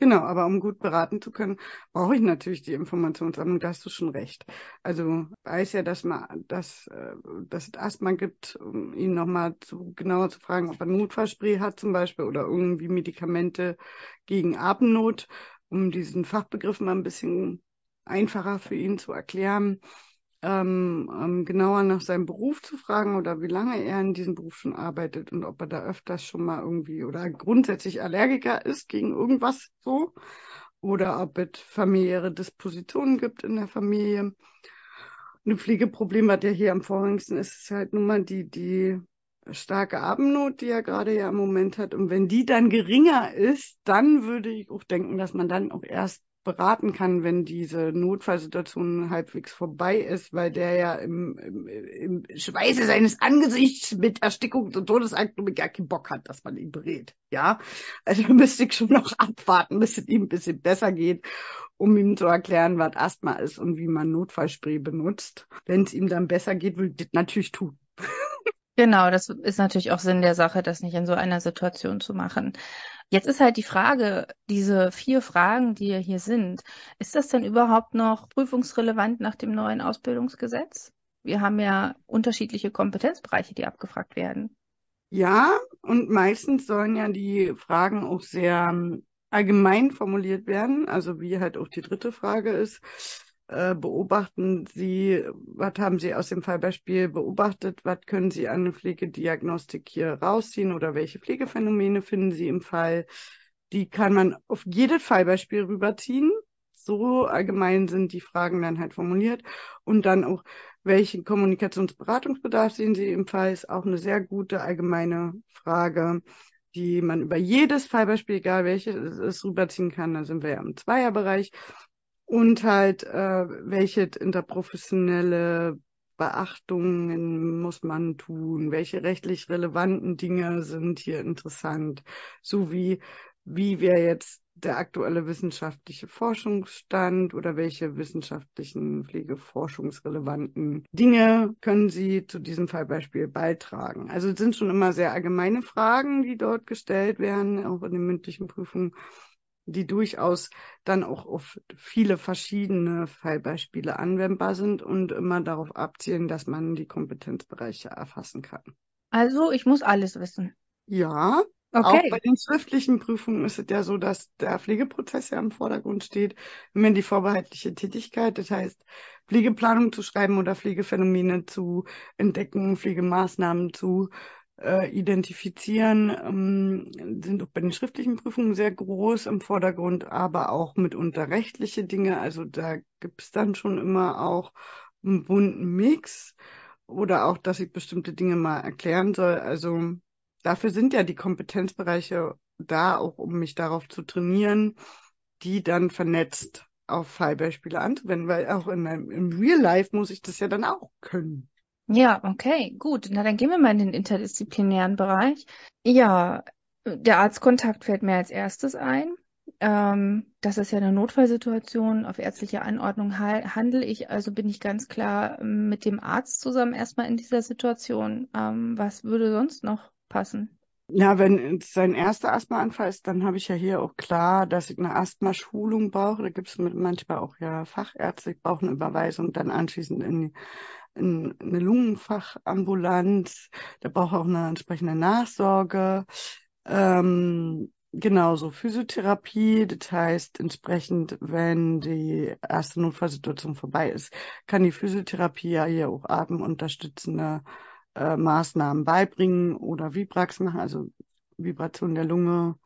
Genau, 0.00 0.18
aber 0.20 0.46
um 0.46 0.60
gut 0.60 0.78
beraten 0.78 1.20
zu 1.20 1.32
können, 1.32 1.56
brauche 1.92 2.14
ich 2.14 2.20
natürlich 2.20 2.62
die 2.62 2.72
Informationssammlung, 2.72 3.58
da 3.58 3.68
hast 3.68 3.84
du 3.84 3.90
schon 3.90 4.10
recht. 4.10 4.46
Also 4.84 5.26
weiß 5.42 5.72
ja, 5.72 5.82
dass 5.82 6.04
man 6.04 6.44
dass, 6.46 6.86
äh, 6.86 7.14
dass 7.48 7.66
es 7.68 7.74
Asthma 7.74 8.12
gibt, 8.12 8.54
um 8.56 8.94
ihn 8.94 9.14
nochmal 9.14 9.56
zu, 9.60 9.92
genauer 9.96 10.30
zu 10.30 10.38
fragen, 10.38 10.70
ob 10.70 10.78
er 10.80 10.86
Notfallspray 10.86 11.58
hat 11.58 11.80
zum 11.80 11.92
Beispiel 11.92 12.26
oder 12.26 12.42
irgendwie 12.42 12.88
Medikamente 12.88 13.76
gegen 14.26 14.56
Atemnot, 14.56 15.26
um 15.68 15.90
diesen 15.90 16.24
Fachbegriff 16.24 16.78
mal 16.80 16.92
ein 16.92 17.02
bisschen 17.02 17.60
einfacher 18.04 18.60
für 18.60 18.76
ihn 18.76 18.98
zu 18.98 19.10
erklären 19.12 19.80
ähm, 20.42 21.10
ähm, 21.12 21.44
genauer 21.44 21.82
nach 21.82 22.00
seinem 22.00 22.26
Beruf 22.26 22.62
zu 22.62 22.76
fragen 22.76 23.16
oder 23.16 23.40
wie 23.40 23.48
lange 23.48 23.82
er 23.82 24.00
in 24.00 24.14
diesem 24.14 24.34
Beruf 24.34 24.56
schon 24.56 24.74
arbeitet 24.74 25.32
und 25.32 25.44
ob 25.44 25.60
er 25.60 25.66
da 25.66 25.82
öfters 25.82 26.24
schon 26.24 26.44
mal 26.44 26.60
irgendwie 26.60 27.04
oder 27.04 27.28
grundsätzlich 27.30 28.02
Allergiker 28.02 28.64
ist 28.64 28.88
gegen 28.88 29.12
irgendwas 29.12 29.70
so 29.80 30.14
oder 30.80 31.20
ob 31.20 31.38
es 31.38 31.58
familiäre 31.58 32.32
Dispositionen 32.32 33.18
gibt 33.18 33.42
in 33.42 33.56
der 33.56 33.68
Familie. 33.68 34.32
Ein 35.44 35.58
Pflegeproblem, 35.58 36.28
was 36.28 36.40
ja 36.42 36.50
hier 36.50 36.72
am 36.72 36.82
vorrangigsten 36.82 37.38
ist, 37.38 37.62
ist 37.62 37.70
halt 37.70 37.92
nun 37.92 38.06
mal 38.06 38.22
die, 38.22 38.48
die 38.48 39.00
starke 39.50 40.00
Abendnot, 40.00 40.60
die 40.60 40.68
er 40.68 40.82
gerade 40.82 41.14
ja 41.14 41.30
im 41.30 41.36
Moment 41.36 41.78
hat. 41.78 41.94
Und 41.94 42.10
wenn 42.10 42.28
die 42.28 42.44
dann 42.44 42.70
geringer 42.70 43.32
ist, 43.32 43.78
dann 43.84 44.24
würde 44.24 44.50
ich 44.50 44.70
auch 44.70 44.84
denken, 44.84 45.16
dass 45.16 45.34
man 45.34 45.48
dann 45.48 45.72
auch 45.72 45.82
erst 45.82 46.22
beraten 46.44 46.92
kann, 46.92 47.22
wenn 47.22 47.44
diese 47.44 47.92
Notfallsituation 47.92 49.10
halbwegs 49.10 49.52
vorbei 49.52 49.98
ist, 49.98 50.32
weil 50.32 50.50
der 50.50 50.74
ja 50.74 50.94
im, 50.94 51.38
im, 51.38 51.66
im 51.66 52.38
Schweiße 52.38 52.86
seines 52.86 53.20
Angesichts 53.20 53.96
mit 53.96 54.22
Erstickung 54.22 54.72
und 54.74 54.86
Todesangst 54.86 55.34
gar 55.54 55.68
keinen 55.68 55.88
Bock 55.88 56.10
hat, 56.10 56.28
dass 56.28 56.44
man 56.44 56.56
ihn 56.56 56.70
berät. 56.70 57.14
Ja, 57.30 57.58
also 58.04 58.22
müsste 58.32 58.64
ich 58.64 58.72
schon 58.72 58.88
noch 58.88 59.12
abwarten, 59.18 59.78
bis 59.78 59.98
es 59.98 60.08
ihm 60.08 60.22
ein 60.22 60.28
bisschen 60.28 60.60
besser 60.60 60.92
geht, 60.92 61.26
um 61.76 61.96
ihm 61.96 62.16
zu 62.16 62.26
erklären, 62.26 62.78
was 62.78 62.96
Asthma 62.96 63.32
ist 63.32 63.58
und 63.58 63.76
wie 63.76 63.88
man 63.88 64.10
Notfallspray 64.10 64.78
benutzt. 64.78 65.46
Wenn 65.66 65.82
es 65.82 65.92
ihm 65.92 66.08
dann 66.08 66.28
besser 66.28 66.54
geht, 66.54 66.78
will 66.78 66.90
ich 66.90 66.96
das 66.96 67.08
natürlich 67.12 67.52
tun. 67.52 67.78
Genau, 68.78 69.10
das 69.10 69.28
ist 69.28 69.58
natürlich 69.58 69.90
auch 69.90 69.98
Sinn 69.98 70.22
der 70.22 70.36
Sache, 70.36 70.62
das 70.62 70.82
nicht 70.82 70.94
in 70.94 71.04
so 71.04 71.12
einer 71.12 71.40
Situation 71.40 71.98
zu 72.00 72.14
machen. 72.14 72.52
Jetzt 73.10 73.26
ist 73.26 73.40
halt 73.40 73.56
die 73.56 73.62
Frage, 73.62 74.26
diese 74.50 74.92
vier 74.92 75.22
Fragen, 75.22 75.74
die 75.74 75.98
hier 75.98 76.18
sind, 76.18 76.62
ist 76.98 77.14
das 77.14 77.28
denn 77.28 77.42
überhaupt 77.42 77.94
noch 77.94 78.28
prüfungsrelevant 78.28 79.20
nach 79.20 79.34
dem 79.34 79.52
neuen 79.52 79.80
Ausbildungsgesetz? 79.80 80.92
Wir 81.22 81.40
haben 81.40 81.58
ja 81.58 81.94
unterschiedliche 82.06 82.70
Kompetenzbereiche, 82.70 83.54
die 83.54 83.66
abgefragt 83.66 84.14
werden. 84.14 84.54
Ja, 85.10 85.58
und 85.80 86.10
meistens 86.10 86.66
sollen 86.66 86.96
ja 86.96 87.08
die 87.08 87.54
Fragen 87.56 88.04
auch 88.04 88.20
sehr 88.20 88.68
ähm, 88.70 89.06
allgemein 89.30 89.90
formuliert 89.90 90.46
werden, 90.46 90.86
also 90.88 91.18
wie 91.18 91.38
halt 91.38 91.56
auch 91.56 91.68
die 91.68 91.80
dritte 91.80 92.12
Frage 92.12 92.50
ist. 92.50 92.82
Äh, 93.48 93.74
beobachten 93.74 94.66
Sie, 94.66 95.24
was 95.32 95.72
haben 95.78 95.98
Sie 95.98 96.14
aus 96.14 96.28
dem 96.28 96.42
Fallbeispiel 96.42 97.08
beobachtet? 97.08 97.80
Was 97.82 98.00
können 98.04 98.30
Sie 98.30 98.46
an 98.46 98.64
der 98.64 98.74
Pflegediagnostik 98.74 99.88
hier 99.88 100.14
rausziehen 100.14 100.72
oder 100.72 100.94
welche 100.94 101.18
Pflegephänomene 101.18 102.02
finden 102.02 102.32
Sie 102.32 102.46
im 102.46 102.60
Fall? 102.60 103.06
Die 103.72 103.88
kann 103.88 104.12
man 104.12 104.36
auf 104.48 104.64
jedes 104.66 105.02
Fallbeispiel 105.02 105.62
rüberziehen. 105.62 106.30
So 106.74 107.24
allgemein 107.24 107.88
sind 107.88 108.12
die 108.12 108.20
Fragen 108.20 108.60
dann 108.60 108.78
halt 108.78 108.92
formuliert. 108.92 109.42
Und 109.84 110.04
dann 110.04 110.24
auch, 110.24 110.44
welchen 110.84 111.24
Kommunikationsberatungsbedarf 111.24 112.74
sehen 112.74 112.94
Sie 112.94 113.10
im 113.10 113.26
Fall? 113.26 113.52
Ist 113.52 113.70
auch 113.70 113.86
eine 113.86 113.98
sehr 113.98 114.20
gute 114.20 114.60
allgemeine 114.60 115.32
Frage, 115.54 116.20
die 116.74 117.00
man 117.00 117.22
über 117.22 117.36
jedes 117.36 117.86
Fallbeispiel, 117.86 118.36
egal 118.36 118.64
welches 118.64 118.94
es 118.94 119.42
rüberziehen 119.42 119.90
kann. 119.90 120.14
Da 120.14 120.24
sind 120.24 120.42
wir 120.42 120.50
ja 120.50 120.60
im 120.60 120.76
Zweierbereich 120.76 121.50
und 122.28 122.62
halt 122.62 123.04
äh, 123.04 123.46
welche 123.70 124.02
interprofessionelle 124.02 125.78
Beachtungen 126.18 127.62
muss 127.62 127.82
man 127.82 128.18
tun, 128.18 128.70
welche 128.70 129.02
rechtlich 129.02 129.48
relevanten 129.48 130.16
Dinge 130.18 130.62
sind 130.62 130.98
hier 130.98 131.20
interessant, 131.20 132.02
sowie 132.42 133.00
wie 133.44 133.80
wäre 133.80 134.02
jetzt 134.02 134.42
der 134.56 134.76
aktuelle 134.76 135.26
wissenschaftliche 135.26 136.06
Forschungsstand 136.06 137.32
oder 137.32 137.56
welche 137.56 137.96
wissenschaftlichen 137.96 139.04
pflegeforschungsrelevanten 139.04 140.84
Dinge 140.92 141.54
können 141.62 141.88
Sie 141.88 142.26
zu 142.26 142.40
diesem 142.40 142.68
Fallbeispiel 142.68 143.28
beitragen. 143.28 144.10
Also 144.10 144.28
es 144.28 144.36
sind 144.36 144.54
schon 144.54 144.68
immer 144.68 144.92
sehr 144.92 145.12
allgemeine 145.12 145.62
Fragen, 145.62 146.22
die 146.22 146.36
dort 146.36 146.66
gestellt 146.66 147.20
werden, 147.20 147.64
auch 147.64 147.82
in 147.84 147.92
den 147.92 148.06
mündlichen 148.06 148.48
Prüfungen 148.48 148.92
die 149.68 149.86
durchaus 149.86 150.50
dann 150.84 151.04
auch 151.04 151.26
auf 151.26 151.60
viele 151.76 152.16
verschiedene 152.16 153.06
Fallbeispiele 153.06 153.98
anwendbar 153.98 154.54
sind 154.54 154.82
und 154.82 155.12
immer 155.12 155.40
darauf 155.40 155.76
abzielen, 155.76 156.26
dass 156.26 156.46
man 156.46 156.74
die 156.74 156.86
Kompetenzbereiche 156.86 157.90
erfassen 157.90 158.42
kann. 158.42 158.62
Also 159.10 159.52
ich 159.52 159.66
muss 159.66 159.82
alles 159.82 160.18
wissen. 160.18 160.54
Ja, 160.86 161.42
okay. 161.72 161.82
auch 161.82 162.10
bei 162.10 162.18
den 162.18 162.36
schriftlichen 162.36 162.98
Prüfungen 162.98 163.44
ist 163.44 163.58
es 163.58 163.66
ja 163.68 163.82
so, 163.82 163.98
dass 163.98 164.34
der 164.36 164.58
Pflegeprozess 164.58 165.30
ja 165.30 165.38
im 165.38 165.50
Vordergrund 165.50 166.04
steht. 166.04 166.34
Wenn 166.72 166.94
die 166.94 167.02
vorbehaltliche 167.02 167.74
Tätigkeit, 167.74 168.38
das 168.38 168.50
heißt 168.50 168.82
Pflegeplanung 169.28 169.92
zu 169.92 170.02
schreiben 170.02 170.38
oder 170.38 170.54
Pflegephänomene 170.54 171.44
zu 171.44 171.84
entdecken, 172.16 172.78
Pflegemaßnahmen 172.78 173.74
zu 173.74 174.08
äh, 174.60 174.90
identifizieren, 174.90 176.10
ähm, 176.10 176.90
sind 177.22 177.42
auch 177.42 177.48
bei 177.48 177.60
den 177.60 177.72
schriftlichen 177.72 178.16
Prüfungen 178.16 178.54
sehr 178.54 178.70
groß 178.70 179.26
im 179.26 179.40
Vordergrund, 179.40 180.04
aber 180.04 180.50
auch 180.50 180.76
mitunter 180.76 181.28
rechtliche 181.28 181.84
Dinge. 181.84 182.20
Also 182.20 182.44
da 182.44 182.76
gibt 183.00 183.22
es 183.22 183.30
dann 183.30 183.54
schon 183.54 183.78
immer 183.78 184.20
auch 184.20 184.52
einen 185.04 185.24
bunten 185.24 185.64
Mix 185.64 186.34
oder 186.86 187.26
auch, 187.26 187.38
dass 187.38 187.60
ich 187.60 187.72
bestimmte 187.72 188.12
Dinge 188.12 188.36
mal 188.36 188.60
erklären 188.60 189.14
soll. 189.14 189.34
Also 189.34 189.94
dafür 190.42 190.70
sind 190.70 190.92
ja 190.92 191.02
die 191.02 191.14
Kompetenzbereiche 191.14 192.34
da, 192.58 192.96
auch 192.96 193.18
um 193.18 193.38
mich 193.38 193.54
darauf 193.54 193.88
zu 193.88 194.02
trainieren, 194.02 194.74
die 195.42 195.62
dann 195.62 195.90
vernetzt 195.90 196.66
auf 196.88 197.06
Fallbeispiele 197.06 197.80
anzuwenden, 197.80 198.28
weil 198.28 198.48
auch 198.48 198.66
in 198.66 198.82
meinem, 198.82 199.10
im 199.10 199.38
Real 199.38 199.60
Life 199.60 199.94
muss 199.94 200.10
ich 200.10 200.22
das 200.22 200.40
ja 200.40 200.48
dann 200.48 200.64
auch 200.64 200.90
können. 201.00 201.48
Ja, 201.88 202.20
okay, 202.22 202.74
gut. 202.78 203.08
Na, 203.10 203.22
dann 203.22 203.36
gehen 203.36 203.50
wir 203.50 203.58
mal 203.58 203.70
in 203.70 203.78
den 203.78 203.94
interdisziplinären 203.94 204.96
Bereich. 204.96 205.46
Ja, 205.84 206.44
der 206.86 207.18
Arztkontakt 207.18 207.84
fällt 207.84 208.02
mir 208.02 208.16
als 208.16 208.30
erstes 208.30 208.74
ein. 208.74 209.14
Ähm, 209.60 210.26
das 210.42 210.58
ist 210.58 210.70
ja 210.70 210.78
eine 210.78 210.92
Notfallsituation. 210.92 212.04
Auf 212.04 212.18
ärztliche 212.18 212.62
Anordnung 212.62 213.18
handle 213.18 213.84
ich, 213.84 214.10
also 214.10 214.32
bin 214.32 214.48
ich 214.48 214.60
ganz 214.60 214.88
klar 214.88 215.42
mit 215.42 215.86
dem 215.86 215.98
Arzt 215.98 216.40
zusammen 216.40 216.74
erstmal 216.74 217.06
in 217.08 217.16
dieser 217.16 217.40
Situation. 217.40 218.28
Ähm, 218.34 218.76
was 218.76 219.04
würde 219.04 219.32
sonst 219.32 219.64
noch 219.64 219.90
passen? 220.10 220.50
Ja, 220.90 221.18
wenn 221.18 221.58
es 221.58 221.72
sein 221.72 221.94
erster 221.94 222.32
Asthmaanfall 222.32 222.88
ist, 222.88 223.06
dann 223.06 223.24
habe 223.24 223.36
ich 223.36 223.48
ja 223.48 223.54
hier 223.54 223.82
auch 223.82 223.96
klar, 223.96 224.46
dass 224.46 224.70
ich 224.70 224.78
eine 224.78 224.94
Asthma-Schulung 224.94 225.90
brauche. 225.90 226.22
Da 226.22 226.30
gibt 226.30 226.48
es 226.48 226.56
manchmal 226.58 227.18
auch 227.18 227.36
ja 227.40 227.66
Fachärzte. 227.66 228.30
Ich 228.30 228.42
brauche 228.42 228.62
eine 228.62 228.72
Überweisung 228.72 229.32
dann 229.32 229.50
anschließend 229.50 230.02
in 230.02 230.20
die 230.20 230.32
eine 230.98 231.58
Lungenfachambulanz, 231.58 233.50
der 233.82 233.88
braucht 233.90 234.14
auch 234.14 234.24
eine 234.24 234.48
entsprechende 234.48 234.94
Nachsorge. 234.94 236.04
Ähm, 236.64 237.72
genauso 237.92 238.50
Physiotherapie, 238.50 239.66
das 239.66 239.90
heißt 239.90 240.40
entsprechend, 240.40 241.16
wenn 241.20 241.80
die 241.80 242.34
erste 242.46 242.80
Notfallsituation 242.80 243.54
vorbei 243.54 243.90
ist, 243.90 244.12
kann 244.46 244.62
die 244.64 244.72
Physiotherapie 244.72 245.50
ja 245.50 245.64
hier 245.64 245.88
auch 245.88 246.04
atemunterstützende 246.04 247.42
äh, 247.94 248.16
Maßnahmen 248.16 248.84
beibringen 248.84 249.56
oder 249.56 249.94
Vibrax 249.94 250.40
machen, 250.40 250.60
also 250.60 250.86
Vibration 251.36 251.94
der 251.94 252.04
Lunge 252.04 252.56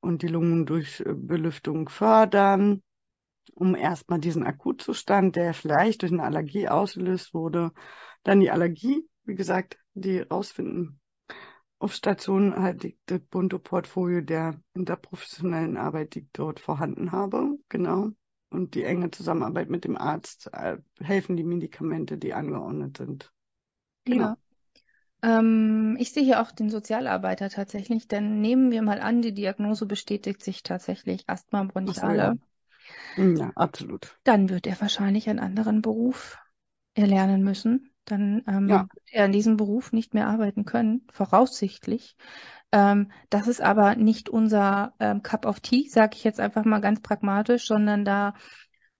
und 0.00 0.22
die 0.22 0.28
Lungen 0.28 0.66
durch 0.66 1.02
Belüftung 1.06 1.88
fördern 1.88 2.82
um 3.60 3.74
erstmal 3.74 4.18
diesen 4.18 4.42
Akutzustand, 4.42 5.36
der 5.36 5.52
vielleicht 5.52 6.00
durch 6.00 6.12
eine 6.12 6.22
Allergie 6.22 6.68
ausgelöst 6.68 7.34
wurde, 7.34 7.72
dann 8.22 8.40
die 8.40 8.50
Allergie, 8.50 9.06
wie 9.24 9.34
gesagt, 9.34 9.78
die 9.92 10.20
rausfinden. 10.20 10.98
Auf 11.78 11.92
Station 11.92 12.56
halt 12.56 12.82
liegt 12.82 13.10
das 13.10 13.20
bunte 13.20 13.58
Portfolio 13.58 14.22
der 14.22 14.58
interprofessionellen 14.74 15.76
Arbeit, 15.76 16.14
die 16.14 16.20
ich 16.20 16.28
dort 16.32 16.58
vorhanden 16.58 17.12
habe, 17.12 17.58
genau. 17.68 18.10
Und 18.48 18.74
die 18.74 18.82
enge 18.82 19.10
Zusammenarbeit 19.10 19.68
mit 19.68 19.84
dem 19.84 19.96
Arzt 19.96 20.50
äh, 20.52 20.78
helfen 21.00 21.36
die 21.36 21.44
Medikamente, 21.44 22.16
die 22.16 22.32
angeordnet 22.32 22.96
sind. 22.96 23.30
Genau. 24.04 24.36
Ja. 25.22 25.38
Ähm, 25.38 25.96
ich 26.00 26.12
sehe 26.12 26.24
hier 26.24 26.40
auch 26.40 26.50
den 26.50 26.70
Sozialarbeiter 26.70 27.50
tatsächlich, 27.50 28.08
denn 28.08 28.40
nehmen 28.40 28.70
wir 28.70 28.80
mal 28.80 29.00
an, 29.00 29.20
die 29.20 29.34
Diagnose 29.34 29.84
bestätigt 29.84 30.42
sich 30.42 30.62
tatsächlich 30.62 31.24
Asthma 31.28 31.64
bronchiale. 31.64 32.38
Ja, 33.16 33.50
absolut. 33.54 34.16
Dann 34.24 34.48
wird 34.48 34.66
er 34.66 34.80
wahrscheinlich 34.80 35.28
einen 35.28 35.38
anderen 35.38 35.82
Beruf 35.82 36.38
erlernen 36.94 37.42
müssen. 37.42 37.92
Dann 38.04 38.42
ähm, 38.46 38.68
ja. 38.68 38.86
wird 38.92 39.08
er 39.12 39.26
in 39.26 39.32
diesem 39.32 39.56
Beruf 39.56 39.92
nicht 39.92 40.14
mehr 40.14 40.26
arbeiten 40.26 40.64
können, 40.64 41.06
voraussichtlich. 41.12 42.16
Ähm, 42.72 43.10
das 43.30 43.48
ist 43.48 43.60
aber 43.60 43.96
nicht 43.96 44.28
unser 44.28 44.94
ähm, 45.00 45.22
Cup 45.22 45.46
of 45.46 45.60
Tea, 45.60 45.88
sage 45.88 46.16
ich 46.16 46.24
jetzt 46.24 46.40
einfach 46.40 46.64
mal 46.64 46.80
ganz 46.80 47.00
pragmatisch, 47.00 47.66
sondern 47.66 48.04
da 48.04 48.34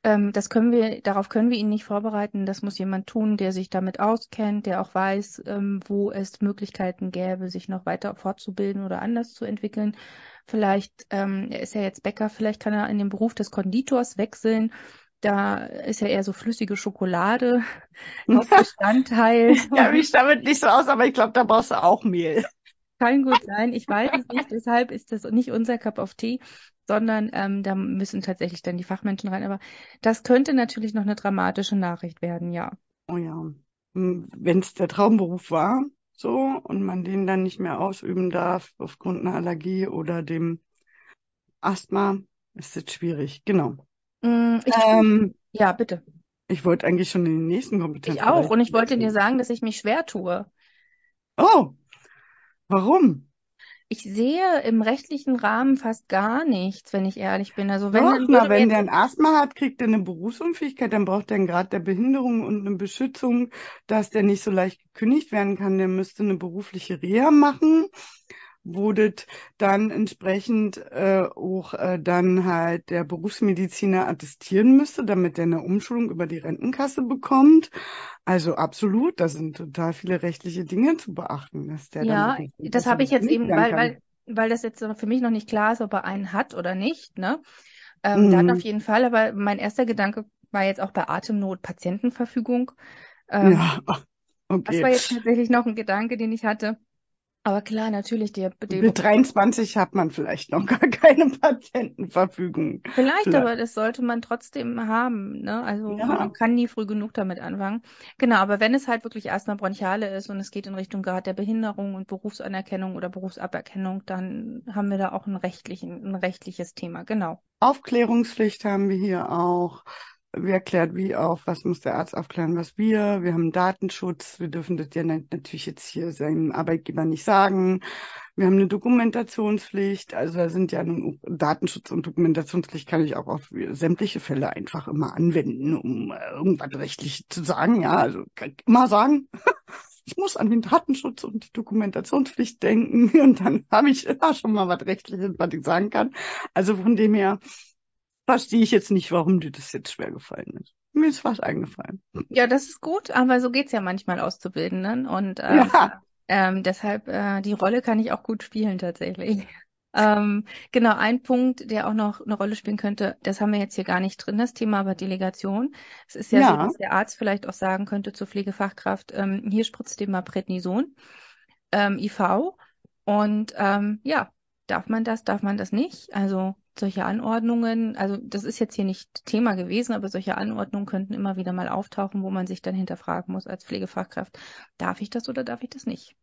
ähm, 0.02 0.32
das 0.32 0.48
können 0.48 0.72
wir, 0.72 1.02
darauf 1.02 1.28
können 1.28 1.50
wir 1.50 1.58
ihn 1.58 1.68
nicht 1.68 1.84
vorbereiten. 1.84 2.46
Das 2.46 2.62
muss 2.62 2.78
jemand 2.78 3.06
tun, 3.06 3.36
der 3.36 3.52
sich 3.52 3.68
damit 3.68 4.00
auskennt, 4.00 4.64
der 4.64 4.80
auch 4.80 4.94
weiß, 4.94 5.42
ähm, 5.46 5.80
wo 5.86 6.10
es 6.10 6.40
Möglichkeiten 6.40 7.10
gäbe, 7.10 7.50
sich 7.50 7.68
noch 7.68 7.84
weiter 7.84 8.14
fortzubilden 8.14 8.84
oder 8.84 9.02
anders 9.02 9.34
zu 9.34 9.44
entwickeln. 9.44 9.96
Vielleicht, 10.46 11.06
ähm, 11.10 11.48
er 11.50 11.60
ist 11.60 11.74
ja 11.74 11.82
jetzt 11.82 12.02
Bäcker, 12.02 12.30
vielleicht 12.30 12.60
kann 12.62 12.72
er 12.72 12.88
in 12.88 12.98
den 12.98 13.10
Beruf 13.10 13.34
des 13.34 13.50
Konditors 13.50 14.16
wechseln. 14.16 14.72
Da 15.20 15.66
ist 15.66 16.00
ja 16.00 16.06
eher 16.06 16.24
so 16.24 16.32
flüssige 16.32 16.78
Schokolade 16.78 17.62
auf 18.26 18.48
Bestandteil. 18.48 19.50
Ich 19.50 19.70
kenne 19.70 19.92
mich 19.92 20.10
damit 20.12 20.44
nicht 20.44 20.60
so 20.60 20.66
aus, 20.66 20.88
aber 20.88 21.04
ich 21.04 21.12
glaube, 21.12 21.34
da 21.34 21.44
brauchst 21.44 21.72
du 21.72 21.82
auch 21.82 22.04
Mehl. 22.04 22.42
Kann 22.98 23.22
gut 23.22 23.42
sein. 23.44 23.74
Ich 23.74 23.86
weiß 23.86 24.10
es 24.18 24.28
nicht. 24.28 24.50
Deshalb 24.50 24.90
ist 24.90 25.12
das 25.12 25.24
nicht 25.24 25.50
unser 25.50 25.76
Cup 25.76 25.98
of 25.98 26.14
Tea 26.14 26.40
sondern 26.90 27.30
ähm, 27.32 27.62
da 27.62 27.74
müssen 27.76 28.20
tatsächlich 28.22 28.62
dann 28.62 28.76
die 28.78 28.84
Fachmenschen 28.84 29.30
rein. 29.30 29.44
Aber 29.44 29.60
das 30.02 30.22
könnte 30.24 30.54
natürlich 30.54 30.92
noch 30.94 31.02
eine 31.02 31.14
dramatische 31.16 31.76
Nachricht 31.76 32.20
werden, 32.22 32.52
ja. 32.52 32.72
Oh 33.08 33.16
ja. 33.18 33.52
Hm, 33.94 34.28
Wenn 34.34 34.60
es 34.60 34.72
der 34.74 34.88
Traumberuf 34.88 35.50
war, 35.50 35.84
so 36.12 36.36
und 36.64 36.82
man 36.82 37.04
den 37.04 37.26
dann 37.26 37.42
nicht 37.42 37.58
mehr 37.60 37.78
ausüben 37.80 38.30
darf 38.30 38.72
aufgrund 38.78 39.20
einer 39.20 39.34
Allergie 39.34 39.86
oder 39.86 40.22
dem 40.22 40.60
Asthma, 41.62 42.18
ist 42.54 42.76
das 42.76 42.92
schwierig. 42.92 43.42
Genau. 43.46 43.86
Mm, 44.22 44.60
ich, 44.66 44.86
Ähm, 44.90 45.34
ja, 45.52 45.72
bitte. 45.72 46.02
ich 46.48 46.66
wollte 46.66 46.86
eigentlich 46.86 47.08
schon 47.10 47.24
in 47.24 47.32
den 47.38 47.46
nächsten 47.46 47.80
Ich 48.04 48.22
Kompetenzen. 48.22 48.22
auch. 48.22 48.50
Und 48.50 48.60
ich 48.60 48.72
wollte 48.74 48.98
dir 48.98 49.10
sagen, 49.10 49.38
dass 49.38 49.48
ich 49.50 49.62
mich 49.62 49.78
schwer 49.78 50.04
tue. 50.06 50.44
Oh, 51.38 51.74
warum? 52.68 53.29
Ich 53.92 54.04
sehe 54.04 54.62
im 54.62 54.82
rechtlichen 54.82 55.34
Rahmen 55.34 55.76
fast 55.76 56.08
gar 56.08 56.44
nichts, 56.44 56.92
wenn 56.92 57.04
ich 57.04 57.16
ehrlich 57.16 57.56
bin. 57.56 57.72
Also 57.72 57.92
wenn, 57.92 58.04
Doch, 58.04 58.20
na, 58.28 58.48
wenn 58.48 58.68
der 58.68 58.78
ein 58.78 58.88
Asthma 58.88 59.40
hat, 59.40 59.56
kriegt 59.56 59.80
er 59.80 59.88
eine 59.88 59.98
Berufsunfähigkeit, 59.98 60.92
dann 60.92 61.04
braucht 61.04 61.32
er 61.32 61.34
einen 61.34 61.48
Grad 61.48 61.72
der 61.72 61.80
Behinderung 61.80 62.46
und 62.46 62.64
eine 62.64 62.76
Beschützung, 62.76 63.50
dass 63.88 64.10
der 64.10 64.22
nicht 64.22 64.44
so 64.44 64.52
leicht 64.52 64.80
gekündigt 64.84 65.32
werden 65.32 65.56
kann. 65.56 65.76
Der 65.76 65.88
müsste 65.88 66.22
eine 66.22 66.36
berufliche 66.36 67.02
Reha 67.02 67.32
machen, 67.32 67.86
wo 68.64 68.92
das 68.92 69.26
dann 69.58 69.90
entsprechend 69.90 70.78
äh, 70.78 71.22
auch 71.34 71.74
äh, 71.74 71.98
dann 72.00 72.44
halt 72.44 72.90
der 72.90 73.04
Berufsmediziner 73.04 74.08
attestieren 74.08 74.76
müsste, 74.76 75.04
damit 75.04 75.38
er 75.38 75.44
eine 75.44 75.62
Umschulung 75.62 76.10
über 76.10 76.26
die 76.26 76.38
Rentenkasse 76.38 77.02
bekommt. 77.02 77.70
Also 78.24 78.54
absolut, 78.56 79.20
da 79.20 79.28
sind 79.28 79.56
total 79.56 79.92
viele 79.94 80.22
rechtliche 80.22 80.64
Dinge 80.64 80.96
zu 80.98 81.14
beachten, 81.14 81.68
dass 81.68 81.90
der 81.90 82.04
Ja, 82.04 82.38
dann 82.38 82.52
das 82.58 82.86
habe 82.86 83.02
ich 83.02 83.10
jetzt 83.10 83.28
eben, 83.28 83.54
weil, 83.54 83.76
weil, 83.76 84.00
weil 84.26 84.48
das 84.48 84.62
jetzt 84.62 84.80
für 84.96 85.06
mich 85.06 85.20
noch 85.20 85.30
nicht 85.30 85.48
klar 85.48 85.72
ist, 85.72 85.80
ob 85.80 85.92
er 85.92 86.04
einen 86.04 86.32
hat 86.32 86.54
oder 86.54 86.74
nicht, 86.74 87.18
ne? 87.18 87.42
Ähm, 88.02 88.30
dann 88.30 88.50
auf 88.50 88.60
Mhm. 88.60 88.64
jeden 88.64 88.80
Fall, 88.80 89.04
aber 89.04 89.32
mein 89.32 89.58
erster 89.58 89.84
Gedanke 89.86 90.24
war 90.50 90.64
jetzt 90.64 90.80
auch 90.80 90.92
bei 90.92 91.08
Atemnot 91.08 91.62
Patientenverfügung. 91.62 92.72
Ähm, 93.28 93.58
Ja, 93.58 93.80
das 94.64 94.80
okay. 94.80 94.82
war 94.82 94.90
jetzt 94.90 95.10
tatsächlich 95.10 95.50
noch 95.50 95.66
ein 95.66 95.74
Gedanke, 95.76 96.16
den 96.16 96.32
ich 96.32 96.44
hatte. 96.44 96.78
Aber 97.42 97.62
klar, 97.62 97.90
natürlich, 97.90 98.32
die, 98.32 98.48
die 98.70 98.82
Mit 98.82 98.98
23 98.98 99.76
hat 99.76 99.94
man 99.94 100.10
vielleicht 100.10 100.50
noch 100.50 100.64
gar 100.66 100.78
keine 100.78 101.28
Patientenverfügung. 101.30 102.82
Vielleicht, 102.92 103.24
Vielleicht. 103.24 103.36
aber 103.36 103.56
das 103.56 103.74
sollte 103.74 104.00
man 104.02 104.20
trotzdem 104.22 104.86
haben, 104.86 105.40
ne? 105.42 105.62
Also 105.64 105.98
Ja. 105.98 106.06
man 106.06 106.32
kann 106.32 106.54
nie 106.54 106.66
früh 106.68 106.86
genug 106.86 107.12
damit 107.14 107.40
anfangen. 107.40 107.82
Genau, 108.18 108.36
aber 108.36 108.60
wenn 108.60 108.74
es 108.74 108.86
halt 108.88 109.02
wirklich 109.04 109.30
Asthma 109.32 109.54
bronchiale 109.56 110.14
ist 110.16 110.28
und 110.30 110.38
es 110.40 110.50
geht 110.52 110.66
in 110.68 110.74
Richtung 110.74 111.02
Grad 111.02 111.26
der 111.26 111.32
Behinderung 111.34 111.94
und 111.94 112.06
Berufsanerkennung 112.08 112.94
oder 112.96 113.08
Berufsaberkennung, 113.08 114.04
dann 114.06 114.62
haben 114.72 114.90
wir 114.90 114.98
da 114.98 115.12
auch 115.12 115.26
einen 115.26 115.36
rechtlichen, 115.36 116.04
ein 116.06 116.14
rechtliches 116.16 116.74
Thema, 116.74 117.02
genau. 117.04 117.42
Aufklärungspflicht 117.60 118.64
haben 118.64 118.88
wir 118.90 118.96
hier 118.96 119.30
auch. 119.32 119.84
Wir 120.32 120.54
erklärt 120.54 120.94
wie 120.94 121.16
auch, 121.16 121.40
was 121.46 121.64
muss 121.64 121.80
der 121.80 121.96
Arzt 121.96 122.16
aufklären, 122.16 122.56
was 122.56 122.78
wir. 122.78 123.22
Wir 123.22 123.32
haben 123.32 123.50
Datenschutz. 123.50 124.38
Wir 124.38 124.46
dürfen 124.46 124.76
das 124.76 124.88
ja 124.94 125.02
natürlich 125.02 125.66
jetzt 125.66 125.88
hier 125.88 126.12
seinem 126.12 126.52
Arbeitgeber 126.52 127.04
nicht 127.04 127.24
sagen. 127.24 127.80
Wir 128.36 128.46
haben 128.46 128.54
eine 128.54 128.68
Dokumentationspflicht. 128.68 130.14
Also 130.14 130.38
da 130.38 130.48
sind 130.48 130.70
ja 130.70 130.84
nun 130.84 131.18
Datenschutz 131.22 131.90
und 131.90 132.06
Dokumentationspflicht 132.06 132.88
kann 132.88 133.04
ich 133.04 133.16
auch 133.16 133.26
auf 133.26 133.50
sämtliche 133.72 134.20
Fälle 134.20 134.50
einfach 134.50 134.86
immer 134.86 135.16
anwenden, 135.16 135.76
um 135.76 136.12
äh, 136.12 136.30
irgendwas 136.30 136.70
rechtlich 136.74 137.26
zu 137.28 137.42
sagen. 137.42 137.82
Ja, 137.82 137.96
also 137.96 138.24
kann 138.36 138.50
ich 138.50 138.66
immer 138.66 138.86
sagen. 138.86 139.28
Ich 140.06 140.16
muss 140.16 140.36
an 140.36 140.50
den 140.50 140.62
Datenschutz 140.62 141.22
und 141.22 141.44
die 141.44 141.52
Dokumentationspflicht 141.52 142.60
denken 142.64 143.10
und 143.20 143.38
dann 143.38 143.64
habe 143.70 143.90
ich 143.90 144.06
immer 144.06 144.34
schon 144.34 144.52
mal 144.52 144.66
was 144.66 144.84
Rechtliches, 144.84 145.34
was 145.38 145.52
ich 145.52 145.64
sagen 145.64 145.90
kann. 145.90 146.14
Also 146.52 146.74
von 146.74 146.96
dem 146.96 147.14
her 147.14 147.38
verstehe 148.26 148.62
ich 148.62 148.70
jetzt 148.70 148.90
nicht, 148.90 149.12
warum 149.12 149.40
dir 149.40 149.50
das 149.50 149.72
jetzt 149.72 149.92
schwer 149.92 150.10
gefallen 150.10 150.58
ist. 150.60 150.74
Mir 150.92 151.08
ist 151.08 151.24
was 151.24 151.40
eingefallen. 151.40 152.02
Ja, 152.28 152.46
das 152.46 152.64
ist 152.64 152.80
gut, 152.80 153.10
aber 153.10 153.40
so 153.40 153.50
geht's 153.50 153.72
ja 153.72 153.80
manchmal 153.80 154.20
Auszubildenden 154.20 155.06
und 155.06 155.40
ähm, 155.42 155.70
Ja, 155.72 156.02
ähm, 156.28 156.62
deshalb 156.62 157.08
äh, 157.08 157.40
die 157.40 157.52
Rolle 157.52 157.82
kann 157.82 157.98
ich 157.98 158.12
auch 158.12 158.22
gut 158.22 158.42
spielen 158.42 158.78
tatsächlich. 158.78 159.46
Ähm, 159.92 160.44
genau, 160.70 160.94
ein 160.94 161.20
Punkt, 161.22 161.68
der 161.68 161.88
auch 161.88 161.94
noch 161.94 162.20
eine 162.20 162.34
Rolle 162.34 162.54
spielen 162.54 162.76
könnte, 162.76 163.16
das 163.24 163.40
haben 163.40 163.52
wir 163.52 163.58
jetzt 163.58 163.74
hier 163.74 163.82
gar 163.82 163.98
nicht 163.98 164.18
drin, 164.18 164.38
das 164.38 164.54
Thema 164.54 164.78
aber 164.80 164.94
Delegation. 164.94 165.74
Es 166.06 166.14
ist 166.14 166.30
ja 166.30 166.44
so, 166.44 166.52
ja, 166.52 166.56
dass 166.56 166.76
der 166.76 166.92
Arzt 166.92 167.18
vielleicht 167.18 167.48
auch 167.48 167.52
sagen 167.52 167.86
könnte 167.86 168.12
zur 168.12 168.28
Pflegefachkraft, 168.28 169.12
ähm, 169.16 169.48
hier 169.50 169.64
spritzt 169.64 169.98
dir 169.98 170.08
mal 170.08 170.22
Prednison, 170.22 170.94
ähm, 171.72 171.98
IV. 171.98 172.20
Und 173.04 173.52
ähm, 173.56 174.00
ja, 174.04 174.30
darf 174.68 174.88
man 174.88 175.02
das, 175.02 175.24
darf 175.24 175.42
man 175.42 175.56
das 175.56 175.72
nicht? 175.72 176.14
Also 176.14 176.54
solche 176.80 177.04
Anordnungen, 177.04 177.96
also 177.96 178.16
das 178.20 178.44
ist 178.44 178.58
jetzt 178.58 178.74
hier 178.74 178.84
nicht 178.84 179.24
Thema 179.26 179.54
gewesen, 179.54 179.92
aber 179.92 180.08
solche 180.08 180.36
Anordnungen 180.36 180.86
könnten 180.86 181.14
immer 181.14 181.36
wieder 181.36 181.52
mal 181.52 181.68
auftauchen, 181.68 182.22
wo 182.22 182.30
man 182.30 182.46
sich 182.46 182.62
dann 182.62 182.74
hinterfragen 182.74 183.32
muss 183.32 183.46
als 183.46 183.64
Pflegefachkraft, 183.64 184.38
darf 184.78 185.00
ich 185.00 185.10
das 185.10 185.28
oder 185.28 185.44
darf 185.44 185.62
ich 185.62 185.70
das 185.70 185.86
nicht? 185.86 186.16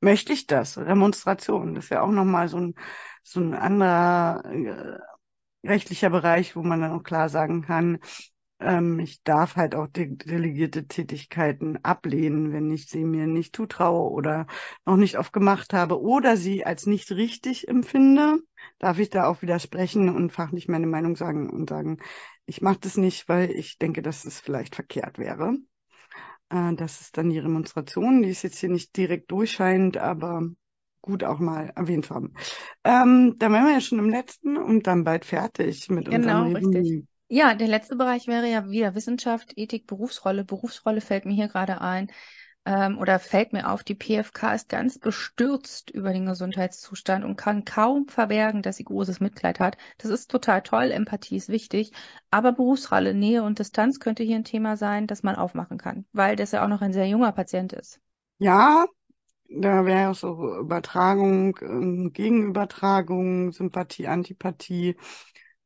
möchte 0.00 0.32
ich 0.32 0.46
das? 0.46 0.74
Demonstration, 0.74 1.74
das 1.74 1.84
ist 1.84 1.90
ja 1.90 2.02
auch 2.02 2.10
nochmal 2.10 2.48
so 2.48 2.58
ein, 2.58 2.74
so 3.22 3.40
ein 3.40 3.54
anderer 3.54 4.44
äh, 4.44 4.98
rechtlicher 5.68 6.10
Bereich, 6.10 6.56
wo 6.56 6.62
man 6.62 6.80
dann 6.80 6.92
auch 6.92 7.02
klar 7.02 7.28
sagen 7.28 7.62
kann, 7.62 7.98
ähm, 8.60 8.98
ich 9.00 9.22
darf 9.24 9.56
halt 9.56 9.74
auch 9.74 9.86
de 9.88 10.16
delegierte 10.16 10.86
Tätigkeiten 10.86 11.78
ablehnen, 11.84 12.52
wenn 12.52 12.70
ich 12.70 12.86
sie 12.88 13.04
mir 13.04 13.26
nicht 13.26 13.56
zutraue 13.56 14.10
oder 14.10 14.46
noch 14.86 14.96
nicht 14.96 15.18
oft 15.18 15.32
gemacht 15.32 15.72
habe 15.72 16.00
oder 16.00 16.36
sie 16.36 16.64
als 16.66 16.86
nicht 16.86 17.10
richtig 17.12 17.68
empfinde, 17.68 18.38
darf 18.78 18.98
ich 18.98 19.10
da 19.10 19.26
auch 19.28 19.42
widersprechen 19.42 20.08
und 20.14 20.32
fachlich 20.32 20.68
meine 20.68 20.86
Meinung 20.86 21.16
sagen 21.16 21.50
und 21.50 21.68
sagen, 21.70 21.98
ich 22.46 22.62
mache 22.62 22.78
das 22.80 22.96
nicht, 22.96 23.28
weil 23.28 23.50
ich 23.50 23.78
denke, 23.78 24.02
dass 24.02 24.24
es 24.24 24.40
vielleicht 24.40 24.74
verkehrt 24.74 25.18
wäre. 25.18 25.56
Äh, 26.50 26.74
das 26.76 27.00
ist 27.00 27.16
dann 27.16 27.30
die 27.30 27.38
Remonstration, 27.38 28.22
die 28.22 28.30
ist 28.30 28.42
jetzt 28.42 28.58
hier 28.58 28.68
nicht 28.68 28.96
direkt 28.96 29.30
durchscheinend, 29.30 29.96
aber 29.96 30.42
gut 31.02 31.24
auch 31.24 31.38
mal 31.38 31.72
erwähnt 31.76 32.10
haben. 32.10 32.34
Ähm, 32.84 33.36
dann 33.38 33.52
wären 33.52 33.66
wir 33.66 33.72
ja 33.74 33.80
schon 33.80 33.98
im 33.98 34.10
letzten 34.10 34.56
und 34.58 34.86
dann 34.86 35.04
bald 35.04 35.24
fertig 35.24 35.88
mit 35.90 36.08
Genau, 36.10 36.48
unserem 36.48 36.52
richtig. 36.52 36.94
Ja, 37.32 37.54
der 37.54 37.68
letzte 37.68 37.94
Bereich 37.94 38.26
wäre 38.26 38.50
ja 38.50 38.68
wieder 38.70 38.96
Wissenschaft, 38.96 39.52
Ethik, 39.56 39.86
Berufsrolle. 39.86 40.44
Berufsrolle 40.44 41.00
fällt 41.00 41.26
mir 41.26 41.32
hier 41.34 41.46
gerade 41.46 41.80
ein. 41.80 42.10
Ähm, 42.64 42.98
oder 42.98 43.20
fällt 43.20 43.52
mir 43.52 43.70
auf, 43.70 43.84
die 43.84 43.94
PFK 43.94 44.52
ist 44.54 44.68
ganz 44.68 44.98
bestürzt 44.98 45.90
über 45.90 46.12
den 46.12 46.26
Gesundheitszustand 46.26 47.24
und 47.24 47.36
kann 47.36 47.64
kaum 47.64 48.08
verbergen, 48.08 48.62
dass 48.62 48.78
sie 48.78 48.84
großes 48.84 49.20
Mitleid 49.20 49.60
hat. 49.60 49.76
Das 49.98 50.10
ist 50.10 50.28
total 50.28 50.62
toll, 50.62 50.90
Empathie 50.90 51.36
ist 51.36 51.48
wichtig, 51.48 51.92
aber 52.32 52.50
Berufsrolle, 52.50 53.14
Nähe 53.14 53.44
und 53.44 53.60
Distanz 53.60 54.00
könnte 54.00 54.24
hier 54.24 54.36
ein 54.36 54.44
Thema 54.44 54.76
sein, 54.76 55.06
das 55.06 55.22
man 55.22 55.36
aufmachen 55.36 55.78
kann, 55.78 56.06
weil 56.12 56.34
das 56.34 56.50
ja 56.50 56.64
auch 56.64 56.68
noch 56.68 56.82
ein 56.82 56.92
sehr 56.92 57.06
junger 57.06 57.30
Patient 57.30 57.72
ist. 57.72 58.00
Ja, 58.38 58.86
da 59.48 59.84
wäre 59.84 60.14
so 60.14 60.58
Übertragung, 60.58 61.56
ähm, 61.62 62.12
Gegenübertragung, 62.12 63.52
Sympathie, 63.52 64.08
Antipathie, 64.08 64.96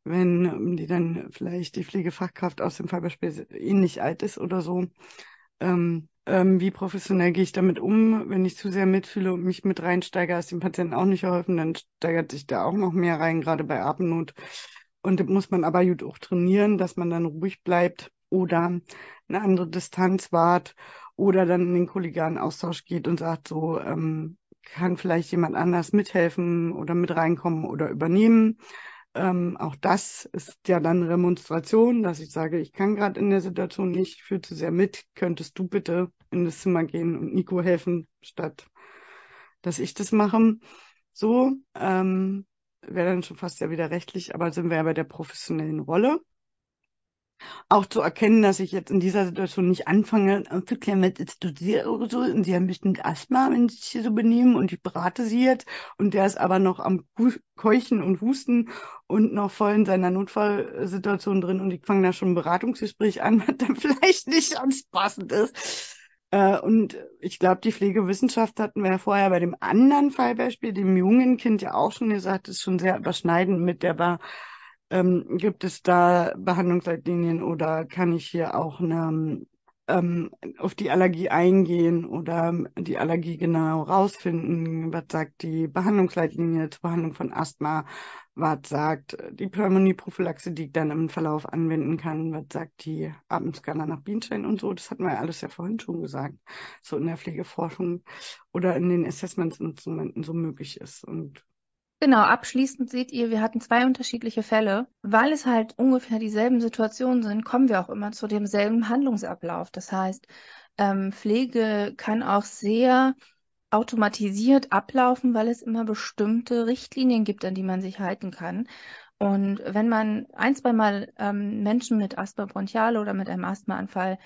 wenn 0.04 0.44
ähm, 0.44 0.76
die 0.76 0.86
dann 0.86 1.28
vielleicht 1.30 1.76
die 1.76 1.84
Pflegefachkraft 1.84 2.60
aus 2.60 2.76
dem 2.76 2.88
Fallbeispiel 2.88 3.46
ähnlich 3.50 4.02
alt 4.02 4.22
ist 4.22 4.38
oder 4.38 4.60
so. 4.60 4.86
Ähm, 5.60 6.08
ähm, 6.26 6.60
wie 6.60 6.70
professionell 6.70 7.32
gehe 7.32 7.42
ich 7.42 7.52
damit 7.52 7.78
um? 7.78 8.30
Wenn 8.30 8.44
ich 8.44 8.56
zu 8.56 8.70
sehr 8.70 8.86
mitfühle 8.86 9.32
und 9.32 9.42
mich 9.42 9.64
mit 9.64 9.82
reinsteige, 9.82 10.36
ist 10.36 10.50
dem 10.50 10.60
Patienten 10.60 10.94
auch 10.94 11.04
nicht 11.04 11.22
geholfen, 11.22 11.56
dann 11.56 11.74
steigert 11.74 12.30
sich 12.32 12.46
da 12.46 12.64
auch 12.64 12.72
noch 12.72 12.92
mehr 12.92 13.20
rein, 13.20 13.40
gerade 13.40 13.64
bei 13.64 13.82
Atemnot. 13.82 14.34
Und 15.02 15.20
das 15.20 15.26
muss 15.26 15.50
man 15.50 15.64
aber 15.64 15.84
gut 15.84 16.02
auch 16.02 16.18
trainieren, 16.18 16.78
dass 16.78 16.96
man 16.96 17.10
dann 17.10 17.26
ruhig 17.26 17.62
bleibt 17.62 18.10
oder 18.30 18.80
eine 19.28 19.40
andere 19.40 19.68
Distanz 19.68 20.32
wahrt 20.32 20.74
oder 21.16 21.46
dann 21.46 21.62
in 21.62 21.74
den 21.74 21.86
kollegialen 21.86 22.38
Austausch 22.38 22.84
geht 22.84 23.06
und 23.06 23.20
sagt, 23.20 23.48
so 23.48 23.78
ähm, 23.80 24.38
kann 24.62 24.96
vielleicht 24.96 25.30
jemand 25.30 25.56
anders 25.56 25.92
mithelfen 25.92 26.72
oder 26.72 26.94
mit 26.94 27.14
reinkommen 27.14 27.66
oder 27.66 27.90
übernehmen. 27.90 28.58
Ähm, 29.14 29.56
auch 29.56 29.76
das 29.76 30.24
ist 30.32 30.58
ja 30.66 30.80
dann 30.80 31.04
Remonstration, 31.04 32.02
dass 32.02 32.20
ich 32.20 32.32
sage, 32.32 32.58
ich 32.58 32.72
kann 32.72 32.96
gerade 32.96 33.20
in 33.20 33.30
der 33.30 33.40
Situation 33.40 33.90
nicht, 33.92 34.16
ich 34.16 34.22
fühle 34.24 34.40
zu 34.40 34.54
sehr 34.54 34.72
mit, 34.72 35.04
könntest 35.14 35.58
du 35.58 35.68
bitte 35.68 36.10
in 36.30 36.44
das 36.44 36.60
Zimmer 36.60 36.84
gehen 36.84 37.16
und 37.16 37.32
Nico 37.34 37.62
helfen, 37.62 38.08
statt 38.22 38.66
dass 39.62 39.78
ich 39.78 39.94
das 39.94 40.12
mache. 40.12 40.56
So 41.12 41.52
ähm, 41.74 42.46
wäre 42.82 43.08
dann 43.10 43.22
schon 43.22 43.36
fast 43.36 43.60
ja 43.60 43.70
wieder 43.70 43.90
rechtlich, 43.90 44.34
aber 44.34 44.52
sind 44.52 44.68
wir 44.68 44.76
ja 44.76 44.82
bei 44.82 44.94
der 44.94 45.04
professionellen 45.04 45.80
Rolle. 45.80 46.20
Auch 47.68 47.86
zu 47.86 48.00
erkennen, 48.00 48.42
dass 48.42 48.60
ich 48.60 48.72
jetzt 48.72 48.90
in 48.90 49.00
dieser 49.00 49.26
Situation 49.26 49.68
nicht 49.68 49.88
anfange, 49.88 50.44
aufzuklären, 50.50 51.02
was 51.02 51.12
jetzt 51.18 51.36
studiere 51.36 51.90
oder 51.90 52.08
so, 52.08 52.18
und 52.18 52.44
sie 52.44 52.54
haben 52.54 52.66
bestimmt 52.66 53.04
Asthma, 53.04 53.48
wenn 53.50 53.68
sie 53.68 53.76
sich 53.76 53.86
hier 53.86 54.02
so 54.02 54.12
benehmen, 54.12 54.56
und 54.56 54.72
ich 54.72 54.82
berate 54.82 55.24
sie 55.24 55.44
jetzt, 55.44 55.66
und 55.98 56.14
der 56.14 56.26
ist 56.26 56.38
aber 56.38 56.58
noch 56.58 56.80
am 56.80 57.04
Keuchen 57.56 58.02
und 58.02 58.20
Husten 58.20 58.70
und 59.06 59.32
noch 59.32 59.50
voll 59.50 59.72
in 59.72 59.86
seiner 59.86 60.10
Notfallsituation 60.10 61.40
drin, 61.40 61.60
und 61.60 61.70
ich 61.70 61.84
fange 61.84 62.06
da 62.06 62.12
schon 62.12 62.30
ein 62.30 62.34
Beratungsgespräch 62.34 63.22
an, 63.22 63.40
was 63.46 63.56
dann 63.56 63.76
vielleicht 63.76 64.28
nicht 64.28 64.54
ganz 64.54 64.84
passend 64.84 65.32
ist. 65.32 65.96
Äh, 66.34 66.58
und 66.58 66.98
ich 67.20 67.38
glaube, 67.38 67.60
die 67.60 67.70
Pflegewissenschaft 67.70 68.58
hatten 68.58 68.82
wir 68.82 68.90
ja 68.90 68.98
vorher 68.98 69.30
bei 69.30 69.38
dem 69.38 69.54
anderen 69.60 70.10
Fallbeispiel, 70.10 70.72
dem 70.72 70.96
jungen 70.96 71.36
Kind 71.36 71.62
ja 71.62 71.74
auch 71.74 71.92
schon 71.92 72.10
gesagt, 72.10 72.48
ist 72.48 72.60
schon 72.60 72.80
sehr 72.80 72.98
überschneidend 72.98 73.60
mit 73.60 73.84
der 73.84 73.94
ähm, 74.94 75.38
gibt 75.38 75.64
es 75.64 75.82
da 75.82 76.32
Behandlungsleitlinien 76.38 77.42
oder 77.42 77.84
kann 77.84 78.12
ich 78.12 78.26
hier 78.28 78.54
auch 78.54 78.78
eine 78.80 79.44
ähm, 79.88 80.30
auf 80.58 80.74
die 80.76 80.90
Allergie 80.90 81.28
eingehen 81.30 82.06
oder 82.06 82.54
die 82.78 82.96
Allergie 82.96 83.36
genau 83.36 83.82
rausfinden. 83.82 84.92
Was 84.92 85.06
sagt 85.10 85.42
die 85.42 85.66
Behandlungsleitlinie 85.66 86.70
zur 86.70 86.82
Behandlung 86.82 87.12
von 87.12 87.32
Asthma? 87.32 87.86
Was 88.36 88.68
sagt 88.68 89.16
die 89.32 89.48
Pneumonieprophylaxe, 89.48 90.52
die 90.52 90.66
ich 90.66 90.72
dann 90.72 90.92
im 90.92 91.08
Verlauf 91.08 91.46
anwenden 91.52 91.96
kann? 91.96 92.32
Was 92.32 92.46
sagt 92.52 92.84
die 92.84 93.12
Atemscanner 93.28 93.86
nach 93.86 94.00
Bienstein 94.00 94.46
und 94.46 94.60
so? 94.60 94.72
Das 94.72 94.92
hatten 94.92 95.02
wir 95.04 95.14
ja 95.14 95.18
alles 95.18 95.40
ja 95.40 95.48
vorhin 95.48 95.80
schon 95.80 96.02
gesagt, 96.02 96.36
so 96.82 96.96
in 96.96 97.06
der 97.06 97.16
Pflegeforschung 97.16 98.04
oder 98.52 98.76
in 98.76 98.88
den 98.88 99.04
Assessmentsinstrumenten 99.04 100.22
so 100.22 100.32
möglich 100.32 100.80
ist. 100.80 101.04
Und 101.04 101.44
Genau, 102.04 102.20
abschließend 102.20 102.90
seht 102.90 103.12
ihr, 103.12 103.30
wir 103.30 103.40
hatten 103.40 103.62
zwei 103.62 103.86
unterschiedliche 103.86 104.42
Fälle. 104.42 104.88
Weil 105.00 105.32
es 105.32 105.46
halt 105.46 105.72
ungefähr 105.78 106.18
dieselben 106.18 106.60
Situationen 106.60 107.22
sind, 107.22 107.46
kommen 107.46 107.70
wir 107.70 107.80
auch 107.80 107.88
immer 107.88 108.12
zu 108.12 108.26
demselben 108.26 108.90
Handlungsablauf. 108.90 109.70
Das 109.70 109.90
heißt, 109.90 110.26
ähm, 110.76 111.12
Pflege 111.12 111.94
kann 111.96 112.22
auch 112.22 112.42
sehr 112.42 113.14
automatisiert 113.70 114.70
ablaufen, 114.70 115.32
weil 115.32 115.48
es 115.48 115.62
immer 115.62 115.86
bestimmte 115.86 116.66
Richtlinien 116.66 117.24
gibt, 117.24 117.42
an 117.42 117.54
die 117.54 117.62
man 117.62 117.80
sich 117.80 118.00
halten 118.00 118.30
kann. 118.30 118.68
Und 119.18 119.62
wenn 119.64 119.88
man 119.88 120.26
ein, 120.34 120.54
zwei 120.56 120.74
Mal 120.74 121.10
ähm, 121.18 121.62
Menschen 121.62 121.96
mit 121.96 122.18
Asthma 122.18 122.44
bronchiale 122.44 123.00
oder 123.00 123.14
mit 123.14 123.30
einem 123.30 123.46
Asthmaanfall 123.46 124.18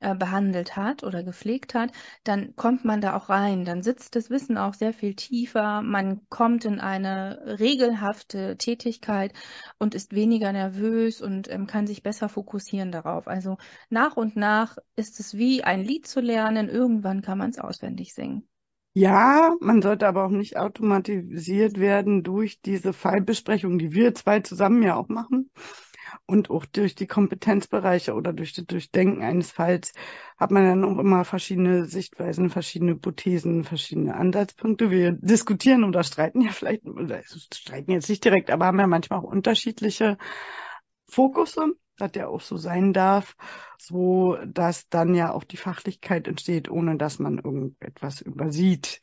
behandelt 0.00 0.76
hat 0.76 1.02
oder 1.02 1.22
gepflegt 1.22 1.74
hat, 1.74 1.90
dann 2.24 2.54
kommt 2.56 2.84
man 2.84 3.00
da 3.00 3.16
auch 3.16 3.28
rein. 3.28 3.64
Dann 3.64 3.82
sitzt 3.82 4.16
das 4.16 4.28
Wissen 4.30 4.58
auch 4.58 4.74
sehr 4.74 4.92
viel 4.92 5.14
tiefer. 5.14 5.82
Man 5.82 6.28
kommt 6.28 6.64
in 6.64 6.80
eine 6.80 7.58
regelhafte 7.58 8.56
Tätigkeit 8.58 9.32
und 9.78 9.94
ist 9.94 10.14
weniger 10.14 10.52
nervös 10.52 11.22
und 11.22 11.50
ähm, 11.50 11.66
kann 11.66 11.86
sich 11.86 12.02
besser 12.02 12.28
fokussieren 12.28 12.92
darauf. 12.92 13.28
Also 13.28 13.56
nach 13.88 14.16
und 14.16 14.36
nach 14.36 14.76
ist 14.96 15.20
es 15.20 15.34
wie 15.34 15.64
ein 15.64 15.82
Lied 15.82 16.06
zu 16.06 16.20
lernen. 16.20 16.68
Irgendwann 16.68 17.22
kann 17.22 17.38
man 17.38 17.50
es 17.50 17.58
auswendig 17.58 18.14
singen. 18.14 18.46
Ja, 18.96 19.56
man 19.60 19.82
sollte 19.82 20.06
aber 20.06 20.24
auch 20.24 20.30
nicht 20.30 20.56
automatisiert 20.56 21.80
werden 21.80 22.22
durch 22.22 22.60
diese 22.60 22.92
Fallbesprechung, 22.92 23.78
die 23.78 23.92
wir 23.92 24.14
zwei 24.14 24.38
zusammen 24.40 24.84
ja 24.84 24.94
auch 24.94 25.08
machen 25.08 25.50
und 26.26 26.50
auch 26.50 26.64
durch 26.64 26.94
die 26.94 27.06
Kompetenzbereiche 27.06 28.14
oder 28.14 28.32
durch 28.32 28.52
das 28.52 28.66
Durchdenken 28.66 29.22
eines 29.22 29.52
Falls 29.52 29.92
hat 30.36 30.50
man 30.50 30.64
dann 30.64 30.84
auch 30.84 30.98
immer 30.98 31.24
verschiedene 31.24 31.86
Sichtweisen, 31.86 32.50
verschiedene 32.50 32.92
Hypothesen, 32.92 33.64
verschiedene 33.64 34.14
Ansatzpunkte. 34.14 34.90
Wir 34.90 35.12
diskutieren 35.12 35.84
oder 35.84 36.02
streiten 36.02 36.40
ja 36.40 36.50
vielleicht, 36.50 36.86
oder 36.86 37.22
streiten 37.24 37.92
jetzt 37.92 38.08
nicht 38.08 38.24
direkt, 38.24 38.50
aber 38.50 38.66
haben 38.66 38.80
ja 38.80 38.86
manchmal 38.86 39.20
auch 39.20 39.24
unterschiedliche 39.24 40.18
Fokusse, 41.08 41.74
das 41.96 42.12
ja 42.16 42.28
auch 42.28 42.40
so 42.40 42.56
sein 42.56 42.92
darf, 42.92 43.36
so 43.78 44.36
dass 44.46 44.88
dann 44.88 45.14
ja 45.14 45.32
auch 45.32 45.44
die 45.44 45.56
Fachlichkeit 45.56 46.26
entsteht, 46.26 46.70
ohne 46.70 46.96
dass 46.96 47.18
man 47.18 47.38
irgendetwas 47.38 48.20
übersieht. 48.20 49.00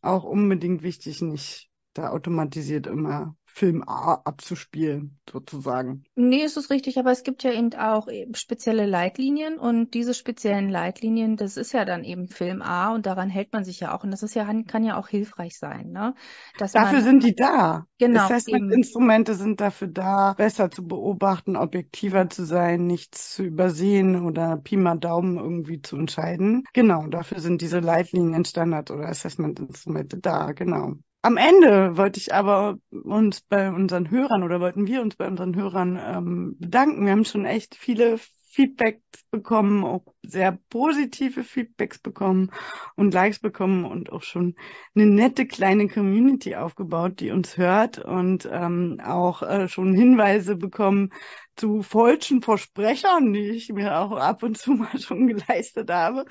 Auch 0.00 0.24
unbedingt 0.24 0.82
wichtig, 0.82 1.22
nicht 1.22 1.68
da 1.94 2.10
automatisiert 2.10 2.86
immer 2.86 3.36
Film 3.56 3.84
A 3.86 4.14
abzuspielen, 4.24 5.20
sozusagen. 5.30 6.02
Nee, 6.16 6.42
ist 6.42 6.56
es 6.56 6.70
richtig, 6.70 6.98
aber 6.98 7.12
es 7.12 7.22
gibt 7.22 7.44
ja 7.44 7.52
eben 7.52 7.72
auch 7.74 8.08
spezielle 8.32 8.84
Leitlinien 8.84 9.60
und 9.60 9.94
diese 9.94 10.12
speziellen 10.12 10.68
Leitlinien, 10.68 11.36
das 11.36 11.56
ist 11.56 11.72
ja 11.72 11.84
dann 11.84 12.02
eben 12.02 12.26
Film 12.26 12.62
A 12.62 12.92
und 12.92 13.06
daran 13.06 13.30
hält 13.30 13.52
man 13.52 13.64
sich 13.64 13.78
ja 13.78 13.94
auch 13.94 14.02
und 14.02 14.10
das 14.10 14.24
ist 14.24 14.34
ja, 14.34 14.44
kann 14.66 14.82
ja 14.82 14.96
auch 14.96 15.06
hilfreich 15.06 15.56
sein, 15.56 15.92
ne? 15.92 16.16
Dass 16.58 16.72
dafür 16.72 16.98
man, 16.98 17.04
sind 17.04 17.22
die 17.22 17.36
da. 17.36 17.86
Genau. 17.98 18.24
Assessment-Instrumente 18.24 19.34
sind 19.34 19.60
dafür 19.60 19.86
da, 19.86 20.32
besser 20.32 20.72
zu 20.72 20.84
beobachten, 20.84 21.54
objektiver 21.54 22.28
zu 22.28 22.44
sein, 22.44 22.88
nichts 22.88 23.34
zu 23.36 23.44
übersehen 23.44 24.24
oder 24.24 24.56
Pi 24.56 24.76
mal 24.76 24.98
Daumen 24.98 25.36
irgendwie 25.36 25.80
zu 25.80 25.96
entscheiden. 25.96 26.64
Genau, 26.72 27.06
dafür 27.06 27.38
sind 27.38 27.62
diese 27.62 27.78
Leitlinien, 27.78 28.44
Standard 28.44 28.90
oder 28.90 29.08
Assessment-Instrumente 29.08 30.18
da, 30.18 30.50
genau. 30.50 30.94
Am 31.24 31.38
Ende 31.38 31.96
wollte 31.96 32.20
ich 32.20 32.34
aber 32.34 32.76
uns 32.90 33.40
bei 33.40 33.70
unseren 33.70 34.10
Hörern 34.10 34.42
oder 34.42 34.60
wollten 34.60 34.86
wir 34.86 35.00
uns 35.00 35.16
bei 35.16 35.26
unseren 35.26 35.56
Hörern 35.56 35.98
ähm, 35.98 36.56
bedanken. 36.58 37.06
Wir 37.06 37.12
haben 37.12 37.24
schon 37.24 37.46
echt 37.46 37.76
viele 37.76 38.18
Feedbacks 38.18 39.00
bekommen, 39.30 39.86
auch 39.86 40.04
sehr 40.22 40.58
positive 40.68 41.42
Feedbacks 41.42 41.98
bekommen 41.98 42.50
und 42.94 43.14
Likes 43.14 43.38
bekommen 43.38 43.86
und 43.86 44.12
auch 44.12 44.22
schon 44.22 44.54
eine 44.94 45.06
nette 45.06 45.46
kleine 45.46 45.88
Community 45.88 46.56
aufgebaut, 46.56 47.20
die 47.20 47.30
uns 47.30 47.56
hört 47.56 47.98
und 47.98 48.46
ähm, 48.52 49.00
auch 49.02 49.40
äh, 49.40 49.66
schon 49.66 49.94
Hinweise 49.94 50.56
bekommen 50.56 51.08
zu 51.56 51.80
falschen 51.80 52.42
Versprechern, 52.42 53.32
die 53.32 53.48
ich 53.48 53.70
mir 53.70 53.98
auch 53.98 54.12
ab 54.12 54.42
und 54.42 54.58
zu 54.58 54.72
mal 54.72 54.98
schon 55.00 55.26
geleistet 55.26 55.90
habe. 55.90 56.26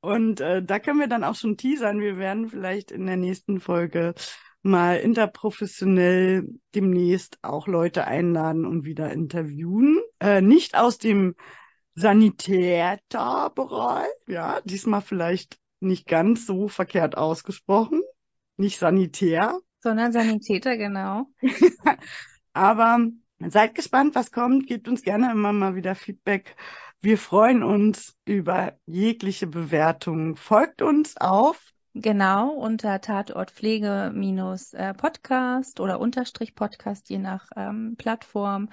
Und 0.00 0.40
äh, 0.40 0.62
da 0.62 0.78
können 0.78 1.00
wir 1.00 1.08
dann 1.08 1.24
auch 1.24 1.34
schon 1.34 1.56
teasern. 1.56 2.00
Wir 2.00 2.16
werden 2.16 2.48
vielleicht 2.48 2.90
in 2.90 3.06
der 3.06 3.16
nächsten 3.16 3.60
Folge 3.60 4.14
mal 4.62 4.96
interprofessionell 4.96 6.48
demnächst 6.74 7.38
auch 7.42 7.66
Leute 7.66 8.06
einladen 8.06 8.64
und 8.64 8.84
wieder 8.84 9.12
interviewen. 9.12 10.00
Äh, 10.20 10.42
nicht 10.42 10.76
aus 10.76 10.98
dem 10.98 11.34
Sanitärbereich, 11.94 14.08
ja, 14.26 14.60
diesmal 14.64 15.02
vielleicht 15.02 15.58
nicht 15.80 16.06
ganz 16.06 16.46
so 16.46 16.68
verkehrt 16.68 17.16
ausgesprochen, 17.16 18.02
nicht 18.56 18.78
sanitär. 18.78 19.58
Sondern 19.82 20.12
Sanitäter, 20.12 20.76
genau. 20.76 21.26
Aber 22.52 23.08
seid 23.38 23.74
gespannt, 23.74 24.14
was 24.14 24.30
kommt. 24.30 24.66
Gebt 24.66 24.88
uns 24.88 25.02
gerne 25.02 25.32
immer 25.32 25.52
mal 25.52 25.74
wieder 25.74 25.94
Feedback 25.94 26.54
wir 27.02 27.18
freuen 27.18 27.62
uns 27.62 28.16
über 28.24 28.74
jegliche 28.86 29.46
Bewertungen. 29.46 30.36
Folgt 30.36 30.82
uns 30.82 31.16
auf 31.16 31.70
Genau, 31.94 32.50
unter 32.52 33.00
Tatort 33.00 33.50
Pflege 33.50 34.12
minus 34.14 34.72
äh, 34.74 34.94
Podcast 34.94 35.80
oder 35.80 35.98
Unterstrich 35.98 36.54
Podcast, 36.54 37.10
je 37.10 37.18
nach 37.18 37.48
ähm, 37.56 37.96
Plattform. 37.98 38.68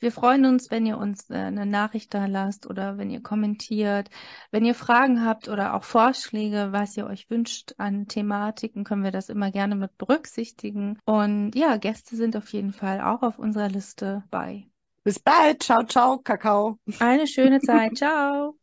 Wir 0.00 0.10
freuen 0.10 0.46
uns, 0.46 0.70
wenn 0.70 0.86
ihr 0.86 0.96
uns 0.96 1.28
äh, 1.28 1.34
eine 1.34 1.66
Nachricht 1.66 2.14
da 2.14 2.24
lasst 2.24 2.66
oder 2.66 2.96
wenn 2.96 3.10
ihr 3.10 3.22
kommentiert. 3.22 4.08
Wenn 4.52 4.64
ihr 4.64 4.74
Fragen 4.74 5.22
habt 5.22 5.48
oder 5.48 5.74
auch 5.74 5.84
Vorschläge, 5.84 6.68
was 6.70 6.96
ihr 6.96 7.06
euch 7.06 7.28
wünscht 7.28 7.74
an 7.76 8.08
Thematiken, 8.08 8.84
können 8.84 9.04
wir 9.04 9.12
das 9.12 9.28
immer 9.28 9.50
gerne 9.50 9.74
mit 9.76 9.98
berücksichtigen. 9.98 10.98
Und 11.04 11.54
ja, 11.54 11.76
Gäste 11.76 12.16
sind 12.16 12.38
auf 12.38 12.50
jeden 12.54 12.72
Fall 12.72 13.02
auch 13.02 13.22
auf 13.22 13.38
unserer 13.38 13.68
Liste 13.68 14.24
bei. 14.30 14.71
Bis 15.04 15.18
bald. 15.18 15.62
Ciao, 15.62 15.82
ciao, 15.84 16.18
Kakao. 16.18 16.78
Eine 16.98 17.26
schöne 17.26 17.60
Zeit. 17.60 17.96
Ciao. 17.96 18.56